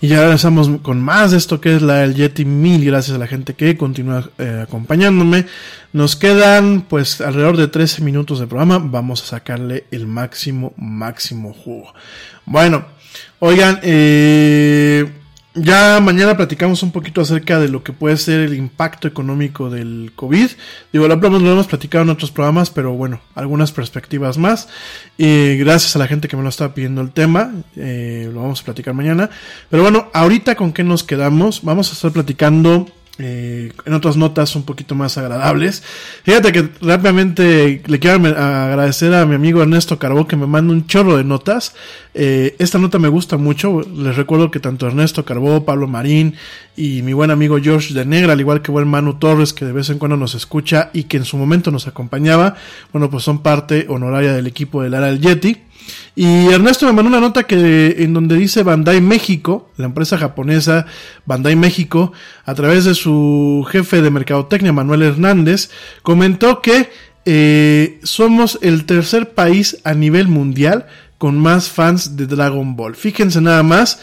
[0.00, 2.44] Y ya regresamos con más de esto que es la el Yeti.
[2.44, 5.46] Mil gracias a la gente que continúa eh, acompañándome.
[5.92, 8.78] Nos quedan pues alrededor de 13 minutos de programa.
[8.78, 11.92] Vamos a sacarle el máximo, máximo jugo.
[12.46, 12.86] Bueno,
[13.40, 15.10] oigan, eh,
[15.60, 20.12] ya mañana platicamos un poquito acerca de lo que puede ser el impacto económico del
[20.14, 20.48] COVID.
[20.92, 24.68] Digo, lo, lo hemos platicado en otros programas, pero bueno, algunas perspectivas más.
[25.16, 28.60] Y gracias a la gente que me lo está pidiendo el tema, eh, lo vamos
[28.60, 29.30] a platicar mañana.
[29.70, 32.86] Pero bueno, ahorita con qué nos quedamos, vamos a estar platicando
[33.18, 35.82] eh, en otras notas un poquito más agradables.
[36.22, 40.86] Fíjate que rápidamente le quiero agradecer a mi amigo Ernesto Carbó que me manda un
[40.86, 41.74] chorro de notas.
[42.14, 43.80] Eh, esta nota me gusta mucho.
[43.80, 46.34] Les recuerdo que tanto Ernesto Carbó, Pablo Marín
[46.76, 49.72] y mi buen amigo George de Negra, al igual que buen Manu Torres, que de
[49.72, 52.54] vez en cuando nos escucha y que en su momento nos acompañaba,
[52.92, 55.67] bueno, pues son parte honoraria del equipo del Ara del Yeti.
[56.14, 60.86] Y Ernesto me mandó una nota que en donde dice Bandai México, la empresa japonesa
[61.26, 62.12] Bandai México,
[62.44, 65.70] a través de su jefe de mercadotecnia Manuel Hernández,
[66.02, 66.90] comentó que
[67.24, 70.86] eh, somos el tercer país a nivel mundial
[71.18, 72.94] con más fans de Dragon Ball.
[72.94, 74.00] Fíjense nada más,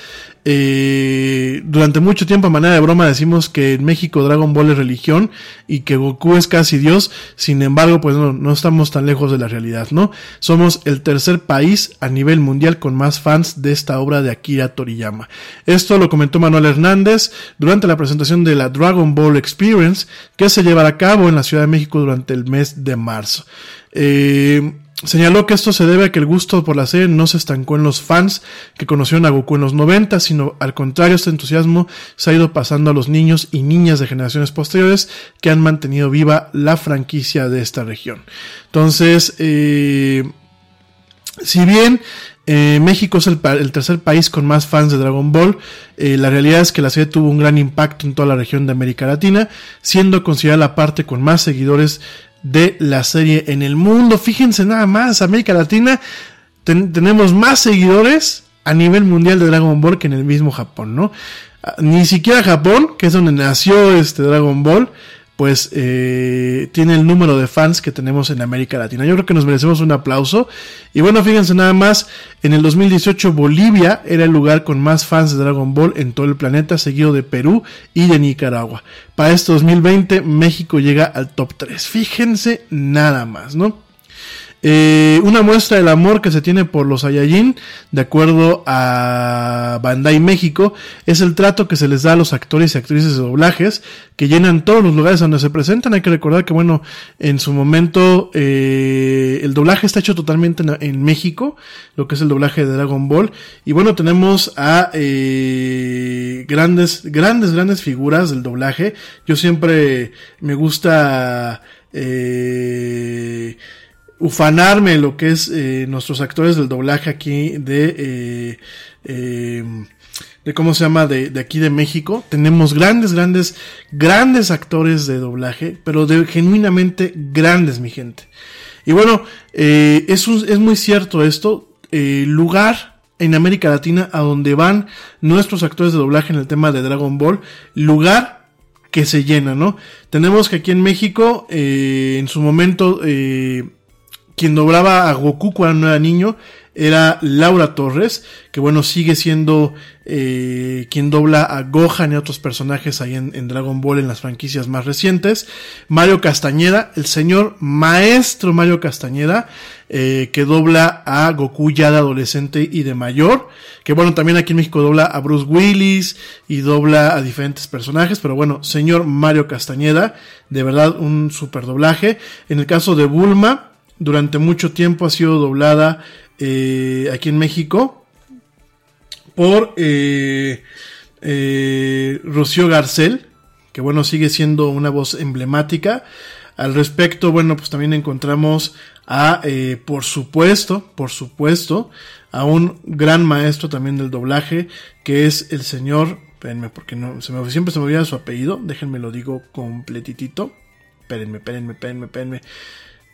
[0.48, 4.78] eh, durante mucho tiempo a manera de broma decimos que en México Dragon Ball es
[4.78, 5.32] religión
[5.68, 9.40] y que Goku es casi Dios, sin embargo pues no, no estamos tan lejos de
[9.40, 10.12] la realidad, ¿no?
[10.40, 14.76] Somos el tercer país a nivel mundial con más fans de esta obra de Akira
[14.76, 15.30] Toriyama.
[15.66, 20.06] Esto lo comentó Manuel Hernández durante la presentación de la Dragon Ball Experience
[20.36, 23.46] que se llevará a cabo en la Ciudad de México durante el mes de marzo.
[23.92, 24.74] Eh,
[25.04, 27.76] Señaló que esto se debe a que el gusto por la serie no se estancó
[27.76, 28.42] en los fans
[28.78, 32.54] que conocieron a Goku en los 90, sino al contrario, este entusiasmo se ha ido
[32.54, 35.10] pasando a los niños y niñas de generaciones posteriores
[35.42, 38.24] que han mantenido viva la franquicia de esta región.
[38.68, 40.24] Entonces, eh,
[41.44, 42.00] si bien
[42.48, 43.40] eh, México es el,
[43.72, 45.58] tercer país con más fans de Dragon Ball.
[45.98, 48.66] Eh, la realidad es que la serie tuvo un gran impacto en toda la región
[48.68, 49.50] de América Latina,
[49.82, 52.02] siendo considerada la parte con más seguidores
[52.46, 54.20] de la serie en el mundo.
[54.20, 56.00] Fíjense nada más, América Latina
[56.64, 61.12] tenemos más seguidores a nivel mundial de Dragon Ball que en el mismo Japón, ¿no?
[61.80, 64.90] Ni siquiera Japón, que es donde nació este Dragon Ball,
[65.36, 69.06] pues eh, tiene el número de fans que tenemos en América Latina.
[69.06, 70.48] Yo creo que nos merecemos un aplauso.
[70.94, 72.08] Y bueno, fíjense nada más,
[72.42, 76.26] en el 2018 Bolivia era el lugar con más fans de Dragon Ball en todo
[76.26, 77.64] el planeta, seguido de Perú
[77.94, 78.84] y de Nicaragua.
[79.16, 81.86] Para este 2020 México llega al top 3.
[81.86, 83.85] Fíjense nada más, ¿no?
[84.68, 87.56] Eh, una muestra del amor que se tiene por los Saiyajin,
[87.92, 90.74] de acuerdo a Bandai México,
[91.06, 93.84] es el trato que se les da a los actores y actrices de doblajes,
[94.16, 95.94] que llenan todos los lugares donde se presentan.
[95.94, 96.82] Hay que recordar que, bueno,
[97.20, 101.58] en su momento eh, el doblaje está hecho totalmente en, México,
[101.96, 103.32] lo que es el doblaje de Dragon Ball.
[103.66, 108.96] Y bueno, tenemos a eh, grandes, grandes, grandes figuras del doblaje.
[109.28, 111.62] Yo siempre me gusta...
[111.94, 113.58] Eh,
[114.20, 118.58] ufanarme lo que es eh, nuestros actores del doblaje aquí de eh,
[119.04, 119.64] eh,
[120.46, 122.24] de cómo se llama de, de, aquí de México.
[122.30, 123.56] Tenemos grandes grandes
[123.92, 128.28] grandes actores de doblaje pero de genuinamente grandes mi gente.
[128.86, 129.24] Y bueno
[129.54, 134.88] es, un, es muy cierto esto lugar en América Latina a donde van
[135.22, 137.42] nuestros actores de doblaje en el tema de Dragon Ball
[137.74, 138.46] lugar
[138.96, 139.76] que se llena, ¿no?
[140.10, 143.66] Tenemos que aquí en México, eh, en su momento, eh,
[144.36, 146.38] quien doblaba a Goku cuando era niño
[146.76, 153.00] era Laura Torres, que bueno, sigue siendo eh, quien dobla a Gohan y otros personajes
[153.00, 155.48] ahí en, en, Dragon Ball en las franquicias más recientes.
[155.88, 159.48] Mario Castañeda, el señor maestro Mario Castañeda,
[159.88, 163.48] eh, que dobla a Goku ya de adolescente y de mayor.
[163.86, 166.18] Que bueno, también aquí en México dobla a Bruce Willis
[166.50, 168.20] y dobla a diferentes personajes.
[168.20, 170.16] Pero bueno, señor Mario Castañeda,
[170.50, 172.18] de verdad un super doblaje.
[172.50, 176.04] En el caso de Bulma, durante mucho tiempo ha sido doblada
[176.40, 178.06] eh, aquí en México
[179.36, 180.64] por eh,
[181.22, 183.28] eh, Rocío Garcel,
[183.74, 186.06] que bueno, sigue siendo una voz emblemática.
[186.56, 191.90] Al respecto, bueno, pues también encontramos a, eh, por supuesto, por supuesto,
[192.32, 194.70] a un gran maestro también del doblaje,
[195.04, 198.60] que es el señor, espérenme, porque no, se me, siempre se me olvida su apellido,
[198.64, 200.54] déjenme lo digo completitito,
[201.02, 202.42] espérenme, espérenme, espérenme, espérenme,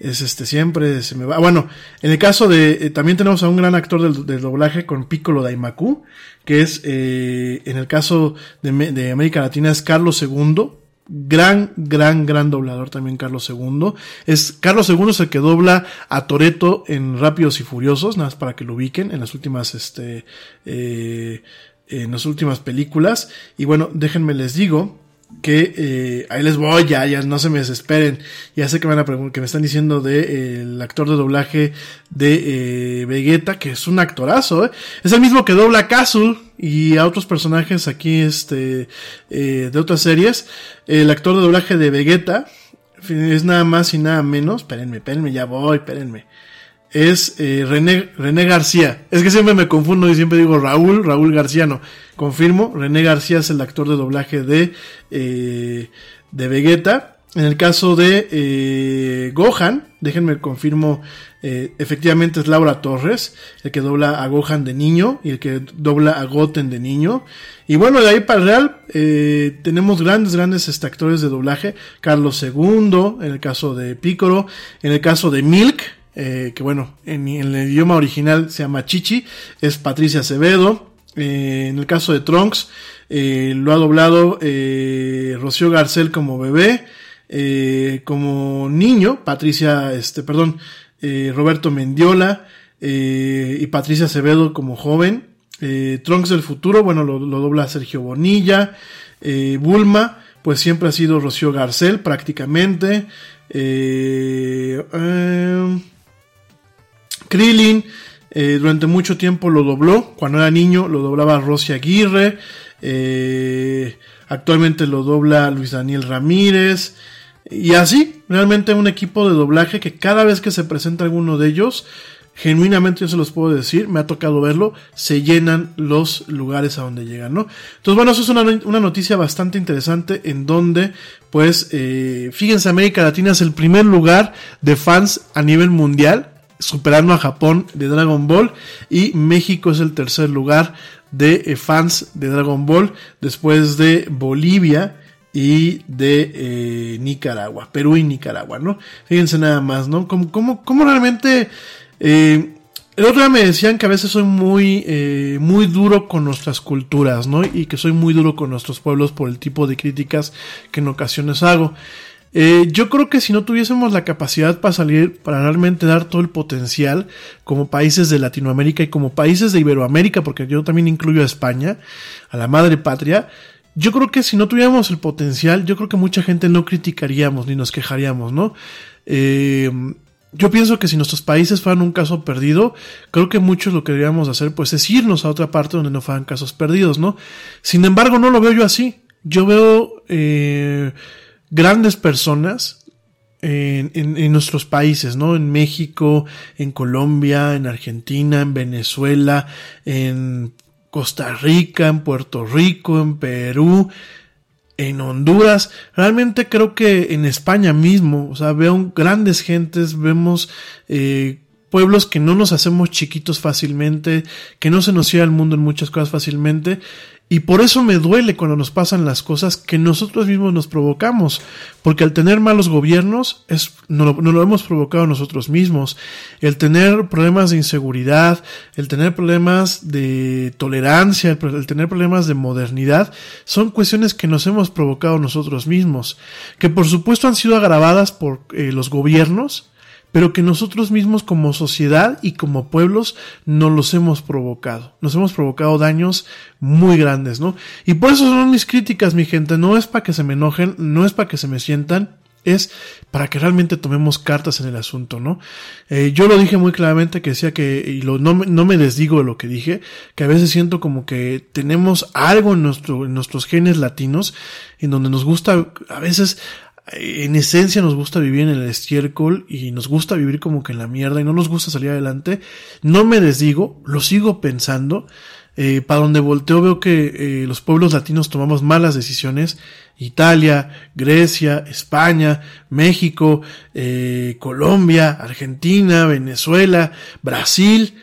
[0.02, 1.68] es este, siempre se me va, bueno,
[2.02, 5.06] en el caso de, eh, también tenemos a un gran actor del, del doblaje con
[5.06, 6.04] Piccolo Daimaku,
[6.44, 10.72] que es, eh, en el caso de, de América Latina es Carlos II,
[11.08, 13.94] gran, gran, gran doblador también Carlos II.
[14.26, 18.36] Es, Carlos II es el que dobla a Toreto en Rápidos y Furiosos, nada más
[18.36, 20.26] para que lo ubiquen en las últimas, este,
[20.66, 21.44] eh,
[21.88, 23.30] en las últimas películas.
[23.58, 25.01] Y bueno, déjenme les digo
[25.42, 28.20] que eh, ahí les voy, ya, ya, no se me desesperen.
[28.56, 31.74] Ya sé que me van a que me están diciendo de eh, actor de doblaje
[32.10, 34.72] de eh, Vegeta, que es un actorazo, ¿eh?
[35.04, 38.88] Es el mismo que dobla a Castle y a otros personajes aquí, este,
[39.30, 40.48] eh, de otras series.
[40.88, 42.46] El actor de doblaje de Vegeta
[43.10, 44.62] es nada más y nada menos.
[44.62, 46.26] Espérenme, espérenme, ya voy, espérenme
[46.92, 49.06] es eh, René, René García.
[49.12, 51.82] Es que siempre me confundo y siempre digo Raúl, Raúl García, no.
[52.16, 54.74] Confirmo, René García es el actor de doblaje de,
[55.10, 55.90] eh,
[56.32, 57.18] de Vegeta.
[57.34, 61.02] En el caso de eh, Gohan, déjenme confirmo,
[61.42, 66.12] efectivamente es Laura Torres, el que dobla a Gohan de niño y el que dobla
[66.12, 67.24] a Goten de niño.
[67.68, 71.74] Y bueno, de ahí para el Real tenemos grandes, grandes este, actores de doblaje.
[72.02, 74.48] Carlos II, en el caso de Piccolo,
[74.84, 75.82] en el caso de Milk,
[76.16, 79.26] eh, que bueno, en, el idioma original se llama Chichi,
[79.62, 80.92] es Patricia Acevedo.
[81.16, 82.70] Eh, en el caso de Trunks,
[83.10, 84.40] eh, lo ha doblado
[85.40, 86.86] Rocío Garcel como bebé,
[88.04, 90.58] como niño, Patricia, este, perdón,
[91.02, 92.48] Roberto Mendiola
[92.80, 95.28] y Patricia Acevedo como joven.
[95.60, 98.76] Trunks del futuro, bueno, lo, lo dobla Sergio Bonilla.
[99.60, 103.08] Bulma, pues siempre ha sido Rocío Garcel prácticamente.
[103.54, 105.80] Eh, eh,
[107.32, 107.86] Krillin
[108.30, 110.14] eh, durante mucho tiempo lo dobló.
[110.18, 112.38] Cuando era niño lo doblaba Rosy Aguirre.
[112.82, 113.98] Eh,
[114.28, 116.96] actualmente lo dobla Luis Daniel Ramírez.
[117.50, 121.48] Y así, realmente un equipo de doblaje que cada vez que se presenta alguno de
[121.48, 121.86] ellos,
[122.36, 126.84] genuinamente yo se los puedo decir, me ha tocado verlo, se llenan los lugares a
[126.84, 127.48] donde llegan, ¿no?
[127.78, 130.94] Entonces, bueno, eso es una, una noticia bastante interesante en donde,
[131.30, 136.32] pues, eh, fíjense, América Latina es el primer lugar de fans a nivel mundial
[136.62, 138.54] superando a Japón de Dragon Ball
[138.90, 140.76] y México es el tercer lugar
[141.12, 144.98] de eh, fans de Dragon Ball después de Bolivia
[145.34, 148.78] y de eh, Nicaragua, Perú y Nicaragua, ¿no?
[149.06, 150.08] Fíjense nada más, ¿no?
[150.08, 151.50] Como, como, como realmente...
[152.00, 152.56] Eh,
[152.98, 154.86] el otro día me decían que a veces soy muy,
[155.40, 157.42] muy duro con nuestras culturas, ¿no?
[157.44, 160.34] Y que soy muy duro con nuestros pueblos por el tipo de críticas
[160.72, 161.74] que en ocasiones hago.
[162.34, 166.22] Eh, yo creo que si no tuviésemos la capacidad para salir, para realmente dar todo
[166.22, 167.08] el potencial
[167.44, 171.78] como países de Latinoamérica y como países de Iberoamérica, porque yo también incluyo a España,
[172.30, 173.28] a la madre patria,
[173.76, 177.48] yo creo que si no tuviéramos el potencial, yo creo que mucha gente no criticaríamos
[177.48, 178.54] ni nos quejaríamos, ¿no?
[179.06, 179.72] Eh,
[180.34, 182.74] yo pienso que si nuestros países fueran un caso perdido,
[183.12, 186.00] creo que muchos lo que deberíamos hacer pues es irnos a otra parte donde no
[186.00, 187.18] fueran casos perdidos, ¿no?
[187.62, 189.02] Sin embargo, no lo veo yo así.
[189.24, 190.94] Yo veo eh,
[191.52, 192.86] grandes personas
[193.42, 195.36] en, en, en, nuestros países, ¿no?
[195.36, 196.26] En México,
[196.58, 199.48] en Colombia, en Argentina, en Venezuela,
[199.86, 200.54] en
[200.90, 203.90] Costa Rica, en Puerto Rico, en Perú,
[204.78, 205.72] en Honduras.
[205.96, 210.50] Realmente creo que en España mismo, o sea, veo grandes gentes, vemos
[210.88, 214.24] eh, pueblos que no nos hacemos chiquitos fácilmente,
[214.60, 216.80] que no se nos cierra el mundo en muchas cosas fácilmente
[217.32, 221.42] y por eso me duele cuando nos pasan las cosas que nosotros mismos nos provocamos,
[221.82, 225.96] porque al tener malos gobiernos es, no, lo, hemos provocado nosotros mismos.
[226.42, 228.44] El tener problemas de inseguridad,
[228.76, 233.14] el tener problemas de tolerancia, el, el tener problemas de modernidad,
[233.46, 236.18] son cuestiones que nos hemos provocado nosotros mismos,
[236.60, 239.71] que por supuesto han sido agravadas por eh, los gobiernos,
[240.12, 243.16] pero que nosotros mismos como sociedad y como pueblos
[243.46, 244.96] nos los hemos provocado.
[245.02, 246.26] Nos hemos provocado daños
[246.60, 247.56] muy grandes, ¿no?
[247.86, 249.58] Y por eso son mis críticas, mi gente.
[249.58, 252.72] No es para que se me enojen, no es para que se me sientan, es
[253.12, 255.40] para que realmente tomemos cartas en el asunto, ¿no?
[255.90, 259.20] Eh, yo lo dije muy claramente que decía que, y lo, no, no me desdigo
[259.20, 259.82] de lo que dije,
[260.16, 264.34] que a veces siento como que tenemos algo en, en nuestros genes latinos
[264.80, 266.40] en donde nos gusta a veces
[266.94, 270.80] en esencia nos gusta vivir en el estiércol y nos gusta vivir como que en
[270.80, 272.42] la mierda y no nos gusta salir adelante.
[272.82, 275.08] No me desdigo, lo sigo pensando.
[275.58, 279.58] Eh, para donde volteo veo que eh, los pueblos latinos tomamos malas decisiones.
[279.98, 283.42] Italia, Grecia, España, México,
[283.74, 287.96] eh, Colombia, Argentina, Venezuela, Brasil.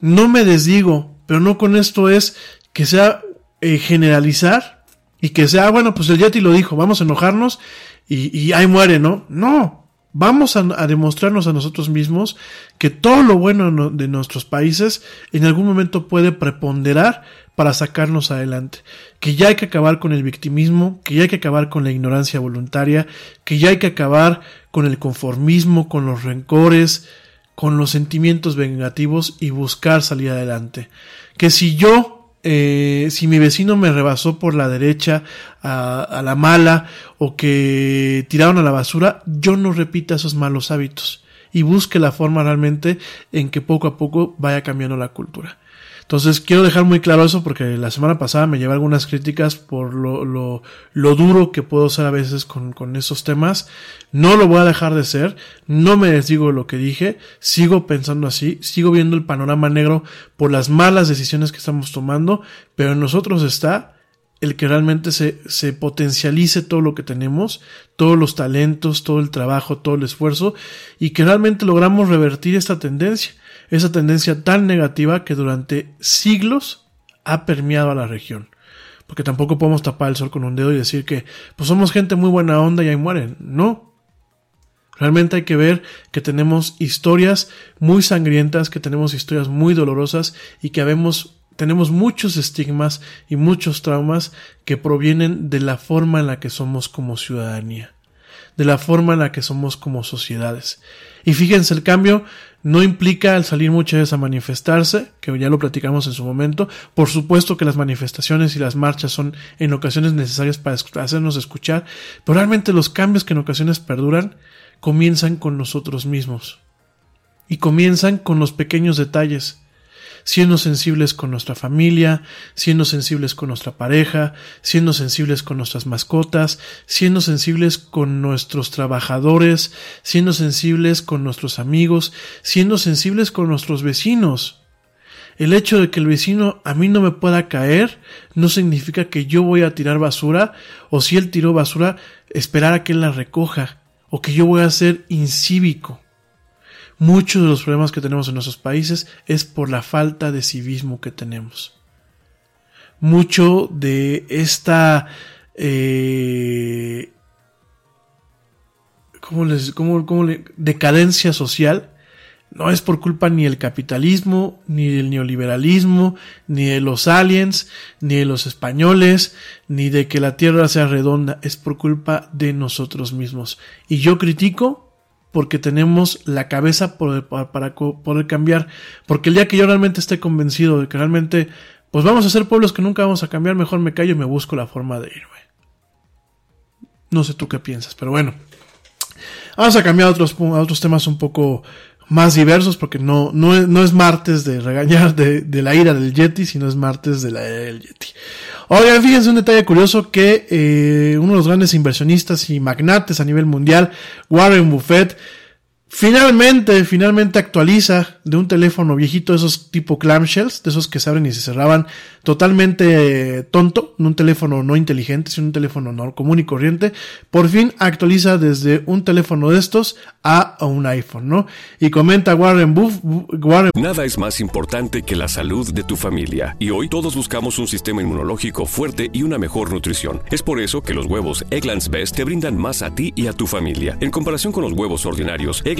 [0.00, 2.36] No me desdigo, pero no con esto es
[2.72, 3.22] que sea
[3.60, 4.84] generalizar
[5.20, 7.58] y que sea, bueno, pues el Yeti lo dijo, vamos a enojarnos
[8.10, 9.24] y, y ahí muere, ¿no?
[9.30, 9.80] No,
[10.12, 12.36] vamos a, demostrarnos a nosotros mismos
[12.78, 17.22] que todo lo bueno de nuestros países en algún momento puede preponderar
[17.54, 18.78] para sacarnos adelante,
[19.18, 21.90] que ya hay que acabar con el victimismo, que ya hay que acabar con la
[21.90, 23.06] ignorancia voluntaria,
[23.44, 27.08] que ya hay que acabar con el conformismo, con los rencores,
[27.54, 30.88] con los sentimientos vengativos y buscar salir adelante.
[31.36, 35.24] Que si yo eh, si mi vecino me rebasó por la derecha
[35.62, 36.86] a, a, la mala
[37.18, 42.12] o que tiraron a la basura, yo no repita esos malos hábitos y busque la
[42.12, 42.98] forma realmente
[43.32, 45.58] en que poco a poco vaya cambiando la cultura.
[46.10, 49.94] Entonces quiero dejar muy claro eso porque la semana pasada me llevé algunas críticas por
[49.94, 50.60] lo, lo,
[50.92, 53.68] lo duro que puedo ser a veces con, con, esos temas.
[54.10, 55.36] No lo voy a dejar de ser,
[55.68, 60.02] no me desdigo lo que dije, sigo pensando así, sigo viendo el panorama negro
[60.36, 62.42] por las malas decisiones que estamos tomando,
[62.74, 63.94] pero en nosotros está
[64.40, 67.60] el que realmente se, se potencialice todo lo que tenemos,
[67.94, 70.54] todos los talentos, todo el trabajo, todo el esfuerzo,
[70.98, 73.34] y que realmente logramos revertir esta tendencia
[73.70, 76.88] esa tendencia tan negativa que durante siglos
[77.24, 78.48] ha permeado a la región.
[79.06, 81.24] Porque tampoco podemos tapar el sol con un dedo y decir que
[81.56, 83.36] pues somos gente muy buena onda y ahí mueren.
[83.40, 83.92] No.
[84.98, 85.82] Realmente hay que ver
[86.12, 87.48] que tenemos historias
[87.78, 93.82] muy sangrientas, que tenemos historias muy dolorosas y que habemos, tenemos muchos estigmas y muchos
[93.82, 94.32] traumas
[94.64, 97.94] que provienen de la forma en la que somos como ciudadanía,
[98.56, 100.82] de la forma en la que somos como sociedades.
[101.24, 102.24] Y fíjense, el cambio
[102.62, 106.68] no implica el salir muchas veces a manifestarse, que ya lo platicamos en su momento.
[106.94, 111.84] Por supuesto que las manifestaciones y las marchas son en ocasiones necesarias para hacernos escuchar,
[112.24, 114.36] pero realmente los cambios que en ocasiones perduran
[114.80, 116.60] comienzan con nosotros mismos.
[117.48, 119.60] Y comienzan con los pequeños detalles
[120.24, 122.22] siendo sensibles con nuestra familia,
[122.54, 129.72] siendo sensibles con nuestra pareja, siendo sensibles con nuestras mascotas, siendo sensibles con nuestros trabajadores,
[130.02, 134.60] siendo sensibles con nuestros amigos, siendo sensibles con nuestros vecinos.
[135.40, 137.98] El hecho de que el vecino a mí no me pueda caer
[138.34, 140.52] no significa que yo voy a tirar basura
[140.90, 141.96] o si él tiró basura
[142.28, 143.80] esperar a que él la recoja
[144.10, 146.00] o que yo voy a ser incívico.
[147.00, 151.00] Muchos de los problemas que tenemos en nuestros países es por la falta de civismo
[151.00, 151.72] que tenemos.
[153.00, 155.06] Mucho de esta
[155.54, 157.10] eh,
[159.18, 160.28] ¿cómo les, cómo, cómo
[160.58, 161.88] decadencia social
[162.50, 166.16] no es por culpa ni del capitalismo, ni del neoliberalismo,
[166.48, 167.68] ni de los aliens,
[168.02, 169.34] ni de los españoles,
[169.68, 173.58] ni de que la tierra sea redonda, es por culpa de nosotros mismos.
[173.88, 174.89] Y yo critico
[175.32, 178.68] porque tenemos la cabeza para poder cambiar.
[179.06, 181.48] Porque el día que yo realmente esté convencido de que realmente,
[181.90, 184.24] pues vamos a ser pueblos que nunca vamos a cambiar, mejor me callo y me
[184.24, 185.40] busco la forma de irme.
[187.10, 188.34] No sé tú qué piensas, pero bueno.
[189.56, 191.62] Vamos a cambiar a otros, a otros temas un poco
[192.08, 195.94] más diversos porque no, no, es, no es martes de regañar de, de, la ira
[195.94, 198.08] del Yeti, sino es martes de la ira del Yeti.
[198.72, 203.24] Oigan, fíjense un detalle curioso que eh, uno de los grandes inversionistas y magnates a
[203.24, 203.90] nivel mundial,
[204.28, 205.16] Warren Buffett,
[205.92, 211.26] Finalmente, finalmente actualiza de un teléfono viejito, esos tipo clamshells, de esos que se abren
[211.26, 211.88] y se cerraban,
[212.22, 216.92] totalmente tonto, un teléfono no inteligente, sino un teléfono no común y corriente.
[217.30, 221.46] Por fin actualiza desde un teléfono de estos a un iPhone, ¿no?
[221.80, 223.72] Y comenta Warren Buff, Warren.
[223.74, 226.56] Nada es más importante que la salud de tu familia.
[226.60, 230.22] Y hoy todos buscamos un sistema inmunológico fuerte y una mejor nutrición.
[230.30, 233.32] Es por eso que los huevos Egglands Best te brindan más a ti y a
[233.32, 233.98] tu familia.
[234.00, 235.79] En comparación con los huevos ordinarios, Egglands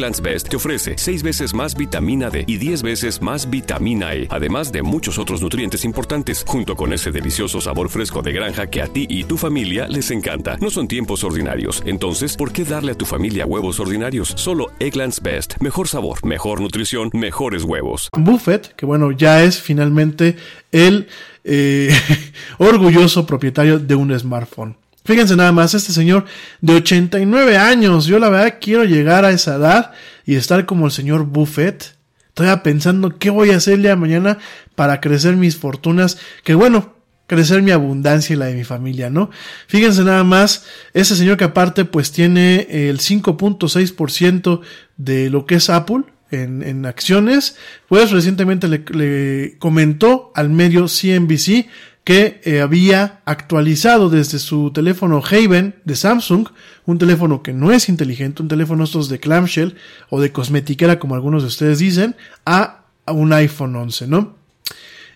[0.00, 4.28] Egglands Best te ofrece 6 veces más vitamina D y 10 veces más vitamina E,
[4.30, 8.80] además de muchos otros nutrientes importantes, junto con ese delicioso sabor fresco de granja que
[8.80, 10.56] a ti y tu familia les encanta.
[10.56, 14.32] No son tiempos ordinarios, entonces, ¿por qué darle a tu familia huevos ordinarios?
[14.36, 15.60] Solo Egglands Best.
[15.60, 18.08] Mejor sabor, mejor nutrición, mejores huevos.
[18.16, 20.34] Buffett, que bueno, ya es finalmente
[20.72, 21.08] el
[21.44, 21.90] eh,
[22.56, 24.79] orgulloso propietario de un smartphone.
[25.04, 26.26] Fíjense nada más, este señor
[26.60, 29.92] de 89 años, yo la verdad quiero llegar a esa edad
[30.26, 31.96] y estar como el señor Buffett.
[32.28, 34.38] Estoy pensando qué voy a hacerle a mañana
[34.74, 36.94] para crecer mis fortunas, que bueno,
[37.26, 39.30] crecer mi abundancia y la de mi familia, ¿no?
[39.68, 40.64] Fíjense nada más,
[40.94, 44.60] ese señor que aparte pues tiene el 5.6%
[44.96, 47.56] de lo que es Apple, en, en, acciones,
[47.88, 51.66] pues recientemente le, comentó al medio CNBC
[52.04, 56.48] que eh, había actualizado desde su teléfono Haven de Samsung,
[56.86, 59.76] un teléfono que no es inteligente, un teléfono estos de clamshell
[60.08, 62.16] o de cosmetiquera como algunos de ustedes dicen,
[62.46, 64.36] a, un iPhone 11, ¿no?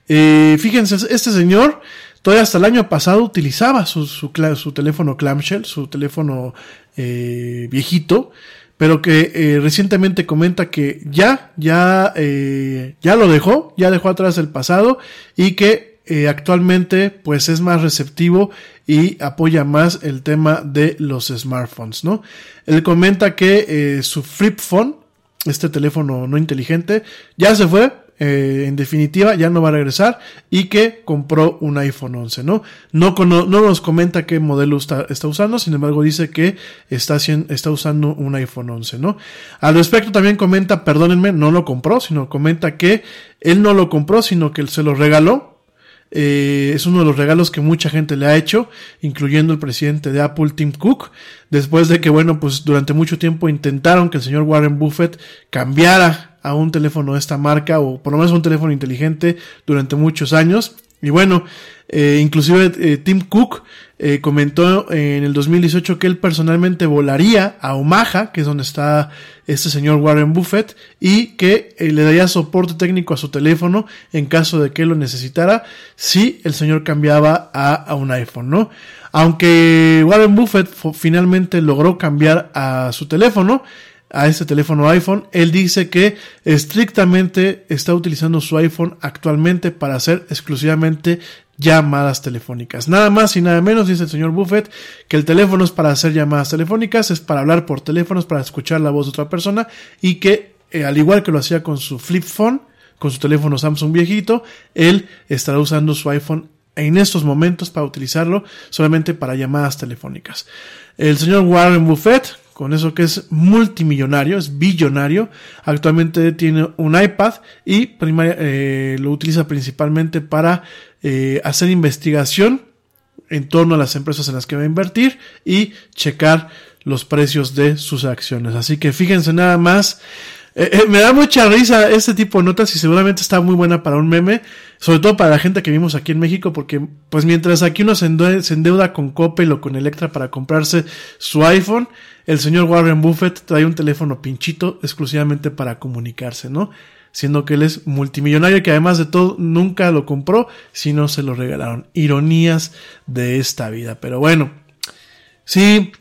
[0.08, 1.80] Eh, fíjense, este señor
[2.22, 6.54] todavía hasta el año pasado utilizaba su, su, su teléfono clamshell, su teléfono
[6.96, 8.32] eh, viejito,
[8.76, 14.38] pero que eh, recientemente comenta que ya, ya, eh, ya lo dejó, ya dejó atrás
[14.38, 14.98] el pasado
[15.36, 18.50] y que eh, actualmente pues es más receptivo
[18.86, 22.22] y apoya más el tema de los smartphones, ¿no?
[22.66, 24.96] Él comenta que su flip phone,
[25.46, 27.02] este teléfono no inteligente,
[27.36, 31.78] ya se fue, eh, en definitiva ya no va a regresar y que compró un
[31.78, 32.62] iPhone 11, ¿no?
[32.92, 36.54] No, no, no nos comenta qué modelo está, está, usando, sin embargo dice que
[36.90, 39.16] está, está usando un iPhone 11, ¿no?
[39.58, 43.02] Al respecto también comenta, perdónenme, no lo compró, sino comenta que
[43.40, 45.53] él no lo compró, sino que se lo regaló,
[46.16, 48.70] eh, es uno de los regalos que mucha gente le ha hecho,
[49.00, 51.10] incluyendo el presidente de Apple, Tim Cook,
[51.50, 55.20] después de que, bueno, pues durante mucho tiempo intentaron que el señor Warren Buffett
[55.50, 59.96] cambiara a un teléfono de esta marca, o por lo menos un teléfono inteligente, durante
[59.96, 60.76] muchos años.
[61.04, 61.44] Y bueno,
[61.88, 63.62] eh, inclusive eh, Tim Cook
[63.96, 69.10] eh, comentó en el 2018 que él personalmente volaría a Omaha, que es donde está
[69.46, 74.26] este señor Warren Buffett, y que eh, le daría soporte técnico a su teléfono en
[74.26, 75.62] caso de que lo necesitara,
[75.94, 78.70] si el señor cambiaba a, a un iPhone, ¿no?
[79.12, 83.62] Aunque Warren Buffett finalmente logró cambiar a su teléfono,
[84.14, 85.26] a este teléfono iPhone.
[85.32, 91.18] Él dice que estrictamente está utilizando su iPhone actualmente para hacer exclusivamente
[91.56, 92.88] llamadas telefónicas.
[92.88, 94.70] Nada más y nada menos, dice el señor Buffett,
[95.08, 98.80] que el teléfono es para hacer llamadas telefónicas, es para hablar por teléfonos, para escuchar
[98.80, 99.68] la voz de otra persona
[100.00, 102.62] y que, eh, al igual que lo hacía con su flip phone,
[102.98, 108.44] con su teléfono Samsung viejito, él estará usando su iPhone en estos momentos para utilizarlo
[108.70, 110.46] solamente para llamadas telefónicas.
[110.96, 115.28] El señor Warren Buffett, con eso que es multimillonario, es billonario.
[115.64, 120.62] Actualmente tiene un iPad y eh, lo utiliza principalmente para
[121.02, 122.62] eh, hacer investigación
[123.28, 126.48] en torno a las empresas en las que va a invertir y checar
[126.84, 128.54] los precios de sus acciones.
[128.54, 130.00] Así que fíjense nada más.
[130.56, 133.82] Eh, eh, me da mucha risa este tipo de notas y seguramente está muy buena
[133.82, 134.42] para un meme,
[134.78, 137.96] sobre todo para la gente que vimos aquí en México, porque pues mientras aquí uno
[137.96, 140.84] se endeuda, se endeuda con Coppel o con Electra para comprarse
[141.18, 141.88] su iPhone,
[142.26, 146.70] el señor Warren Buffett trae un teléfono pinchito exclusivamente para comunicarse, ¿no?
[147.10, 151.34] Siendo que él es multimillonario que además de todo nunca lo compró, sino se lo
[151.34, 151.86] regalaron.
[151.94, 152.72] Ironías
[153.06, 154.00] de esta vida.
[154.00, 154.50] Pero bueno,
[155.44, 155.92] sí,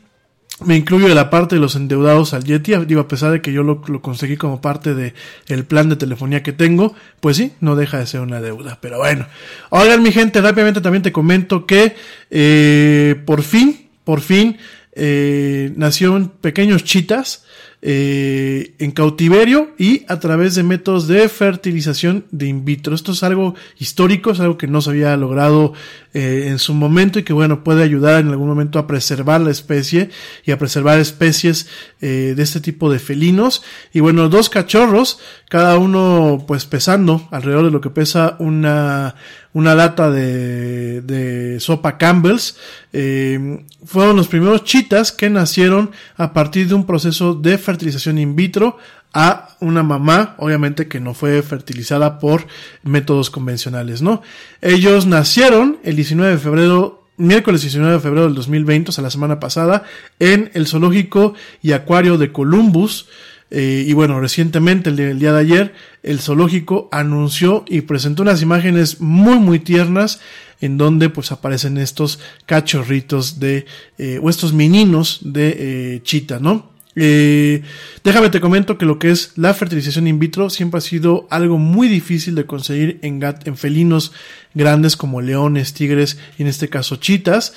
[0.65, 3.52] me incluyo de la parte de los endeudados al Yeti, digo, a pesar de que
[3.52, 5.14] yo lo, lo conseguí como parte de
[5.48, 8.98] el plan de telefonía que tengo, pues sí, no deja de ser una deuda, pero
[8.98, 9.27] bueno.
[9.69, 11.95] Oigan, mi gente, rápidamente también te comento que
[12.30, 14.57] eh, por fin, por fin,
[14.94, 17.45] eh, nacieron pequeños chitas
[17.85, 22.95] eh, en cautiverio y a través de métodos de fertilización de in vitro.
[22.95, 25.73] Esto es algo histórico, es algo que no se había logrado
[26.14, 29.51] eh, en su momento y que bueno puede ayudar en algún momento a preservar la
[29.51, 30.10] especie
[30.45, 31.68] y a preservar especies
[31.99, 33.64] eh, de este tipo de felinos.
[33.91, 35.19] Y bueno, dos cachorros,
[35.49, 39.15] cada uno pues pesando alrededor de lo que pesa una
[39.53, 42.57] una lata de, de sopa Campbell's.
[42.91, 48.35] Eh, fueron los primeros chitas que nacieron a partir de un proceso de fertilización in
[48.35, 48.77] vitro
[49.13, 52.47] a una mamá, obviamente que no fue fertilizada por
[52.81, 54.23] métodos convencionales, ¿no?
[54.61, 59.11] Ellos nacieron el 19 de febrero miércoles 19 de febrero del 2020, o sea, la
[59.11, 59.84] semana pasada,
[60.19, 63.07] en el zoológico y acuario de Columbus,
[63.55, 68.99] eh, y bueno, recientemente, el, día de ayer, el zoológico anunció y presentó unas imágenes
[68.99, 70.21] muy, muy tiernas
[70.59, 73.67] en donde pues aparecen estos cachorritos de,
[73.99, 75.55] eh, o estos meninos de
[75.95, 76.73] eh, chita, ¿no?
[76.95, 81.57] Déjame te comento que lo que es la fertilización in vitro siempre ha sido algo
[81.57, 84.11] muy difícil de conseguir en, en felinos
[84.53, 87.53] grandes como leones, tigres y en este caso chitas.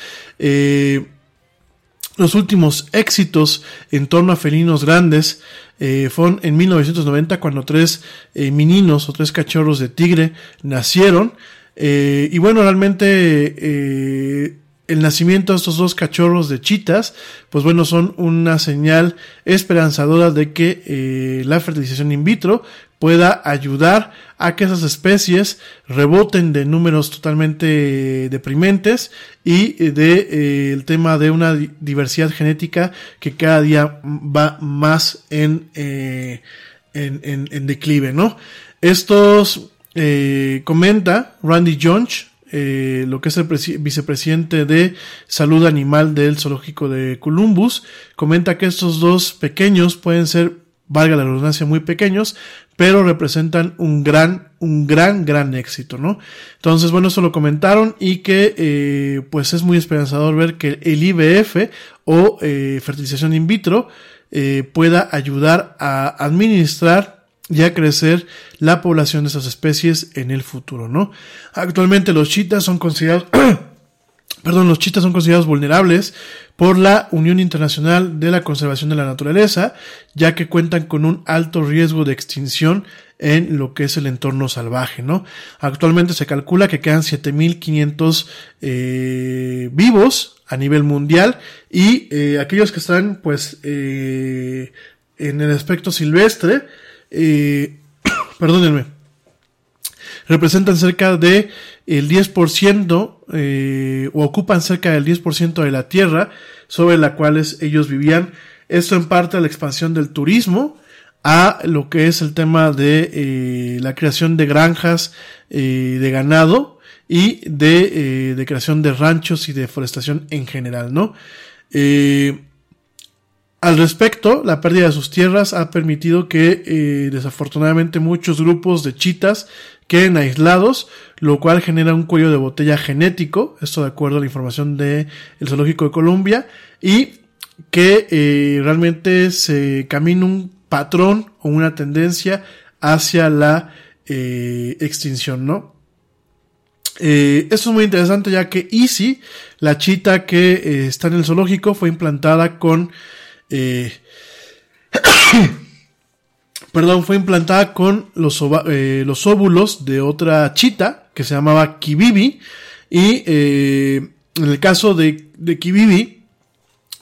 [2.17, 5.43] Los últimos éxitos en torno a felinos grandes
[5.79, 6.09] eh,
[6.43, 8.03] en 1990 cuando tres
[8.35, 10.33] eh, meninos o tres cachorros de tigre
[10.63, 11.35] nacieron.
[11.77, 13.07] Eh, y bueno, realmente
[13.59, 14.57] eh,
[14.89, 17.15] el nacimiento de estos dos cachorros de chitas,
[17.51, 22.63] pues bueno, son una señal esperanzadora de que eh, la fertilización in vitro
[22.99, 29.11] pueda ayudar a que esas especies reboten de números totalmente deprimentes
[29.45, 35.69] y de eh, el tema de una diversidad genética que cada día va más en,
[35.75, 36.43] eh,
[36.95, 38.37] en, en, en, declive, ¿no?
[38.81, 43.45] Estos eh, comenta Randy Jones, eh, lo que es el
[43.81, 44.95] vicepresidente de
[45.27, 47.83] salud animal del zoológico de Columbus,
[48.15, 50.53] comenta que estos dos pequeños pueden ser,
[50.87, 52.37] valga la redundancia, muy pequeños,
[52.77, 56.19] pero representan un gran, un gran, gran éxito, ¿no?
[56.57, 61.03] Entonces, bueno, eso lo comentaron y que, eh, pues es muy esperanzador ver que el
[61.03, 61.71] IVF
[62.05, 63.89] o eh, fertilización in vitro
[64.31, 68.27] eh, pueda ayudar a administrar y a crecer
[68.59, 71.13] la población de esas especies en el futuro, ¿no?
[71.55, 73.27] Actualmente los chitas son considerados,
[74.43, 76.15] perdón, los chitas son considerados vulnerables
[76.57, 79.75] por la Unión Internacional de la Conservación de la Naturaleza,
[80.15, 82.85] ya que cuentan con un alto riesgo de extinción
[83.19, 85.25] en lo que es el entorno salvaje, ¿no?
[85.59, 88.29] Actualmente se calcula que quedan 7500
[88.61, 91.39] eh, vivos a nivel mundial
[91.71, 94.73] y eh, aquellos que están, pues, eh,
[95.19, 96.67] en el aspecto silvestre,
[97.11, 97.79] eh,
[98.39, 98.87] perdónenme,
[100.29, 101.51] representan cerca de
[101.87, 106.31] el 10% eh, o ocupan cerca del 10% de la tierra
[106.69, 108.33] sobre la cual ellos vivían.
[108.69, 110.77] Esto en parte a la expansión del turismo,
[111.23, 115.13] a lo que es el tema de eh, la creación de granjas
[115.51, 120.95] eh, de ganado y de, eh, de, creación de ranchos y de deforestación en general,
[120.95, 121.15] ¿no?
[123.67, 128.95] Al respecto, la pérdida de sus tierras ha permitido que eh, desafortunadamente muchos grupos de
[128.95, 129.49] chitas
[129.89, 130.87] queden aislados,
[131.19, 135.09] lo cual genera un cuello de botella genético, esto de acuerdo a la información del
[135.41, 136.47] de Zoológico de Colombia,
[136.81, 137.15] y
[137.73, 142.45] que eh, realmente se camina un patrón o una tendencia
[142.81, 143.75] hacia la
[144.07, 145.75] eh, extinción, ¿no?
[147.01, 149.21] Esto es muy interesante ya que Easy,
[149.59, 152.93] la chita que está en el zoológico, fue implantada con
[153.51, 153.93] eh,
[156.73, 162.41] perdón, fue implantada con los, eh, los, óvulos de otra chita que se llamaba Kibibi.
[162.91, 166.25] Y eh, en el caso de, de, Kibibi,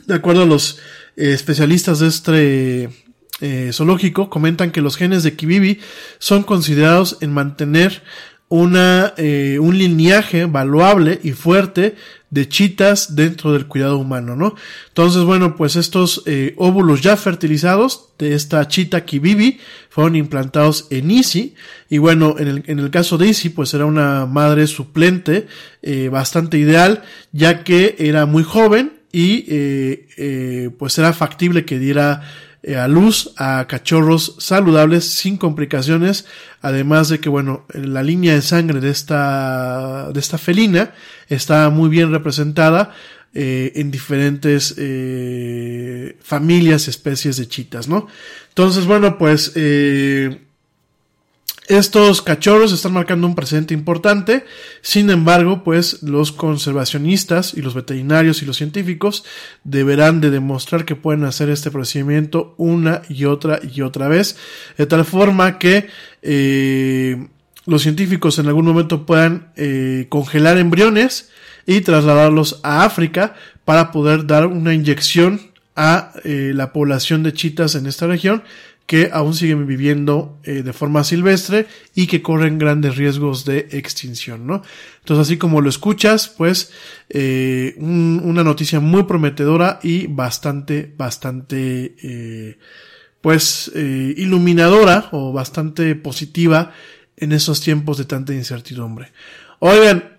[0.06, 0.78] de acuerdo a los
[1.16, 5.80] especialistas de este zoológico, comentan que los genes de Kibibi
[6.18, 8.02] son considerados en mantener
[8.48, 11.94] una, un lineaje valuable y fuerte
[12.35, 14.56] de chitas dentro del cuidado humano, ¿no?
[14.89, 21.12] Entonces, bueno, pues estos eh, óvulos ya fertilizados de esta chita Kibibi fueron implantados en
[21.12, 21.55] Easy
[21.89, 25.47] y bueno, en el, en el caso de Easy, pues era una madre suplente
[25.82, 32.23] eh, bastante ideal, ya que era muy joven y eh, pues era factible que diera
[32.78, 36.24] a luz a cachorros saludables sin complicaciones
[36.62, 40.94] además de que bueno la línea de sangre de esta de esta felina
[41.28, 42.94] está muy bien representada
[43.34, 48.06] eh, en diferentes eh, familias especies de chitas no
[48.48, 50.43] entonces bueno pues eh,
[51.66, 54.44] estos cachorros están marcando un precedente importante,
[54.82, 59.24] sin embargo, pues los conservacionistas y los veterinarios y los científicos
[59.64, 64.36] deberán de demostrar que pueden hacer este procedimiento una y otra y otra vez,
[64.76, 65.88] de tal forma que
[66.20, 67.28] eh,
[67.64, 71.30] los científicos en algún momento puedan eh, congelar embriones
[71.66, 75.40] y trasladarlos a África para poder dar una inyección
[75.76, 78.44] a eh, la población de chitas en esta región
[78.86, 84.47] que aún siguen viviendo eh, de forma silvestre y que corren grandes riesgos de extinción,
[84.47, 84.62] ¿no?
[85.01, 86.73] Entonces, así como lo escuchas, pues
[87.09, 92.59] eh, un, una noticia muy prometedora y bastante, bastante, eh,
[93.20, 96.73] pues, iluminadora o bastante positiva
[97.16, 99.12] en esos tiempos de tanta incertidumbre.
[99.61, 100.13] Oigan,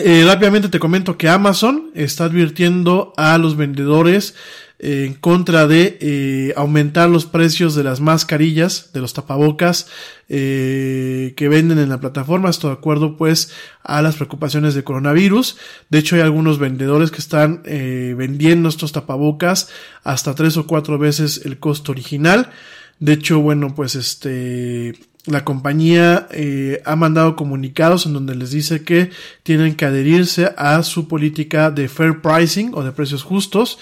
[0.00, 4.34] Eh, rápidamente te comento que Amazon está advirtiendo a los vendedores
[4.80, 9.88] eh, en contra de eh, aumentar los precios de las mascarillas, de los tapabocas
[10.28, 12.48] eh, que venden en la plataforma.
[12.48, 13.50] Esto de acuerdo pues
[13.82, 15.56] a las preocupaciones de coronavirus.
[15.88, 19.68] De hecho hay algunos vendedores que están vendiendo estos tapabocas
[20.04, 22.50] hasta tres o cuatro veces el costo original.
[23.00, 24.94] De hecho, bueno, pues este,
[25.26, 29.10] la compañía eh, ha mandado comunicados en donde les dice que
[29.42, 33.78] tienen que adherirse a su política de fair pricing o de precios justos.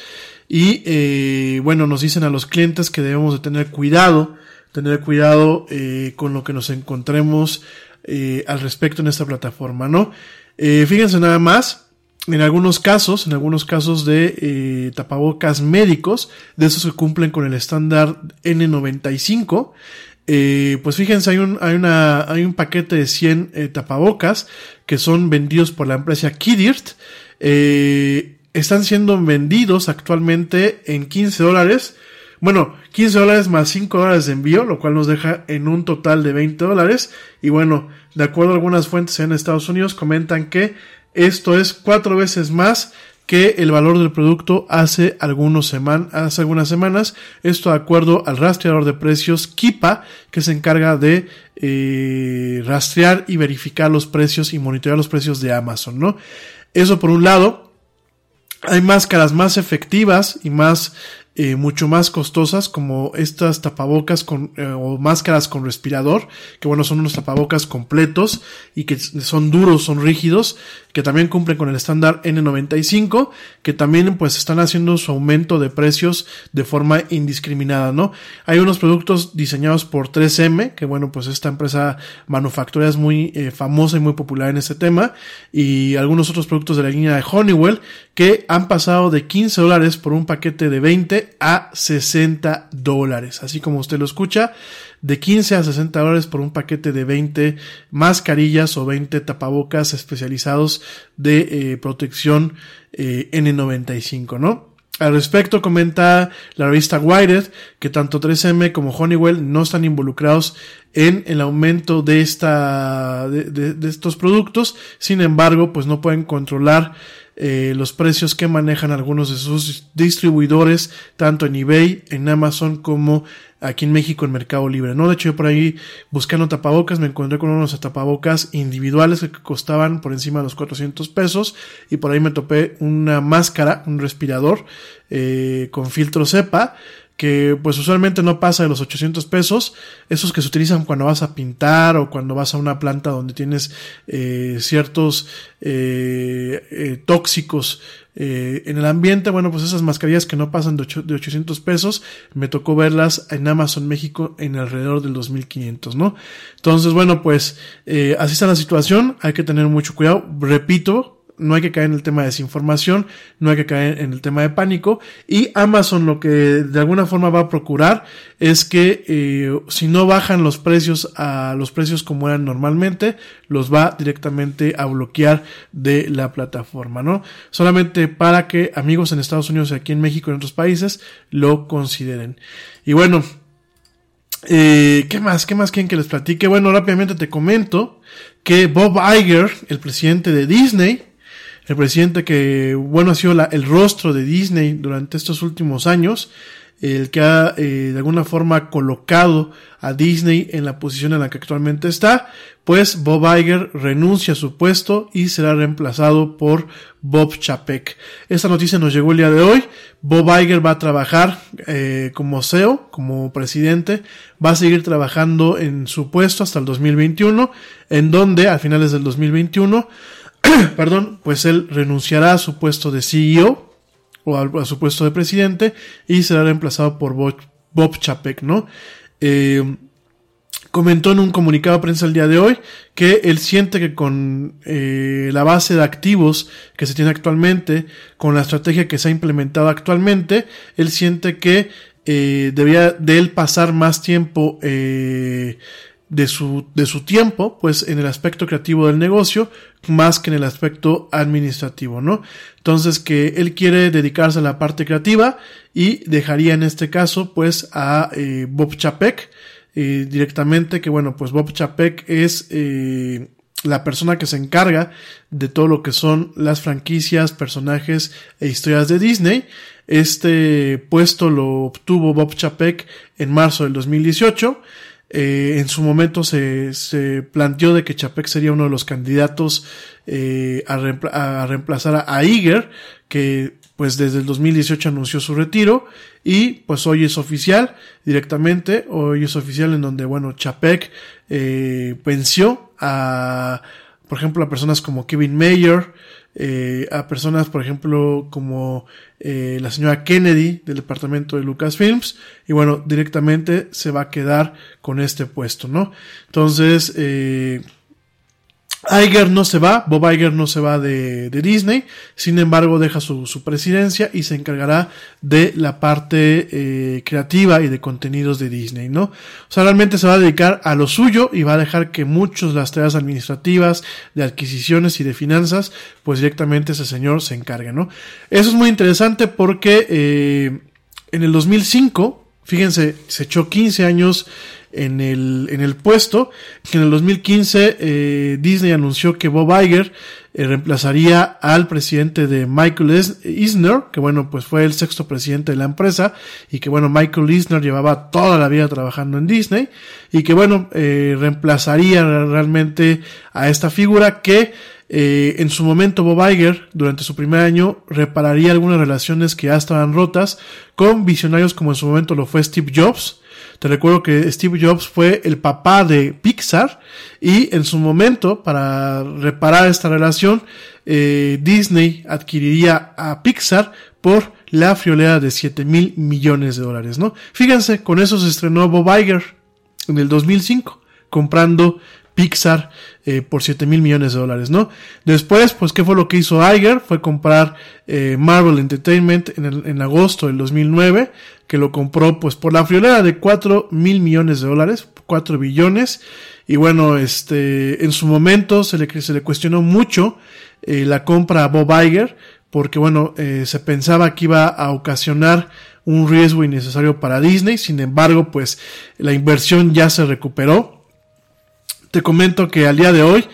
[0.48, 4.36] Y eh, bueno nos dicen a los clientes que debemos de tener cuidado
[4.70, 7.62] tener cuidado eh, con lo que nos encontremos
[8.04, 10.12] eh, al respecto en esta plataforma no
[10.58, 11.86] eh, fíjense nada más
[12.26, 17.46] en algunos casos, en algunos casos de eh, tapabocas médicos, de esos que cumplen con
[17.46, 19.72] el estándar N95,
[20.27, 24.48] eh, pues fíjense, hay un, hay una, hay un paquete de 100 eh, tapabocas
[24.85, 26.90] que son vendidos por la empresa Kidirt.
[27.39, 31.97] Eh, están siendo vendidos actualmente en 15 dólares.
[32.40, 36.23] Bueno, 15 dólares más 5 dólares de envío, lo cual nos deja en un total
[36.23, 37.12] de 20 dólares.
[37.40, 40.74] Y bueno, de acuerdo a algunas fuentes en Estados Unidos, comentan que
[41.15, 42.93] esto es cuatro veces más
[43.27, 45.74] que el valor del producto hace, algunos
[46.12, 47.15] hace algunas semanas.
[47.43, 53.36] Esto de acuerdo al rastreador de precios Kipa, que se encarga de eh, rastrear y
[53.36, 56.16] verificar los precios y monitorear los precios de Amazon, ¿no?
[56.73, 57.66] Eso por un lado.
[58.62, 60.94] Hay máscaras más efectivas y más
[61.39, 66.28] eh, mucho más costosas como estas tapabocas con eh, o máscaras con respirador
[66.61, 68.40] que bueno son unos tapabocas completos
[68.74, 70.57] y que son duros son rígidos
[70.97, 73.28] que también cumplen con el estándar N95
[73.60, 78.12] que también pues están haciendo su aumento de precios de forma indiscriminada no
[78.47, 81.98] hay unos productos diseñados por 3M que bueno pues esta empresa
[82.28, 85.12] manufacturera es muy eh, famosa y muy popular en este tema
[85.52, 87.82] y algunos otros productos de la línea de Honeywell
[88.14, 93.43] que han pasado de 15 dólares por un paquete de 20 a 60 dólares.
[93.43, 94.55] Así como usted lo escucha,
[95.02, 97.56] de 15 a 60 dólares por un paquete de 20
[97.90, 100.82] mascarillas o 20 tapabocas especializados
[101.16, 102.55] de eh, protección
[102.93, 104.77] eh, N95, ¿no?
[104.98, 107.44] Al respecto comenta la revista Wired
[107.78, 110.56] que tanto 3M como Honeywell no están involucrados
[110.94, 116.94] en el aumento de esta de, estos productos, sin embargo, pues no pueden controlar
[117.36, 123.24] eh, los precios que manejan algunos de sus distribuidores, tanto en eBay, en Amazon, como
[123.60, 125.08] aquí en México en Mercado Libre, ¿no?
[125.08, 125.76] De hecho, yo por ahí
[126.10, 131.08] buscando tapabocas me encontré con unos tapabocas individuales que costaban por encima de los 400
[131.08, 131.54] pesos
[131.90, 134.64] y por ahí me topé una máscara, un respirador
[135.10, 136.76] eh, con filtro cepa
[137.16, 139.74] que pues usualmente no pasa de los 800 pesos,
[140.09, 143.34] esos que se utilizan cuando vas a pintar o cuando vas a una planta donde
[143.34, 143.72] tienes
[144.06, 145.26] eh, ciertos
[145.60, 147.80] eh, eh, tóxicos
[148.18, 151.60] eh, en el ambiente, bueno pues esas mascarillas que no pasan de, 8, de 800
[151.60, 152.02] pesos,
[152.32, 156.14] me tocó verlas en Amazon México en alrededor del 2500, ¿no?
[156.56, 161.54] Entonces bueno pues eh, así está la situación, hay que tener mucho cuidado, repito, no
[161.54, 163.06] hay que caer en el tema de desinformación,
[163.38, 167.06] no hay que caer en el tema de pánico y Amazon lo que de alguna
[167.06, 168.04] forma va a procurar
[168.38, 173.16] es que eh, si no bajan los precios a los precios como eran normalmente,
[173.48, 177.22] los va directamente a bloquear de la plataforma, ¿no?
[177.50, 181.00] Solamente para que amigos en Estados Unidos y aquí en México y en otros países
[181.30, 182.40] lo consideren.
[182.84, 183.22] Y bueno,
[184.48, 185.46] eh, ¿Qué más?
[185.46, 186.46] ¿Qué más quieren que les platique?
[186.46, 188.00] Bueno, rápidamente te comento
[188.42, 191.02] que Bob Iger, el presidente de Disney,
[191.66, 196.30] el presidente que, bueno, ha sido la, el rostro de Disney durante estos últimos años,
[196.80, 201.30] el que ha eh, de alguna forma colocado a Disney en la posición en la
[201.30, 202.28] que actualmente está,
[202.64, 206.66] pues Bob Iger renuncia a su puesto y será reemplazado por
[207.01, 207.97] Bob Chapek.
[208.28, 209.64] Esta noticia nos llegó el día de hoy.
[210.02, 214.02] Bob Iger va a trabajar eh, como CEO, como presidente,
[214.44, 217.51] va a seguir trabajando en su puesto hasta el 2021,
[217.88, 219.88] en donde a finales del 2021
[220.77, 223.74] perdón, pues él renunciará a su puesto de CEO
[224.24, 225.74] o a, su puesto de presidente
[226.06, 227.36] y será reemplazado por Bob,
[227.73, 228.66] Bob Chapek, ¿no?
[229.20, 229.77] Eh,
[230.77, 232.59] comentó en un comunicado de prensa el día de hoy
[232.94, 237.86] que él siente que con eh, la base de activos que se tiene actualmente,
[238.18, 240.47] con la estrategia que se ha implementado actualmente,
[240.77, 241.70] él siente que
[242.05, 245.59] eh, debía de él pasar más tiempo eh,
[246.08, 249.50] de su, de su tiempo, pues en el aspecto creativo del negocio,
[249.88, 252.22] más que en el aspecto administrativo, ¿no?
[252.58, 255.38] Entonces que él quiere dedicarse a la parte creativa
[255.74, 259.30] y dejaría en este caso, pues a eh, Bob Chapek,
[259.74, 263.28] eh, directamente, que bueno, pues Bob Chapek es, eh,
[263.66, 264.92] la persona que se encarga
[265.30, 269.46] de todo lo que son las franquicias, personajes e historias de Disney.
[269.86, 272.86] Este puesto lo obtuvo Bob Chapek
[273.18, 274.60] en marzo del 2018.
[275.08, 279.64] Eh, en su momento se, se, planteó de que Chapek sería uno de los candidatos
[280.06, 282.70] eh, a, reemplazar a Iger,
[283.08, 285.86] que pues desde el 2018 anunció su retiro
[286.24, 290.90] y pues hoy es oficial directamente, hoy es oficial en donde bueno Chapek
[291.28, 293.62] eh, venció a
[294.08, 295.92] por ejemplo a personas como Kevin Mayer,
[296.38, 298.84] eh, a personas por ejemplo como
[299.20, 304.52] eh, la señora Kennedy del departamento de Lucasfilms y bueno directamente se va a quedar
[304.82, 305.92] con este puesto, ¿no?
[306.26, 307.62] Entonces eh,
[308.90, 311.84] Iger no se va, Bob Iger no se va de, de Disney,
[312.14, 314.90] sin embargo deja su, su, presidencia y se encargará
[315.20, 319.04] de la parte eh, creativa y de contenidos de Disney, ¿no?
[319.04, 319.12] O
[319.48, 322.54] sea, realmente se va a dedicar a lo suyo y va a dejar que muchos
[322.54, 323.82] de las tareas administrativas,
[324.14, 325.72] de adquisiciones y de finanzas,
[326.02, 327.88] pues directamente ese señor se encargue, ¿no?
[328.30, 330.60] Eso es muy interesante porque eh,
[331.12, 334.26] en el 2005, fíjense, se echó 15 años
[334.72, 336.30] en el, en el puesto.
[336.72, 339.93] En el 2015 eh, Disney anunció que Bob Iger
[340.34, 342.90] eh, reemplazaría al presidente de Michael
[343.24, 346.12] Eisner, que bueno, pues fue el sexto presidente de la empresa
[346.51, 349.70] y que bueno, Michael Eisner llevaba toda la vida trabajando en Disney
[350.12, 353.01] y que bueno, eh, reemplazaría realmente
[353.32, 354.52] a esta figura que
[354.88, 359.56] eh, en su momento Bob Iger, durante su primer año, repararía algunas relaciones que ya
[359.56, 360.38] estaban rotas
[360.74, 363.20] con visionarios como en su momento lo fue Steve Jobs,
[363.58, 366.80] te recuerdo que Steve Jobs fue el papá de Pixar
[367.20, 370.42] y en su momento, para reparar esta relación,
[370.84, 377.14] eh, Disney adquiriría a Pixar por la friolera de 7 mil millones de dólares, ¿no?
[377.32, 379.22] Fíjense, con eso se estrenó Bob Iger
[379.88, 380.80] en el 2005,
[381.10, 381.80] comprando
[382.16, 382.70] Pixar
[383.05, 384.70] eh, por 7 mil millones de dólares, ¿no?
[385.05, 386.80] Después, pues, ¿qué fue lo que hizo Iger?
[386.80, 387.55] Fue comprar
[387.86, 391.12] eh, Marvel Entertainment en, el, en, agosto del 2009,
[391.47, 396.01] que lo compró, pues, por la friolera de 4 mil millones de dólares, 4 billones.
[396.47, 400.16] Y bueno, este, en su momento se le, se le cuestionó mucho
[400.62, 402.16] eh, la compra a Bob Iger,
[402.51, 405.51] porque bueno, eh, se pensaba que iba a ocasionar
[405.84, 408.59] un riesgo innecesario para Disney, sin embargo, pues
[408.98, 410.76] la inversión ya se recuperó,
[411.97, 413.24] te comento que al día de hoy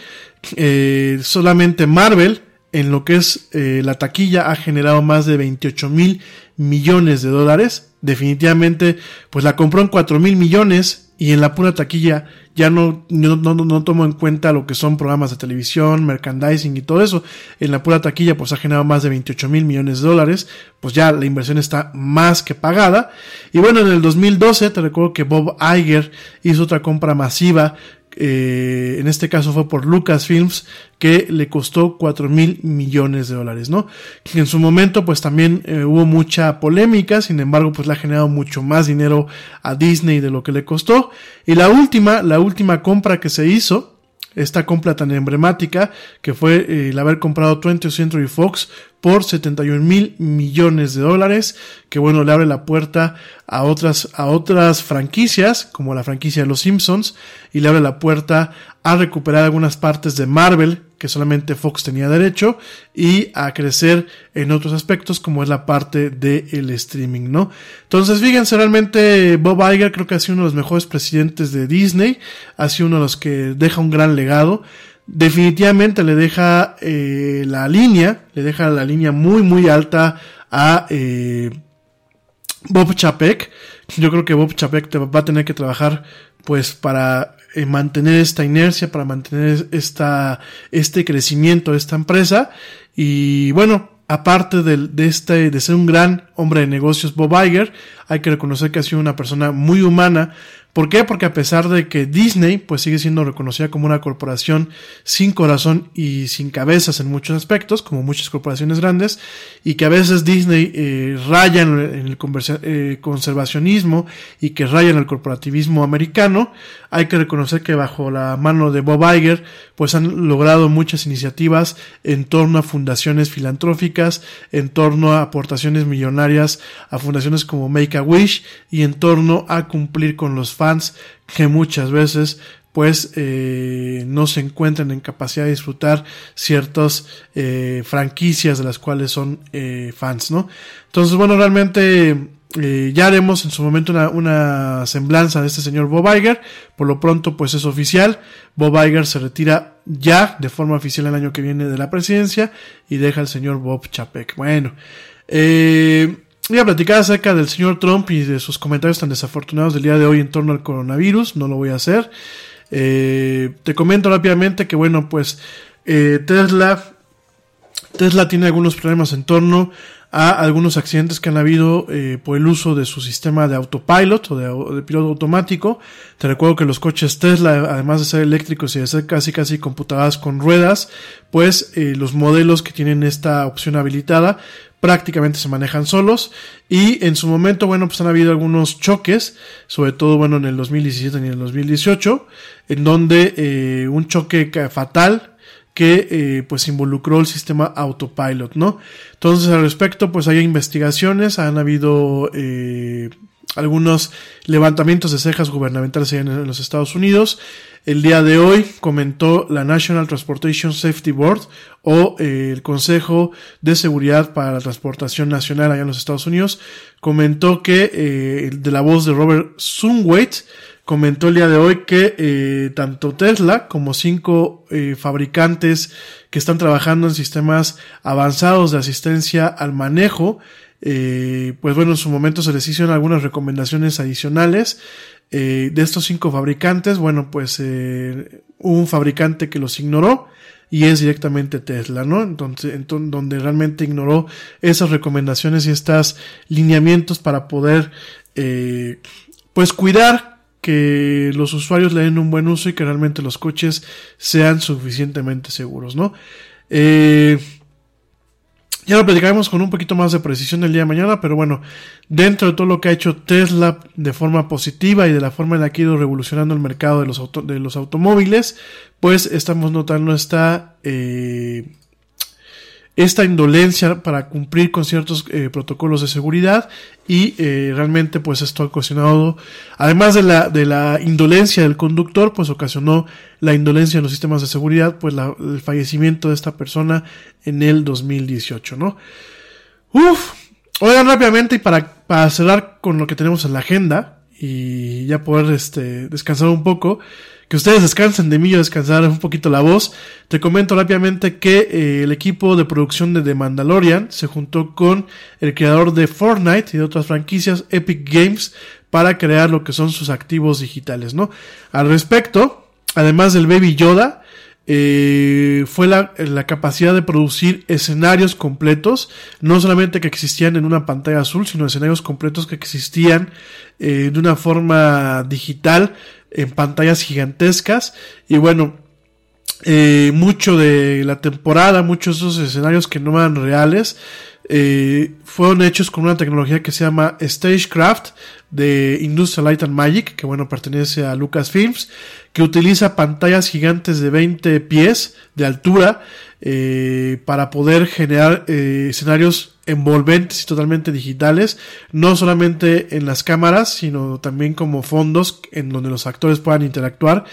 [0.54, 5.90] eh, solamente Marvel en lo que es eh, la taquilla ha generado más de 28
[5.90, 6.20] mil
[6.56, 7.90] millones de dólares.
[8.02, 8.98] Definitivamente,
[9.30, 13.36] pues la compró en 4 mil millones y en la pura taquilla ya no, no,
[13.36, 17.22] no, no, tomo en cuenta lo que son programas de televisión, merchandising y todo eso.
[17.60, 20.48] En la pura taquilla pues ha generado más de 28 mil millones de dólares.
[20.80, 23.10] Pues ya la inversión está más que pagada.
[23.52, 26.12] Y bueno, en el 2012 te recuerdo que Bob Iger
[26.42, 27.74] hizo otra compra masiva
[28.16, 30.66] eh, en este caso fue por Lucasfilms,
[30.98, 33.86] que le costó 4 mil millones de dólares, ¿no?
[34.34, 38.28] En su momento, pues también eh, hubo mucha polémica, sin embargo, pues le ha generado
[38.28, 39.26] mucho más dinero
[39.62, 41.10] a Disney de lo que le costó.
[41.46, 43.91] Y la última, la última compra que se hizo,
[44.34, 45.90] esta compra tan emblemática
[46.20, 48.68] que fue eh, el haber comprado 20th Century Fox
[49.00, 51.56] por 71 mil millones de dólares,
[51.88, 53.16] que bueno, le abre la puerta
[53.48, 57.16] a otras, a otras franquicias, como la franquicia de los Simpsons,
[57.52, 58.52] y le abre la puerta
[58.84, 62.58] a recuperar algunas partes de Marvel, que solamente Fox tenía derecho,
[62.94, 67.50] y a crecer en otros aspectos, como es la parte del streaming, ¿no?
[67.84, 71.66] Entonces, fíjense, realmente Bob Iger creo que ha sido uno de los mejores presidentes de
[71.66, 72.18] Disney,
[72.56, 74.62] ha sido uno de los que deja un gran legado,
[75.06, 81.50] definitivamente le deja eh, la línea, le deja la línea muy muy alta a eh,
[82.68, 83.50] Bob Chapek.
[83.96, 86.04] Yo creo que Bob Chapek va a tener que trabajar
[86.44, 92.50] pues para eh, mantener esta inercia, para mantener esta, este crecimiento de esta empresa.
[92.94, 97.72] Y bueno, aparte de, de, este, de ser un gran hombre de negocios, Bob Iger,
[98.08, 100.34] hay que reconocer que ha sido una persona muy humana,
[100.72, 101.04] ¿Por qué?
[101.04, 104.70] Porque a pesar de que Disney pues sigue siendo reconocida como una corporación
[105.04, 109.18] sin corazón y sin cabezas en muchos aspectos, como muchas corporaciones grandes,
[109.64, 112.16] y que a veces Disney eh, raya en el
[112.62, 114.06] eh, conservacionismo
[114.40, 116.54] y que raya en el corporativismo americano,
[116.92, 119.44] hay que reconocer que bajo la mano de Bob Iger
[119.74, 126.60] pues han logrado muchas iniciativas en torno a fundaciones filantróficas, en torno a aportaciones millonarias
[126.90, 130.94] a fundaciones como Make a Wish y en torno a cumplir con los fans
[131.34, 132.40] que muchas veces
[132.72, 136.04] pues eh, no se encuentran en capacidad de disfrutar
[136.34, 140.48] ciertas eh, franquicias de las cuales son eh, fans, ¿no?
[140.86, 142.28] Entonces, bueno, realmente
[142.60, 146.40] eh, ya haremos en su momento una, semblanza de este señor Bob Iger.
[146.76, 148.20] Por lo pronto, pues es oficial.
[148.56, 152.52] Bob Iger se retira ya de forma oficial el año que viene de la presidencia
[152.88, 154.36] y deja al señor Bob Chapek.
[154.36, 154.74] Bueno,
[155.28, 156.14] eh,
[156.48, 159.96] voy a platicar acerca del señor Trump y de sus comentarios tan desafortunados del día
[159.96, 161.36] de hoy en torno al coronavirus.
[161.36, 162.10] No lo voy a hacer.
[162.70, 165.38] Eh, te comento rápidamente que, bueno, pues
[165.84, 166.84] Tesla,
[167.96, 169.72] Tesla tiene algunos problemas en torno
[170.14, 174.30] a algunos accidentes que han habido eh, por el uso de su sistema de autopilot
[174.30, 175.80] o de, piloto automático.
[176.18, 179.58] Te recuerdo que los coches Tesla, además de ser eléctricos y de ser casi casi
[179.58, 180.90] computadas con ruedas,
[181.30, 184.36] pues eh, los modelos que tienen esta opción habilitada
[184.80, 186.30] prácticamente se manejan solos
[186.68, 189.36] y en su momento, bueno, pues han habido algunos choques,
[189.66, 192.26] sobre todo, bueno, en el 2017 y en el 2018,
[192.68, 195.31] en donde eh, un choque fatal
[195.74, 198.78] que eh, pues involucró el sistema autopilot, ¿no?
[199.14, 203.10] Entonces al respecto pues hay investigaciones, han habido eh,
[203.56, 204.12] algunos
[204.44, 207.38] levantamientos de cejas gubernamentales en, los Estados Unidos.
[207.84, 211.40] El día de hoy comentó la National Transportation Safety Board
[211.82, 216.60] o eh, el Consejo de Seguridad para la Transportación Nacional allá en los Estados Unidos,
[217.00, 220.44] comentó que de la voz de Robert Sunwait,
[220.84, 225.92] comentó el día de hoy que eh, tanto Tesla como cinco eh, fabricantes
[226.30, 230.38] que están trabajando en sistemas avanzados de asistencia al manejo,
[230.80, 234.80] eh, pues bueno, en su momento se les hicieron algunas recomendaciones adicionales.
[235.30, 240.26] de estos cinco fabricantes, bueno, pues hubo un fabricante que los ignoró
[240.68, 242.22] y es directamente Tesla, ¿no?
[242.22, 244.26] Entonces, entonces, donde realmente ignoró
[244.60, 246.16] esas recomendaciones y estos
[246.48, 247.92] lineamientos para poder,
[249.54, 250.31] pues cuidar
[250.62, 253.84] que los usuarios le den un buen uso y que realmente los coches
[254.16, 256.14] sean suficientemente seguros, ¿no?
[256.70, 257.38] Eh,
[258.86, 261.62] ya lo platicaremos con un poquito más de precisión el día de mañana, pero bueno,
[262.08, 265.56] dentro de todo lo que ha hecho Tesla de forma positiva y de la forma
[265.56, 268.58] en la que ha ido revolucionando el mercado de los, de los automóviles,
[269.00, 271.76] pues estamos notando esta eh,
[272.94, 276.68] esta indolencia para cumplir con ciertos eh, protocolos de seguridad
[277.08, 279.38] y eh, realmente pues esto ha ocasionado
[279.78, 283.06] además de la de la indolencia del conductor pues ocasionó
[283.40, 287.04] la indolencia en los sistemas de seguridad pues el fallecimiento de esta persona
[287.44, 288.98] en el 2018 no
[289.92, 290.32] Uf,
[290.80, 295.22] oigan rápidamente y para, para cerrar con lo que tenemos en la agenda y ya
[295.22, 296.98] poder este descansar un poco
[297.52, 299.92] que ustedes descansen de mí y descansar un poquito la voz.
[300.28, 305.06] Te comento rápidamente que eh, el equipo de producción de The Mandalorian se juntó con
[305.38, 308.54] el creador de Fortnite y de otras franquicias, Epic Games,
[308.88, 311.28] para crear lo que son sus activos digitales, ¿no?
[311.72, 314.22] Al respecto, además del Baby Yoda,
[314.66, 319.10] eh, fue la, la, capacidad de producir escenarios completos,
[319.42, 323.30] no solamente que existían en una pantalla azul, sino escenarios completos que existían
[323.78, 325.94] eh, de una forma digital
[326.34, 327.94] en pantallas gigantescas.
[328.28, 328.76] Y bueno,
[329.64, 333.96] eh, mucho de la temporada, muchos de esos escenarios que no eran reales,
[334.48, 338.10] eh, fueron hechos con una tecnología que se llama Stagecraft
[338.50, 341.88] de Industrial Light and Magic, que bueno, pertenece a Lucasfilms,
[342.32, 346.02] que utiliza pantallas gigantes de 20 pies de altura
[346.40, 351.56] eh, para poder generar eh, escenarios envolventes y totalmente digitales,
[351.92, 357.24] no solamente en las cámaras, sino también como fondos en donde los actores puedan interactuar.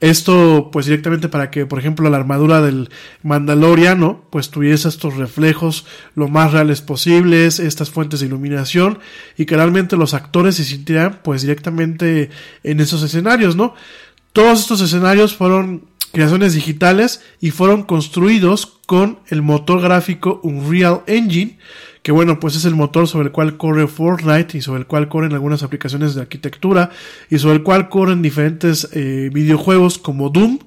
[0.00, 2.88] Esto pues directamente para que, por ejemplo, la armadura del
[3.22, 8.98] Mandaloriano pues tuviese estos reflejos lo más reales posibles, estas fuentes de iluminación
[9.36, 12.30] y que realmente los actores se sintieran pues directamente
[12.62, 13.74] en esos escenarios, ¿no?
[14.34, 21.56] Todos estos escenarios fueron creaciones digitales y fueron construidos con el motor gráfico Unreal Engine,
[22.02, 25.08] que bueno, pues es el motor sobre el cual corre Fortnite y sobre el cual
[25.08, 26.90] corren algunas aplicaciones de arquitectura
[27.30, 30.58] y sobre el cual corren diferentes eh, videojuegos como Doom.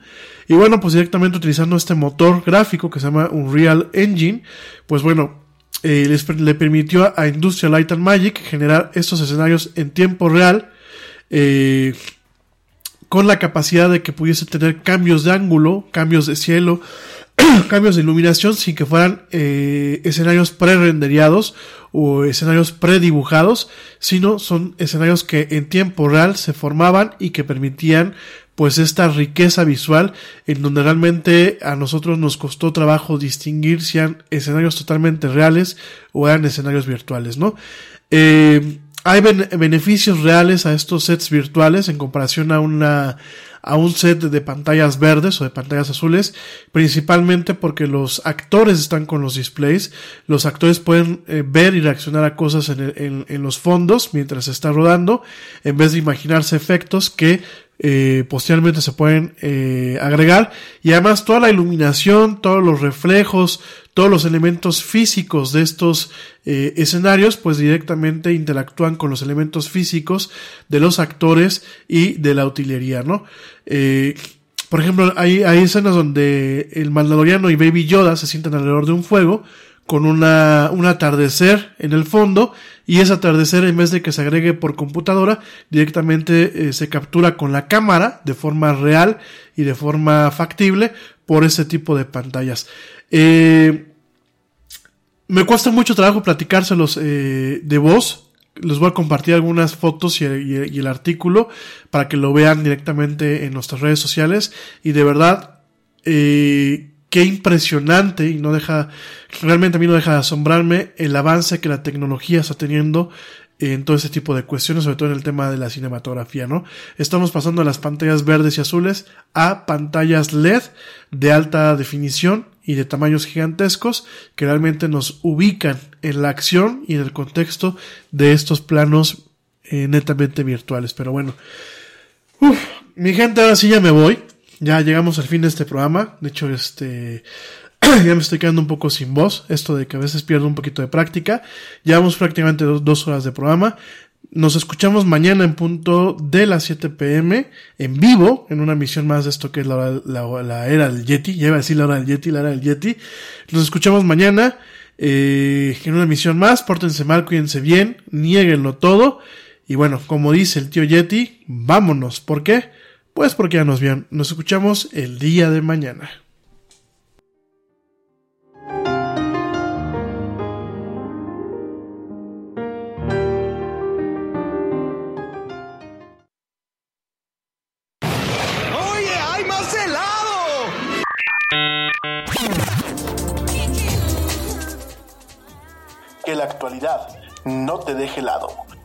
[0.48, 4.44] Y bueno, pues directamente utilizando este motor gráfico que se llama Unreal Engine,
[4.86, 5.44] pues bueno,
[5.84, 10.70] eh, le permitió a Industrial Light and Magic generar estos escenarios en tiempo real.
[11.30, 11.94] Eh,
[13.10, 16.82] con la capacidad de que pudiese tener cambios de ángulo, cambios de cielo,
[17.70, 21.56] cambios de iluminación sin que fueran eh, escenarios pre-renderiados
[21.92, 23.70] o escenarios predibujados,
[24.00, 28.16] sino son escenarios que en tiempo real se formaban y que permitían
[28.56, 30.14] pues esta riqueza visual
[30.48, 35.78] en donde realmente a nosotros nos costó trabajo distinguir si eran escenarios totalmente reales
[36.12, 37.56] o eran escenarios virtuales, ¿no?
[38.10, 43.16] Eh, hay beneficios reales a estos sets virtuales en comparación a una
[43.62, 46.34] a un set de pantallas verdes o de pantallas azules,
[46.72, 49.92] principalmente porque los actores están con los displays,
[50.26, 54.52] los actores pueden eh, ver y reaccionar a cosas en, en, los fondos mientras se
[54.52, 55.22] está rodando,
[55.66, 57.42] en vez de imaginarse efectos que
[57.80, 60.52] eh, posteriormente se pueden eh, agregar
[60.82, 63.62] y además toda la iluminación, todos los reflejos,
[63.94, 66.10] todos los elementos físicos de estos
[66.46, 70.32] eh, escenarios pues directamente interactúan con los elementos físicos
[70.70, 73.26] de los actores y de la utilería, ¿no?
[74.70, 78.92] por ejemplo, hay, hay escenas donde el Mandaloriano y Baby Yoda se sientan alrededor de
[78.92, 79.44] un fuego
[79.86, 82.54] con una, un atardecer en el fondo
[82.88, 87.38] y ese atardecer en vez de que se agregue por computadora directamente eh, se captura
[87.38, 89.20] con la cámara de forma real
[89.56, 90.94] y de forma factible
[91.28, 92.68] por ese tipo de pantallas.
[93.12, 93.92] Eh,
[95.28, 98.32] me cuesta mucho trabajo platicárselos eh, de voz.
[98.56, 101.50] Les voy a compartir algunas fotos y, y el artículo
[101.92, 104.52] para que lo vean directamente en nuestras redes sociales
[104.82, 105.58] y de verdad
[106.10, 108.90] eh, qué impresionante y no deja,
[109.42, 113.10] realmente a mí no deja de asombrarme el avance que la tecnología está teniendo
[113.58, 116.64] en todo ese tipo de cuestiones, sobre todo en el tema de la cinematografía, ¿no?
[117.00, 120.62] Estamos pasando de las pantallas verdes y azules a pantallas LED
[121.10, 126.94] de alta definición y de tamaños gigantescos que realmente nos ubican en la acción y
[126.94, 127.78] en el contexto
[128.12, 129.24] de estos planos
[129.64, 130.94] eh, netamente virtuales.
[130.94, 131.34] Pero bueno,
[132.94, 134.20] mi gente, ahora sí ya me voy.
[134.60, 136.18] Ya llegamos al fin de este programa.
[136.22, 137.24] De hecho, este
[137.82, 139.46] ya me estoy quedando un poco sin voz.
[139.50, 141.44] Esto de que a veces pierdo un poquito de práctica.
[141.84, 143.78] Llevamos prácticamente dos, horas de programa.
[144.32, 149.24] Nos escuchamos mañana en punto de las 7 pm en vivo en una misión más
[149.24, 151.36] de esto que es la, era del Yeti.
[151.36, 152.98] Ya iba a decir la hora del Yeti, la era del Yeti.
[153.52, 154.58] Nos escuchamos mañana
[154.98, 156.64] eh, en una misión más.
[156.64, 159.20] Pórtense mal, cuídense bien, nieguenlo todo.
[159.68, 162.20] Y bueno, como dice el tío Yeti, vámonos.
[162.20, 162.70] ¿Por qué?
[163.18, 166.08] Pues porque ya nos bien, nos escuchamos el día de mañana.
[178.04, 180.68] ¡Oye, hay más helado!
[186.24, 187.08] Que la actualidad
[187.46, 188.77] no te deje helado.